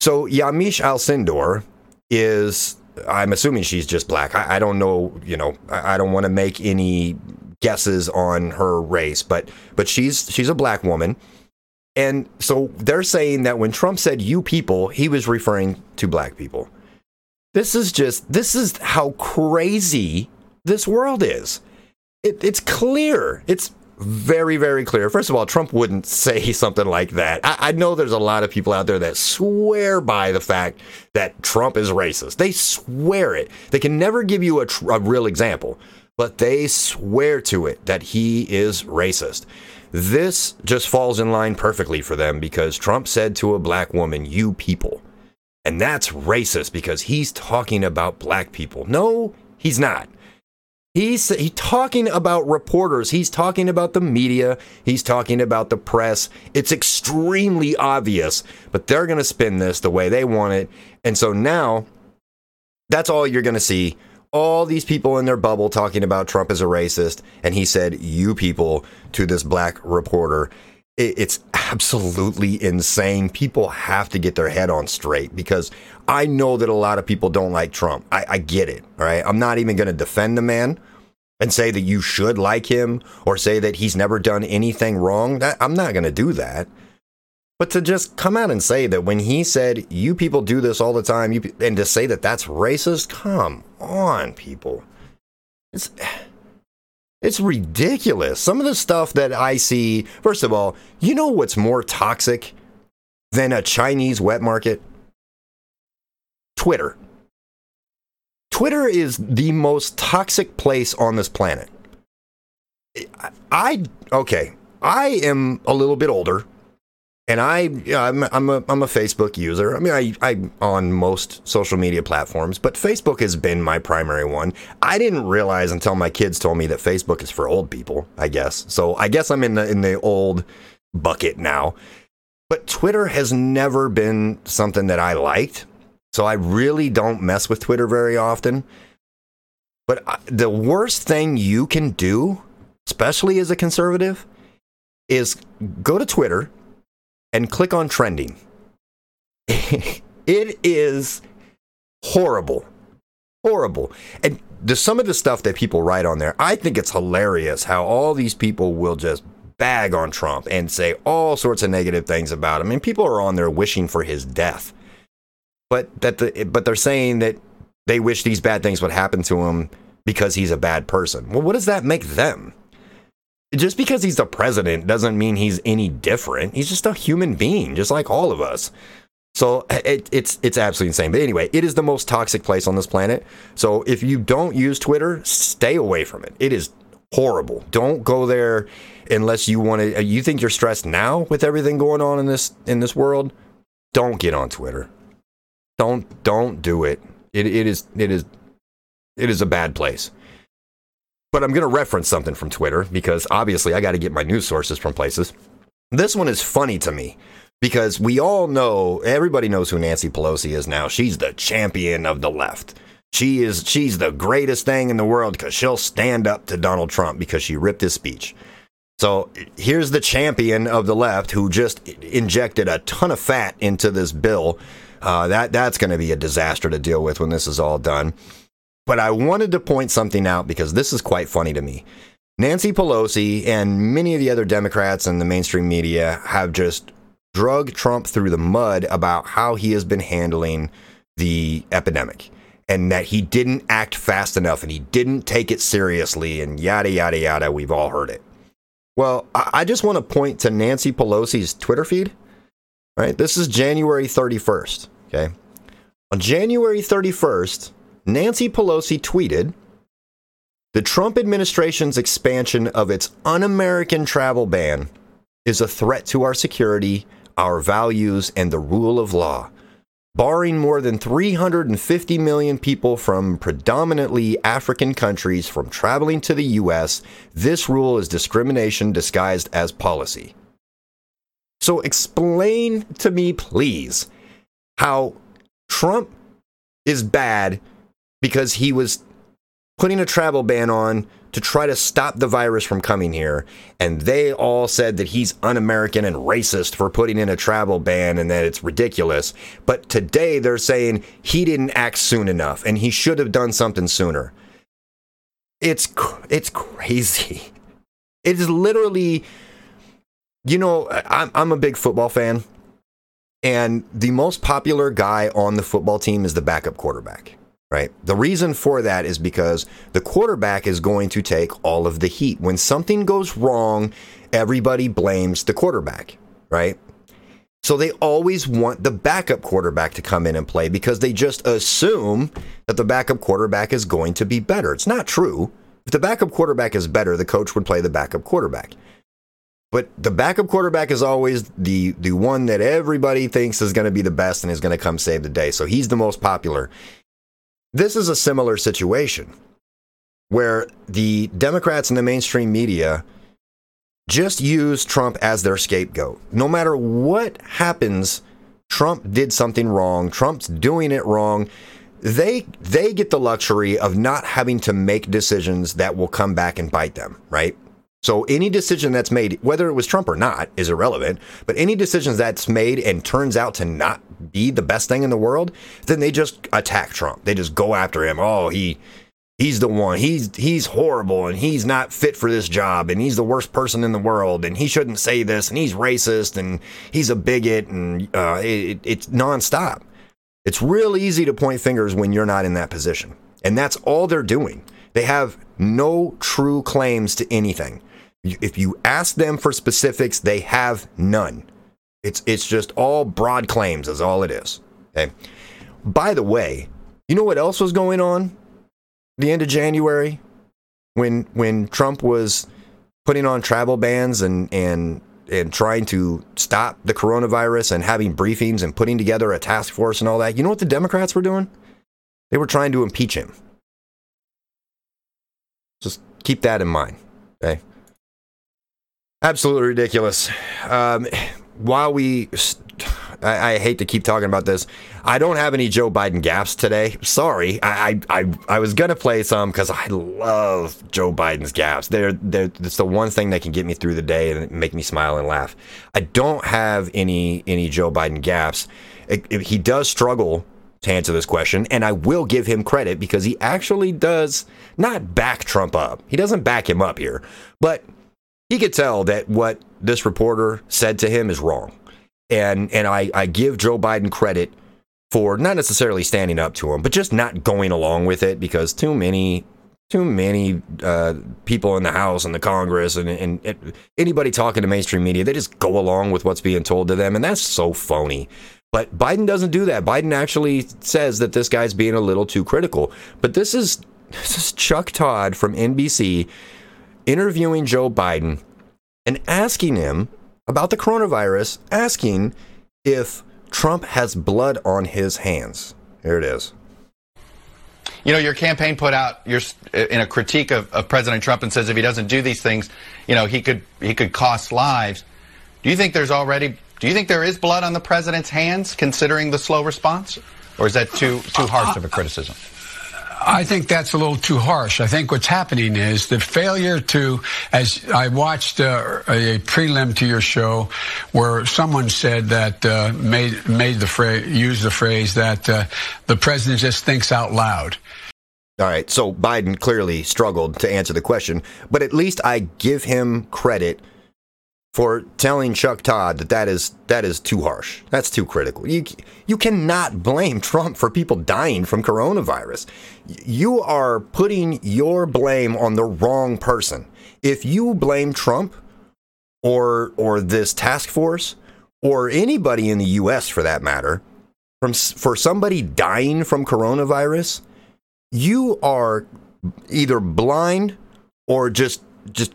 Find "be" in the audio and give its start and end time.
225.98-226.12, 334.24-334.38, 343.90-344.02, 374.30-374.52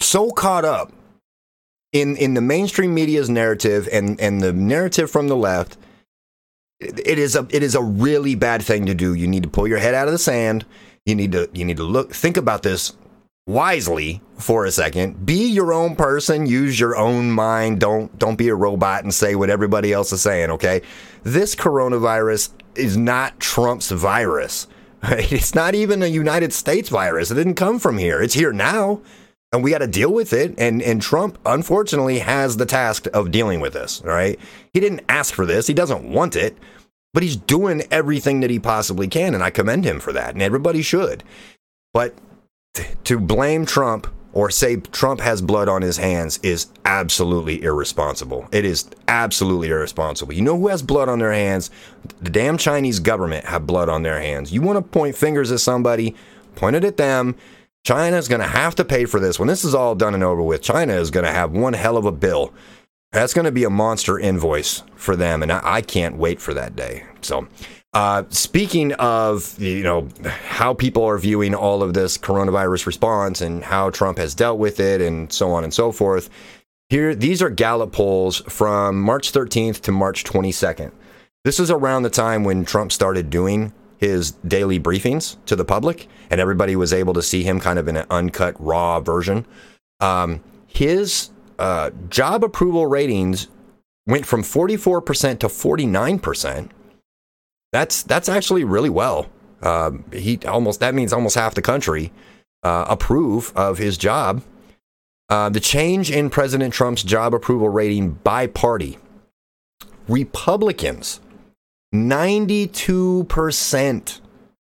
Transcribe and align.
so 0.00 0.30
caught 0.30 0.64
up 0.64 0.94
in 1.92 2.16
in 2.16 2.34
the 2.34 2.40
mainstream 2.40 2.94
media's 2.94 3.30
narrative 3.30 3.88
and 3.90 4.20
and 4.20 4.40
the 4.40 4.52
narrative 4.52 5.10
from 5.10 5.28
the 5.28 5.36
left 5.36 5.76
it 6.80 7.18
is 7.18 7.34
a 7.34 7.46
it 7.50 7.62
is 7.62 7.74
a 7.74 7.82
really 7.82 8.34
bad 8.34 8.62
thing 8.62 8.86
to 8.86 8.94
do. 8.94 9.14
You 9.14 9.26
need 9.26 9.42
to 9.42 9.48
pull 9.48 9.66
your 9.66 9.78
head 9.78 9.94
out 9.94 10.06
of 10.06 10.12
the 10.12 10.18
sand. 10.18 10.64
You 11.04 11.14
need 11.14 11.32
to 11.32 11.48
you 11.52 11.64
need 11.64 11.78
to 11.78 11.84
look 11.84 12.12
think 12.12 12.36
about 12.36 12.62
this 12.62 12.96
wisely 13.46 14.20
for 14.36 14.64
a 14.64 14.70
second. 14.70 15.26
Be 15.26 15.48
your 15.48 15.72
own 15.72 15.96
person. 15.96 16.46
Use 16.46 16.78
your 16.78 16.96
own 16.96 17.30
mind. 17.30 17.80
Don't 17.80 18.16
don't 18.18 18.36
be 18.36 18.48
a 18.48 18.54
robot 18.54 19.02
and 19.02 19.12
say 19.12 19.34
what 19.34 19.50
everybody 19.50 19.92
else 19.92 20.12
is 20.12 20.22
saying 20.22 20.50
okay? 20.50 20.82
This 21.24 21.54
coronavirus 21.54 22.50
is 22.76 22.96
not 22.96 23.40
trump's 23.40 23.90
virus 23.90 24.68
right? 25.02 25.32
it's 25.32 25.54
not 25.54 25.74
even 25.74 26.02
a 26.02 26.06
united 26.06 26.52
states 26.52 26.88
virus. 26.88 27.30
It 27.30 27.34
didn't 27.34 27.54
come 27.54 27.78
from 27.78 27.98
here. 27.98 28.22
It's 28.22 28.34
here 28.34 28.52
now 28.52 29.00
and 29.52 29.62
we 29.62 29.70
got 29.70 29.78
to 29.78 29.86
deal 29.86 30.12
with 30.12 30.32
it. 30.32 30.54
And 30.58 30.82
and 30.82 31.00
Trump, 31.00 31.38
unfortunately, 31.46 32.18
has 32.20 32.56
the 32.56 32.66
task 32.66 33.06
of 33.12 33.30
dealing 33.30 33.60
with 33.60 33.72
this. 33.72 34.02
Right? 34.04 34.38
He 34.72 34.80
didn't 34.80 35.02
ask 35.08 35.34
for 35.34 35.46
this. 35.46 35.66
He 35.66 35.74
doesn't 35.74 36.04
want 36.04 36.36
it, 36.36 36.56
but 37.14 37.22
he's 37.22 37.36
doing 37.36 37.82
everything 37.90 38.40
that 38.40 38.50
he 38.50 38.58
possibly 38.58 39.08
can, 39.08 39.34
and 39.34 39.42
I 39.42 39.50
commend 39.50 39.84
him 39.84 40.00
for 40.00 40.12
that. 40.12 40.34
And 40.34 40.42
everybody 40.42 40.82
should. 40.82 41.24
But 41.92 42.14
to 43.04 43.18
blame 43.18 43.66
Trump 43.66 44.06
or 44.32 44.50
say 44.50 44.76
Trump 44.76 45.20
has 45.20 45.40
blood 45.40 45.68
on 45.68 45.82
his 45.82 45.96
hands 45.96 46.38
is 46.42 46.66
absolutely 46.84 47.62
irresponsible. 47.62 48.46
It 48.52 48.64
is 48.64 48.88
absolutely 49.08 49.68
irresponsible. 49.68 50.34
You 50.34 50.42
know 50.42 50.58
who 50.58 50.68
has 50.68 50.82
blood 50.82 51.08
on 51.08 51.18
their 51.18 51.32
hands? 51.32 51.70
The 52.20 52.30
damn 52.30 52.58
Chinese 52.58 53.00
government 53.00 53.46
have 53.46 53.66
blood 53.66 53.88
on 53.88 54.02
their 54.02 54.20
hands. 54.20 54.52
You 54.52 54.60
want 54.60 54.76
to 54.76 54.82
point 54.82 55.16
fingers 55.16 55.50
at 55.50 55.60
somebody, 55.60 56.14
point 56.54 56.76
it 56.76 56.84
at 56.84 56.98
them 56.98 57.34
China 57.84 58.16
is 58.16 58.28
going 58.28 58.40
to 58.40 58.46
have 58.46 58.74
to 58.76 58.84
pay 58.84 59.04
for 59.04 59.18
this. 59.18 59.38
When 59.38 59.48
this 59.48 59.64
is 59.64 59.74
all 59.74 59.94
done 59.94 60.14
and 60.14 60.22
over 60.22 60.42
with, 60.42 60.62
China 60.62 60.94
is 60.94 61.10
going 61.10 61.24
to 61.24 61.32
have 61.32 61.52
one 61.52 61.72
hell 61.72 61.96
of 61.96 62.04
a 62.04 62.12
bill. 62.12 62.52
That's 63.12 63.32
going 63.32 63.46
to 63.46 63.52
be 63.52 63.64
a 63.64 63.70
monster 63.70 64.18
invoice 64.18 64.82
for 64.94 65.16
them, 65.16 65.42
and 65.42 65.50
I, 65.50 65.60
I 65.64 65.80
can't 65.80 66.16
wait 66.18 66.40
for 66.40 66.52
that 66.52 66.76
day. 66.76 67.04
So, 67.22 67.48
uh, 67.94 68.24
speaking 68.28 68.92
of 68.94 69.58
you 69.58 69.82
know 69.82 70.08
how 70.24 70.74
people 70.74 71.04
are 71.04 71.16
viewing 71.16 71.54
all 71.54 71.82
of 71.82 71.94
this 71.94 72.18
coronavirus 72.18 72.84
response 72.84 73.40
and 73.40 73.64
how 73.64 73.88
Trump 73.88 74.18
has 74.18 74.34
dealt 74.34 74.58
with 74.58 74.78
it, 74.78 75.00
and 75.00 75.32
so 75.32 75.52
on 75.52 75.64
and 75.64 75.72
so 75.72 75.90
forth, 75.90 76.28
here 76.90 77.14
these 77.14 77.40
are 77.40 77.48
Gallup 77.48 77.92
polls 77.92 78.42
from 78.48 79.00
March 79.00 79.32
13th 79.32 79.80
to 79.82 79.92
March 79.92 80.24
22nd. 80.24 80.92
This 81.44 81.58
is 81.58 81.70
around 81.70 82.02
the 82.02 82.10
time 82.10 82.44
when 82.44 82.66
Trump 82.66 82.92
started 82.92 83.30
doing 83.30 83.72
his 83.98 84.32
daily 84.46 84.80
briefings 84.80 85.36
to 85.46 85.56
the 85.56 85.64
public, 85.64 86.08
and 86.30 86.40
everybody 86.40 86.76
was 86.76 86.92
able 86.92 87.12
to 87.14 87.22
see 87.22 87.42
him 87.42 87.60
kind 87.60 87.78
of 87.78 87.88
in 87.88 87.96
an 87.96 88.06
uncut, 88.10 88.54
raw 88.58 89.00
version. 89.00 89.46
Um, 90.00 90.42
his 90.66 91.30
uh, 91.58 91.90
job 92.08 92.44
approval 92.44 92.86
ratings 92.86 93.48
went 94.06 94.24
from 94.24 94.42
44% 94.42 95.40
to 95.40 95.48
49%. 95.48 96.70
That's 97.72 98.02
that's 98.02 98.28
actually 98.30 98.64
really 98.64 98.88
well. 98.88 99.28
Um, 99.60 100.04
he 100.12 100.38
almost 100.46 100.80
that 100.80 100.94
means 100.94 101.12
almost 101.12 101.34
half 101.34 101.54
the 101.54 101.60
country 101.60 102.12
uh, 102.62 102.86
approve 102.88 103.52
of 103.54 103.78
his 103.78 103.98
job. 103.98 104.42
Uh, 105.28 105.50
the 105.50 105.60
change 105.60 106.10
in 106.10 106.30
President 106.30 106.72
Trump's 106.72 107.02
job 107.02 107.34
approval 107.34 107.68
rating 107.68 108.12
by 108.12 108.46
party. 108.46 108.96
Republicans 110.08 111.20
92% 111.94 114.20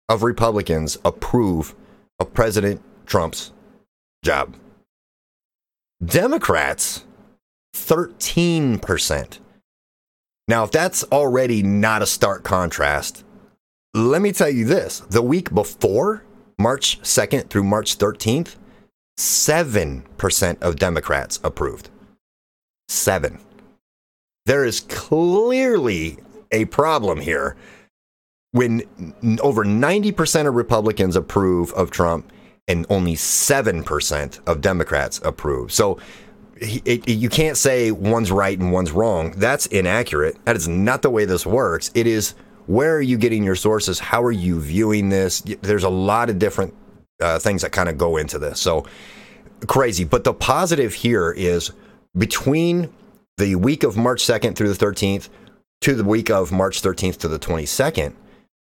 of 0.09 0.23
Republicans 0.23 0.97
approve 1.05 1.75
of 2.19 2.33
President 2.35 2.83
Trump's 3.07 3.53
job. 4.23 4.57
Democrats, 6.05 7.05
13%. 7.75 9.39
Now, 10.47 10.65
if 10.65 10.71
that's 10.71 11.05
already 11.05 11.63
not 11.63 12.03
a 12.03 12.07
stark 12.07 12.45
contrast, 12.45 13.25
let 13.95 14.21
me 14.21 14.33
tell 14.33 14.51
you 14.51 14.67
this 14.67 15.01
the 15.01 15.23
week 15.23 15.55
before, 15.55 16.25
March 16.59 17.01
2nd 17.01 17.49
through 17.49 17.65
March 17.65 17.97
13th, 17.97 18.57
7% 19.19 20.63
of 20.63 20.77
Democrats 20.77 21.41
approved. 21.43 21.89
Seven. 22.89 23.39
There 24.47 24.65
is 24.65 24.81
clearly 24.81 26.19
a 26.55 26.65
problem 26.67 27.21
here 27.21 27.57
when 28.53 28.83
over 29.43 29.65
90% 29.65 30.47
of 30.47 30.55
Republicans 30.55 31.17
approve 31.17 31.73
of 31.73 31.91
Trump 31.91 32.31
and 32.69 32.87
only 32.89 33.15
7% 33.15 34.41
of 34.47 34.61
Democrats 34.61 35.21
approve. 35.25 35.73
So 35.73 35.99
it, 36.57 36.87
it, 36.87 37.09
you 37.09 37.29
can't 37.29 37.57
say 37.57 37.91
one's 37.91 38.31
right 38.31 38.59
and 38.59 38.73
one's 38.73 38.93
wrong. 38.93 39.33
That's 39.33 39.67
inaccurate. 39.67 40.43
That 40.45 40.55
is 40.55 40.69
not 40.69 41.03
the 41.03 41.11
way 41.11 41.25
this 41.25 41.45
works. 41.45 41.91
It 41.95 42.07
is 42.07 42.35
where 42.67 42.97
are 42.97 43.03
you 43.03 43.19
getting 43.19 43.43
your 43.43 43.57
sources? 43.57 43.99
How 43.99 44.23
are 44.23 44.33
you 44.33 44.61
viewing 44.61 45.09
this? 45.09 45.41
There's 45.41 45.85
a 45.85 45.91
lot 45.91 46.31
of 46.31 46.39
different 46.39 46.75
uh, 47.21 47.39
things 47.41 47.63
that 47.63 47.73
kind 47.73 47.89
of 47.89 47.99
go 47.99 48.17
into 48.17 48.39
this. 48.39 48.61
So 48.61 48.87
crazy. 49.67 50.05
But 50.05 50.25
the 50.25 50.33
positive 50.33 50.95
here 50.95 51.33
is 51.33 51.73
between 52.17 52.91
the 53.37 53.57
week 53.57 53.83
of 53.83 53.97
March 53.97 54.23
2nd 54.23 54.55
through 54.55 54.73
the 54.73 54.87
13th, 54.87 55.29
to 55.81 55.95
the 55.95 56.05
week 56.05 56.31
of 56.31 56.53
March 56.53 56.81
13th 56.83 57.19
to 57.19 57.29
the 57.29 57.39
22nd, 57.39 58.15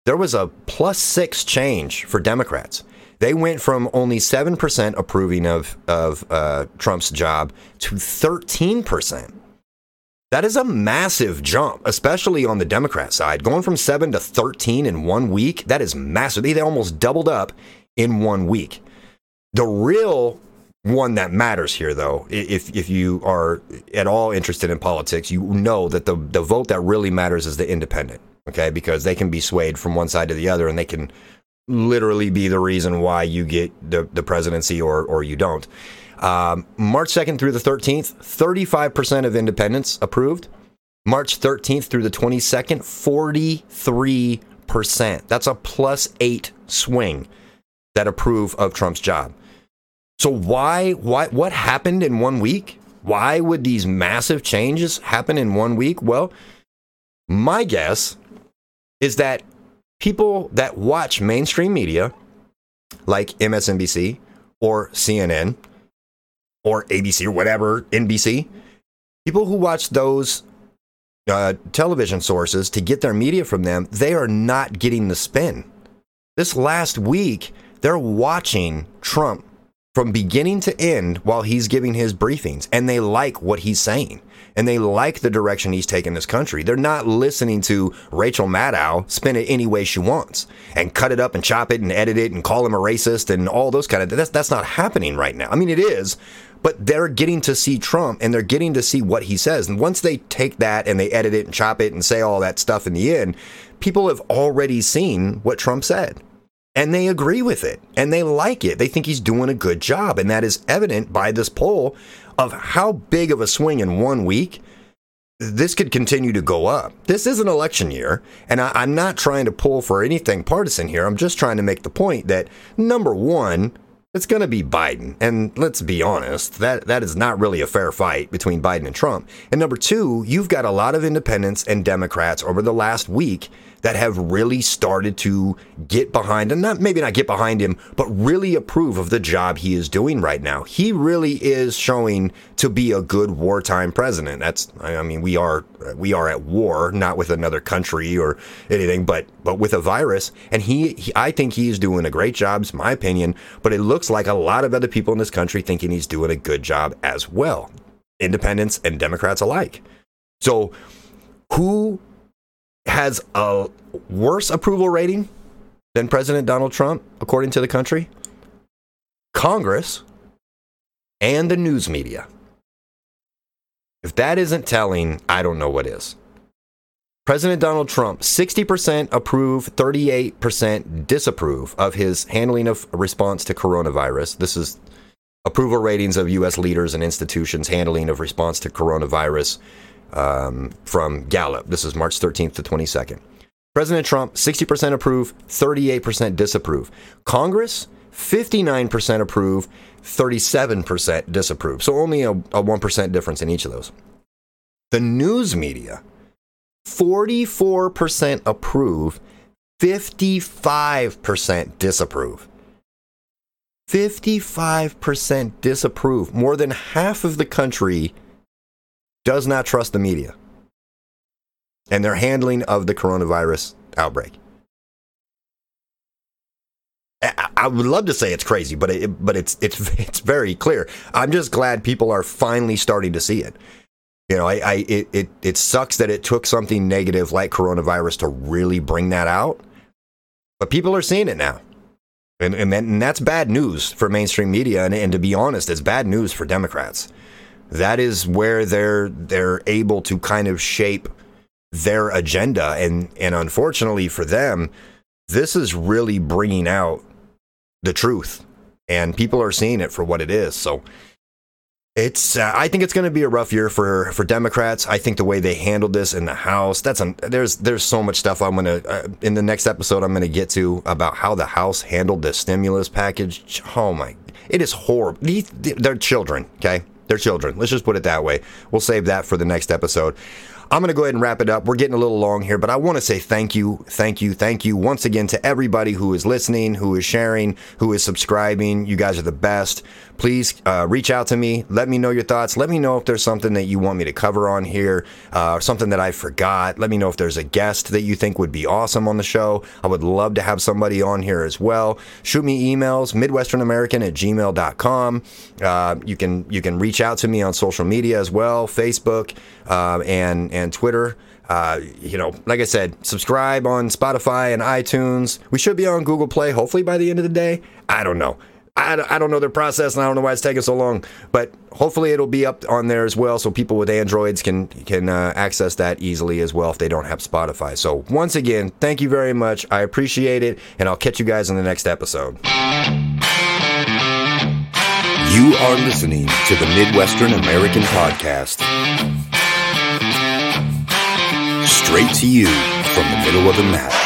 there 0.05 0.17
was 0.17 0.33
a 0.33 0.47
plus 0.47 0.97
six 0.97 1.43
change 1.43 2.05
for 2.05 2.19
Democrats. 2.19 2.83
They 3.19 3.33
went 3.33 3.61
from 3.61 3.89
only 3.93 4.17
7% 4.17 4.97
approving 4.97 5.45
of, 5.45 5.77
of 5.87 6.25
uh, 6.29 6.65
Trump's 6.77 7.09
job 7.09 7.53
to 7.79 7.95
13%. 7.95 9.33
That 10.31 10.43
is 10.43 10.55
a 10.55 10.63
massive 10.63 11.43
jump, 11.43 11.83
especially 11.85 12.43
on 12.43 12.57
the 12.57 12.65
Democrat 12.65 13.13
side. 13.13 13.43
Going 13.43 13.61
from 13.61 13.77
7 13.77 14.11
to 14.13 14.19
13 14.19 14.85
in 14.85 15.03
one 15.03 15.29
week, 15.29 15.63
that 15.65 15.81
is 15.81 15.93
massive. 15.95 16.43
They 16.43 16.59
almost 16.59 16.99
doubled 16.99 17.29
up 17.29 17.53
in 17.95 18.19
one 18.19 18.47
week. 18.47 18.81
The 19.53 19.65
real 19.65 20.39
one 20.83 21.15
that 21.15 21.31
matters 21.31 21.73
here, 21.73 21.93
though. 21.93 22.27
If 22.29 22.75
if 22.75 22.89
you 22.89 23.21
are 23.25 23.61
at 23.93 24.05
all 24.05 24.31
interested 24.31 24.69
in 24.69 24.79
politics, 24.79 25.31
you 25.31 25.41
know 25.41 25.89
that 25.89 26.05
the 26.05 26.15
the 26.15 26.41
vote 26.41 26.67
that 26.67 26.81
really 26.81 27.09
matters 27.09 27.45
is 27.45 27.57
the 27.57 27.69
independent. 27.69 28.21
Okay, 28.47 28.69
because 28.69 29.05
they 29.05 29.15
can 29.15 29.29
be 29.29 29.39
swayed 29.39 29.79
from 29.79 29.95
one 29.95 30.09
side 30.09 30.27
to 30.27 30.33
the 30.33 30.49
other, 30.49 30.67
and 30.67 30.77
they 30.77 30.85
can 30.85 31.11
literally 31.69 32.29
be 32.29 32.49
the 32.49 32.59
reason 32.59 32.99
why 32.99 33.23
you 33.23 33.45
get 33.45 33.71
the 33.89 34.07
the 34.13 34.23
presidency 34.23 34.81
or 34.81 35.03
or 35.05 35.23
you 35.23 35.37
don't. 35.37 35.67
Um, 36.19 36.65
March 36.77 37.09
second 37.09 37.39
through 37.39 37.53
the 37.53 37.59
thirteenth, 37.59 38.09
thirty 38.09 38.65
five 38.65 38.93
percent 38.93 39.25
of 39.25 39.35
independents 39.35 39.97
approved. 40.01 40.49
March 41.05 41.37
thirteenth 41.37 41.85
through 41.85 42.03
the 42.03 42.09
twenty 42.09 42.39
second, 42.39 42.83
forty 42.83 43.63
three 43.69 44.41
percent. 44.67 45.29
That's 45.29 45.47
a 45.47 45.55
plus 45.55 46.13
eight 46.19 46.51
swing 46.67 47.27
that 47.95 48.07
approve 48.07 48.53
of 48.55 48.73
Trump's 48.73 48.99
job. 48.99 49.33
So 50.23 50.29
why 50.29 50.93
why 50.93 51.27
what 51.27 51.51
happened 51.51 52.01
in 52.01 52.19
one 52.19 52.39
week? 52.39 52.79
Why 53.01 53.41
would 53.41 53.65
these 53.65 53.85
massive 53.85 54.41
changes 54.41 54.99
happen 54.99 55.37
in 55.37 55.53
one 55.53 55.75
week? 55.75 56.01
Well, 56.01 56.31
my 57.27 57.65
guess 57.65 58.15
is 59.01 59.17
that 59.17 59.43
people 59.99 60.49
that 60.53 60.77
watch 60.77 61.19
mainstream 61.19 61.73
media 61.73 62.13
like 63.05 63.31
MSNBC 63.39 64.19
or 64.61 64.87
CNN 64.91 65.55
or 66.63 66.85
ABC 66.85 67.25
or 67.25 67.31
whatever, 67.31 67.81
NBC, 67.91 68.47
People 69.25 69.45
who 69.45 69.55
watch 69.55 69.89
those 69.89 70.43
uh, 71.29 71.55
television 71.73 72.21
sources 72.21 72.69
to 72.69 72.79
get 72.79 73.01
their 73.01 73.13
media 73.13 73.43
from 73.43 73.63
them, 73.63 73.89
they 73.91 74.13
are 74.13 74.29
not 74.29 74.79
getting 74.79 75.09
the 75.09 75.15
spin. 75.15 75.69
This 76.37 76.55
last 76.55 76.97
week, 76.97 77.53
they're 77.81 77.97
watching 77.97 78.87
Trump 79.01 79.45
from 79.93 80.11
beginning 80.11 80.59
to 80.59 80.79
end 80.81 81.19
while 81.19 81.43
he's 81.43 81.67
giving 81.67 81.93
his 81.93 82.15
briefings, 82.15 82.67
and 82.71 82.89
they 82.89 82.99
like 82.99 83.43
what 83.43 83.59
he's 83.59 83.79
saying. 83.79 84.19
And 84.55 84.67
they 84.67 84.79
like 84.79 85.19
the 85.19 85.29
direction 85.29 85.71
he's 85.71 85.85
taking 85.85 86.13
this 86.13 86.25
country. 86.25 86.63
They're 86.63 86.75
not 86.75 87.07
listening 87.07 87.61
to 87.61 87.93
Rachel 88.11 88.47
Maddow 88.47 89.09
spin 89.09 89.35
it 89.35 89.49
any 89.49 89.65
way 89.65 89.83
she 89.83 89.99
wants 89.99 90.47
and 90.75 90.93
cut 90.93 91.11
it 91.11 91.19
up 91.19 91.33
and 91.33 91.43
chop 91.43 91.71
it 91.71 91.81
and 91.81 91.91
edit 91.91 92.17
it 92.17 92.31
and 92.31 92.43
call 92.43 92.65
him 92.65 92.73
a 92.73 92.79
racist 92.79 93.31
and 93.31 93.47
all 93.47 93.71
those 93.71 93.87
kind 93.87 94.03
of 94.03 94.09
that's 94.09 94.29
that's 94.29 94.51
not 94.51 94.65
happening 94.65 95.15
right 95.15 95.35
now. 95.35 95.49
I 95.49 95.55
mean 95.55 95.69
it 95.69 95.79
is, 95.79 96.17
but 96.61 96.85
they're 96.85 97.07
getting 97.07 97.41
to 97.41 97.55
see 97.55 97.79
Trump 97.79 98.19
and 98.21 98.31
they're 98.31 98.43
getting 98.43 98.75
to 98.75 98.83
see 98.83 99.01
what 99.01 99.23
he 99.23 99.37
says. 99.37 99.67
And 99.67 99.79
once 99.79 100.01
they 100.01 100.17
take 100.17 100.57
that 100.57 100.87
and 100.87 100.99
they 100.99 101.09
edit 101.09 101.33
it 101.33 101.45
and 101.45 101.53
chop 101.53 101.81
it 101.81 101.93
and 101.93 102.05
say 102.05 102.21
all 102.21 102.39
that 102.41 102.59
stuff 102.59 102.85
in 102.85 102.93
the 102.93 103.15
end, 103.15 103.35
people 103.79 104.07
have 104.07 104.21
already 104.21 104.81
seen 104.81 105.35
what 105.41 105.57
Trump 105.57 105.83
said 105.83 106.21
and 106.75 106.93
they 106.93 107.07
agree 107.07 107.41
with 107.41 107.63
it 107.63 107.81
and 107.95 108.11
they 108.11 108.23
like 108.23 108.63
it. 108.63 108.77
They 108.77 108.87
think 108.87 109.05
he's 109.05 109.19
doing 109.19 109.49
a 109.49 109.53
good 109.53 109.79
job. 109.79 110.17
And 110.17 110.29
that 110.29 110.43
is 110.43 110.63
evident 110.67 111.13
by 111.13 111.31
this 111.31 111.49
poll 111.49 111.95
of 112.37 112.51
how 112.51 112.93
big 112.93 113.31
of 113.31 113.41
a 113.41 113.47
swing 113.47 113.79
in 113.79 113.99
one 113.99 114.25
week. 114.25 114.61
This 115.39 115.75
could 115.75 115.91
continue 115.91 116.31
to 116.31 116.41
go 116.41 116.67
up. 116.67 116.93
This 117.05 117.27
is 117.27 117.39
an 117.39 117.47
election 117.47 117.91
year, 117.91 118.21
and 118.47 118.61
I, 118.61 118.83
am 118.83 118.95
not 118.95 119.17
trying 119.17 119.45
to 119.45 119.51
pull 119.51 119.81
for 119.81 120.01
anything 120.01 120.43
partisan 120.43 120.87
here. 120.87 121.05
I'm 121.05 121.17
just 121.17 121.37
trying 121.37 121.57
to 121.57 121.63
make 121.63 121.83
the 121.83 121.89
point 121.89 122.27
that 122.27 122.47
number 122.77 123.13
one, 123.13 123.75
it's 124.13 124.27
going 124.27 124.41
to 124.41 124.47
be 124.47 124.63
Biden. 124.63 125.15
And 125.19 125.57
let's 125.57 125.81
be 125.81 126.01
honest, 126.01 126.59
that, 126.59 126.85
that 126.85 127.03
is 127.03 127.15
not 127.15 127.39
really 127.39 127.59
a 127.59 127.67
fair 127.67 127.91
fight 127.91 128.31
between 128.31 128.61
Biden 128.61 128.85
and 128.85 128.95
Trump. 128.95 129.27
And 129.51 129.59
number 129.59 129.75
two, 129.75 130.23
you've 130.25 130.49
got 130.49 130.65
a 130.65 130.71
lot 130.71 130.95
of 130.95 131.03
independents 131.03 131.63
and 131.65 131.83
Democrats 131.83 132.43
over 132.43 132.61
the 132.61 132.73
last 132.73 133.09
week 133.09 133.49
that 133.83 133.95
have 133.95 134.17
really 134.17 134.61
started 134.61 135.17
to 135.17 135.55
get 135.87 136.11
behind 136.11 136.51
and 136.51 136.61
not 136.61 136.79
maybe 136.79 137.01
not 137.01 137.13
get 137.13 137.27
behind 137.27 137.61
him, 137.61 137.77
but 137.95 138.07
really 138.07 138.55
approve 138.55 138.97
of 138.97 139.09
the 139.09 139.19
job 139.19 139.59
he 139.59 139.75
is 139.75 139.87
doing 139.87 140.21
right 140.21 140.41
now. 140.41 140.63
He 140.63 140.91
really 140.91 141.33
is 141.43 141.77
showing 141.77 142.31
to 142.57 142.69
be 142.69 142.91
a 142.91 143.01
good 143.01 143.31
wartime 143.31 143.91
president. 143.91 144.39
That's 144.39 144.71
I 144.79 145.01
mean 145.03 145.21
we 145.21 145.37
are 145.37 145.65
we 145.95 146.13
are 146.13 146.29
at 146.29 146.41
war 146.41 146.91
not 146.91 147.17
with 147.17 147.29
another 147.29 147.59
country 147.59 148.17
or 148.17 148.37
anything, 148.69 149.05
but 149.05 149.27
but 149.43 149.59
with 149.59 149.73
a 149.73 149.81
virus 149.81 150.31
and 150.51 150.61
he, 150.61 150.93
he 150.93 151.11
I 151.15 151.31
think 151.31 151.53
he 151.53 151.69
is 151.69 151.77
doing 151.77 152.05
a 152.05 152.09
great 152.09 152.35
job, 152.35 152.61
it's 152.61 152.73
my 152.73 152.91
opinion, 152.91 153.35
but 153.61 153.73
it 153.73 153.81
looks 153.81 154.09
like 154.09 154.27
a 154.27 154.33
lot 154.33 154.63
of 154.63 154.73
other 154.73 154.87
people 154.87 155.11
in 155.11 155.19
this 155.19 155.29
country 155.29 155.61
thinking 155.61 155.91
he's 155.91 156.07
doing 156.07 156.31
a 156.31 156.37
good 156.37 156.63
job 156.63 156.95
as 157.03 157.29
well. 157.29 157.69
Independents 158.19 158.79
and 158.85 158.97
Democrats 158.97 159.41
alike. 159.41 159.81
So 160.39 160.71
who 161.51 161.99
has 162.85 163.21
a 163.33 163.69
worse 164.09 164.49
approval 164.49 164.89
rating 164.89 165.29
than 165.95 166.07
President 166.07 166.45
Donald 166.45 166.71
Trump, 166.71 167.03
according 167.21 167.51
to 167.51 167.61
the 167.61 167.67
country? 167.67 168.09
Congress 169.33 170.03
and 171.21 171.49
the 171.49 171.57
news 171.57 171.89
media. 171.89 172.27
If 174.03 174.15
that 174.15 174.37
isn't 174.37 174.67
telling, 174.67 175.21
I 175.29 175.41
don't 175.41 175.57
know 175.57 175.69
what 175.69 175.87
is. 175.87 176.15
President 177.25 177.61
Donald 177.61 177.87
Trump, 177.87 178.19
60% 178.19 179.07
approve, 179.13 179.73
38% 179.77 181.07
disapprove 181.07 181.73
of 181.77 181.93
his 181.93 182.25
handling 182.25 182.67
of 182.67 182.85
response 182.91 183.45
to 183.45 183.53
coronavirus. 183.53 184.39
This 184.39 184.57
is 184.57 184.77
approval 185.45 185.77
ratings 185.77 186.17
of 186.17 186.29
U.S. 186.29 186.57
leaders 186.57 186.93
and 186.93 187.01
institutions' 187.01 187.69
handling 187.69 188.09
of 188.09 188.19
response 188.19 188.59
to 188.59 188.69
coronavirus 188.69 189.59
um, 190.13 190.71
from 190.85 191.25
Gallup. 191.25 191.67
This 191.67 191.83
is 191.83 191.95
March 191.95 192.19
13th 192.19 192.53
to 192.53 192.63
22nd. 192.63 193.19
President 193.73 194.05
Trump, 194.05 194.35
60% 194.35 194.93
approve, 194.93 195.35
38% 195.47 196.35
disapprove. 196.35 196.91
Congress, 197.25 197.87
59% 198.11 199.21
approve, 199.21 199.67
37% 200.03 201.31
disapprove. 201.31 201.81
So 201.81 201.97
only 201.97 202.21
a, 202.21 202.31
a 202.31 202.63
1% 202.63 203.11
difference 203.11 203.41
in 203.41 203.49
each 203.49 203.65
of 203.65 203.71
those. 203.71 203.91
The 204.91 204.99
news 204.99 205.55
media, 205.55 206.03
44% 206.87 208.41
approve, 208.45 209.19
55% 209.81 211.79
disapprove. 211.79 212.47
55% 213.89 215.51
disapprove. 215.61 216.33
More 216.33 216.55
than 216.55 216.71
half 216.71 217.23
of 217.23 217.37
the 217.37 217.45
country 217.45 218.13
does 219.25 219.47
not 219.47 219.65
trust 219.65 219.93
the 219.93 219.99
media 219.99 220.35
and 221.91 222.03
their 222.03 222.15
handling 222.15 222.63
of 222.63 222.87
the 222.87 222.95
coronavirus 222.95 223.75
outbreak. 223.97 224.33
I 227.55 227.67
would 227.67 227.85
love 227.85 228.05
to 228.07 228.13
say 228.13 228.33
it's 228.33 228.43
crazy, 228.43 228.75
but 228.75 228.89
it, 228.89 229.25
but 229.25 229.37
it's 229.37 229.57
it's 229.61 229.79
it's 229.99 230.19
very 230.19 230.55
clear. 230.55 230.89
I'm 231.13 231.31
just 231.31 231.51
glad 231.51 231.83
people 231.83 232.11
are 232.11 232.23
finally 232.23 232.75
starting 232.75 233.13
to 233.13 233.21
see 233.21 233.41
it. 233.41 233.55
You 234.29 234.37
know, 234.37 234.47
I, 234.47 234.55
I 234.55 234.73
it, 234.89 235.07
it 235.13 235.29
it 235.41 235.57
sucks 235.57 235.97
that 235.97 236.09
it 236.09 236.23
took 236.23 236.45
something 236.45 236.87
negative 236.87 237.31
like 237.31 237.51
coronavirus 237.51 238.19
to 238.19 238.27
really 238.27 238.79
bring 238.79 239.09
that 239.09 239.27
out, 239.27 239.61
but 240.59 240.69
people 240.69 240.95
are 240.95 241.01
seeing 241.01 241.29
it 241.29 241.37
now, 241.37 241.61
and 242.41 242.53
and, 242.53 242.73
and 242.73 243.01
that's 243.01 243.21
bad 243.21 243.49
news 243.49 243.91
for 243.91 244.09
mainstream 244.09 244.51
media. 244.51 244.83
And, 244.83 244.93
and 244.93 245.11
to 245.13 245.19
be 245.19 245.33
honest, 245.33 245.69
it's 245.69 245.81
bad 245.81 246.07
news 246.07 246.33
for 246.33 246.45
Democrats 246.45 247.07
that 247.73 247.99
is 247.99 248.27
where 248.27 248.65
they're 248.65 249.09
they're 249.09 249.61
able 249.65 250.01
to 250.03 250.19
kind 250.19 250.47
of 250.47 250.61
shape 250.61 251.09
their 251.71 252.09
agenda 252.11 252.75
and 252.77 253.09
and 253.19 253.33
unfortunately 253.33 254.07
for 254.07 254.23
them 254.23 254.69
this 255.27 255.55
is 255.55 255.73
really 255.73 256.19
bringing 256.19 256.67
out 256.67 257.03
the 257.81 257.91
truth 257.93 258.45
and 258.87 259.17
people 259.17 259.41
are 259.41 259.51
seeing 259.51 259.81
it 259.81 259.91
for 259.91 260.03
what 260.03 260.21
it 260.21 260.29
is 260.29 260.55
so 260.55 260.83
it's 261.95 262.37
uh, 262.37 262.51
I 262.55 262.67
think 262.67 262.83
it's 262.83 262.93
going 262.93 263.05
to 263.05 263.11
be 263.11 263.21
a 263.21 263.29
rough 263.29 263.53
year 263.53 263.69
for 263.69 264.11
for 264.13 264.23
Democrats. 264.23 264.87
I 264.87 264.97
think 264.97 265.17
the 265.17 265.23
way 265.23 265.39
they 265.39 265.53
handled 265.53 265.93
this 265.93 266.15
in 266.15 266.25
the 266.25 266.33
House, 266.33 266.81
that's 266.81 266.99
an, 266.99 267.13
there's 267.21 267.57
there's 267.57 267.83
so 267.83 268.01
much 268.01 268.15
stuff 268.15 268.41
I'm 268.41 268.55
going 268.55 268.65
to 268.65 268.89
uh, 268.89 269.07
in 269.21 269.35
the 269.35 269.43
next 269.43 269.67
episode 269.67 270.01
I'm 270.01 270.11
going 270.11 270.23
to 270.23 270.27
get 270.27 270.49
to 270.51 270.81
about 270.87 271.17
how 271.17 271.35
the 271.35 271.45
House 271.45 271.83
handled 271.83 272.23
the 272.23 272.33
stimulus 272.33 272.89
package. 272.89 273.61
Oh 273.75 273.93
my, 273.93 274.15
it 274.49 274.59
is 274.59 274.71
horrible. 274.71 275.19
These, 275.21 275.51
they're 275.51 275.95
children, 275.95 276.47
okay? 276.55 276.83
They're 277.07 277.17
children. 277.17 277.57
Let's 277.57 277.71
just 277.71 277.85
put 277.85 277.95
it 277.95 278.03
that 278.03 278.23
way. 278.23 278.41
We'll 278.71 278.79
save 278.79 279.05
that 279.05 279.25
for 279.25 279.37
the 279.37 279.45
next 279.45 279.71
episode. 279.71 280.15
I'm 280.73 280.81
going 280.81 280.87
to 280.87 280.95
go 280.95 281.03
ahead 281.03 281.13
and 281.13 281.21
wrap 281.21 281.39
it 281.39 281.51
up. 281.51 281.65
We're 281.65 281.75
getting 281.75 281.93
a 281.93 281.99
little 281.99 282.17
long 282.17 282.41
here, 282.41 282.57
but 282.57 282.71
I 282.71 282.77
want 282.77 282.97
to 282.97 283.01
say 283.01 283.19
thank 283.19 283.53
you, 283.53 283.85
thank 283.87 284.23
you, 284.23 284.33
thank 284.33 284.65
you 284.65 284.75
once 284.75 285.05
again 285.05 285.27
to 285.27 285.45
everybody 285.45 285.91
who 285.91 286.15
is 286.15 286.25
listening, 286.25 286.73
who 286.73 286.95
is 286.95 287.05
sharing, 287.05 287.57
who 287.77 287.93
is 287.93 288.03
subscribing. 288.03 288.87
You 288.87 288.95
guys 288.95 289.19
are 289.19 289.21
the 289.21 289.31
best. 289.31 289.83
Please 290.17 290.59
uh, 290.65 290.87
reach 290.89 291.11
out 291.11 291.27
to 291.27 291.37
me. 291.37 291.63
Let 291.69 291.89
me 291.89 291.99
know 291.99 292.09
your 292.09 292.23
thoughts. 292.23 292.57
Let 292.57 292.71
me 292.71 292.79
know 292.79 292.97
if 292.97 293.05
there's 293.05 293.21
something 293.21 293.53
that 293.53 293.65
you 293.65 293.77
want 293.77 293.99
me 293.99 294.05
to 294.05 294.13
cover 294.13 294.49
on 294.49 294.63
here, 294.63 295.05
uh, 295.31 295.59
something 295.59 295.89
that 295.89 295.99
I 295.99 296.11
forgot. 296.11 296.79
Let 296.79 296.89
me 296.89 296.97
know 296.97 297.09
if 297.09 297.17
there's 297.17 297.37
a 297.37 297.43
guest 297.43 297.91
that 297.91 298.01
you 298.01 298.15
think 298.15 298.39
would 298.39 298.51
be 298.51 298.65
awesome 298.65 299.07
on 299.07 299.17
the 299.17 299.23
show. 299.23 299.63
I 299.83 299.87
would 299.87 300.03
love 300.03 300.33
to 300.35 300.41
have 300.41 300.59
somebody 300.59 301.03
on 301.03 301.21
here 301.21 301.43
as 301.43 301.59
well. 301.59 301.99
Shoot 302.23 302.45
me 302.45 302.75
emails, 302.75 303.13
midwesternamerican 303.13 304.07
at 304.07 304.13
gmail.com. 304.15 305.23
Uh, 305.61 305.95
you 306.03 306.17
can 306.17 306.45
you 306.49 306.63
can 306.63 306.79
reach 306.79 306.99
out 306.99 307.19
to 307.19 307.27
me 307.27 307.43
on 307.43 307.53
social 307.53 307.85
media 307.85 308.19
as 308.19 308.31
well, 308.31 308.67
Facebook 308.67 309.35
uh, 309.67 309.99
and 310.05 310.51
and 310.53 310.71
Twitter. 310.73 311.15
Uh, 311.49 311.81
you 312.01 312.17
know, 312.17 312.33
like 312.45 312.59
I 312.59 312.63
said, 312.63 313.05
subscribe 313.05 313.67
on 313.67 313.89
Spotify 313.89 314.53
and 314.53 314.61
iTunes. 314.61 315.39
We 315.51 315.59
should 315.59 315.75
be 315.75 315.85
on 315.85 316.03
Google 316.03 316.27
Play, 316.27 316.51
hopefully 316.51 316.83
by 316.83 316.97
the 316.97 317.09
end 317.09 317.19
of 317.19 317.23
the 317.23 317.29
day. 317.29 317.61
I 317.89 318.03
don't 318.03 318.17
know. 318.17 318.37
I, 318.75 319.03
I 319.07 319.19
don't 319.19 319.29
know 319.29 319.39
their 319.39 319.49
process 319.49 319.95
and 319.95 320.03
I 320.03 320.07
don't 320.07 320.15
know 320.15 320.21
why 320.21 320.31
it's 320.31 320.41
taking 320.41 320.63
so 320.63 320.73
long, 320.75 321.03
but 321.31 321.53
hopefully 321.73 322.11
it'll 322.11 322.25
be 322.25 322.43
up 322.43 322.67
on 322.67 322.87
there 322.87 323.05
as 323.05 323.15
well 323.15 323.37
so 323.37 323.51
people 323.51 323.77
with 323.77 323.89
Androids 323.89 324.41
can 324.41 324.67
can 324.67 325.09
uh, 325.09 325.31
access 325.35 325.75
that 325.75 326.01
easily 326.01 326.39
as 326.39 326.55
well 326.55 326.71
if 326.71 326.79
they 326.79 326.89
don't 326.89 327.05
have 327.05 327.19
Spotify. 327.19 327.77
So 327.77 328.03
once 328.09 328.35
again, 328.35 328.71
thank 328.79 328.99
you 328.99 329.09
very 329.09 329.33
much. 329.33 329.65
I 329.69 329.81
appreciate 329.81 330.41
it 330.41 330.57
and 330.79 330.89
I'll 330.89 330.97
catch 330.97 331.19
you 331.19 331.25
guys 331.25 331.51
in 331.51 331.55
the 331.55 331.61
next 331.61 331.85
episode. 331.85 332.39
You 335.33 335.55
are 335.55 335.75
listening 335.75 336.27
to 336.47 336.55
the 336.55 336.65
Midwestern 336.75 337.33
American 337.33 337.83
Podcast 337.83 339.32
straight 341.93 342.15
to 342.15 342.27
you 342.27 342.47
from 342.95 343.03
the 343.11 343.17
middle 343.23 343.47
of 343.47 343.55
the 343.55 343.61
map. 343.61 344.02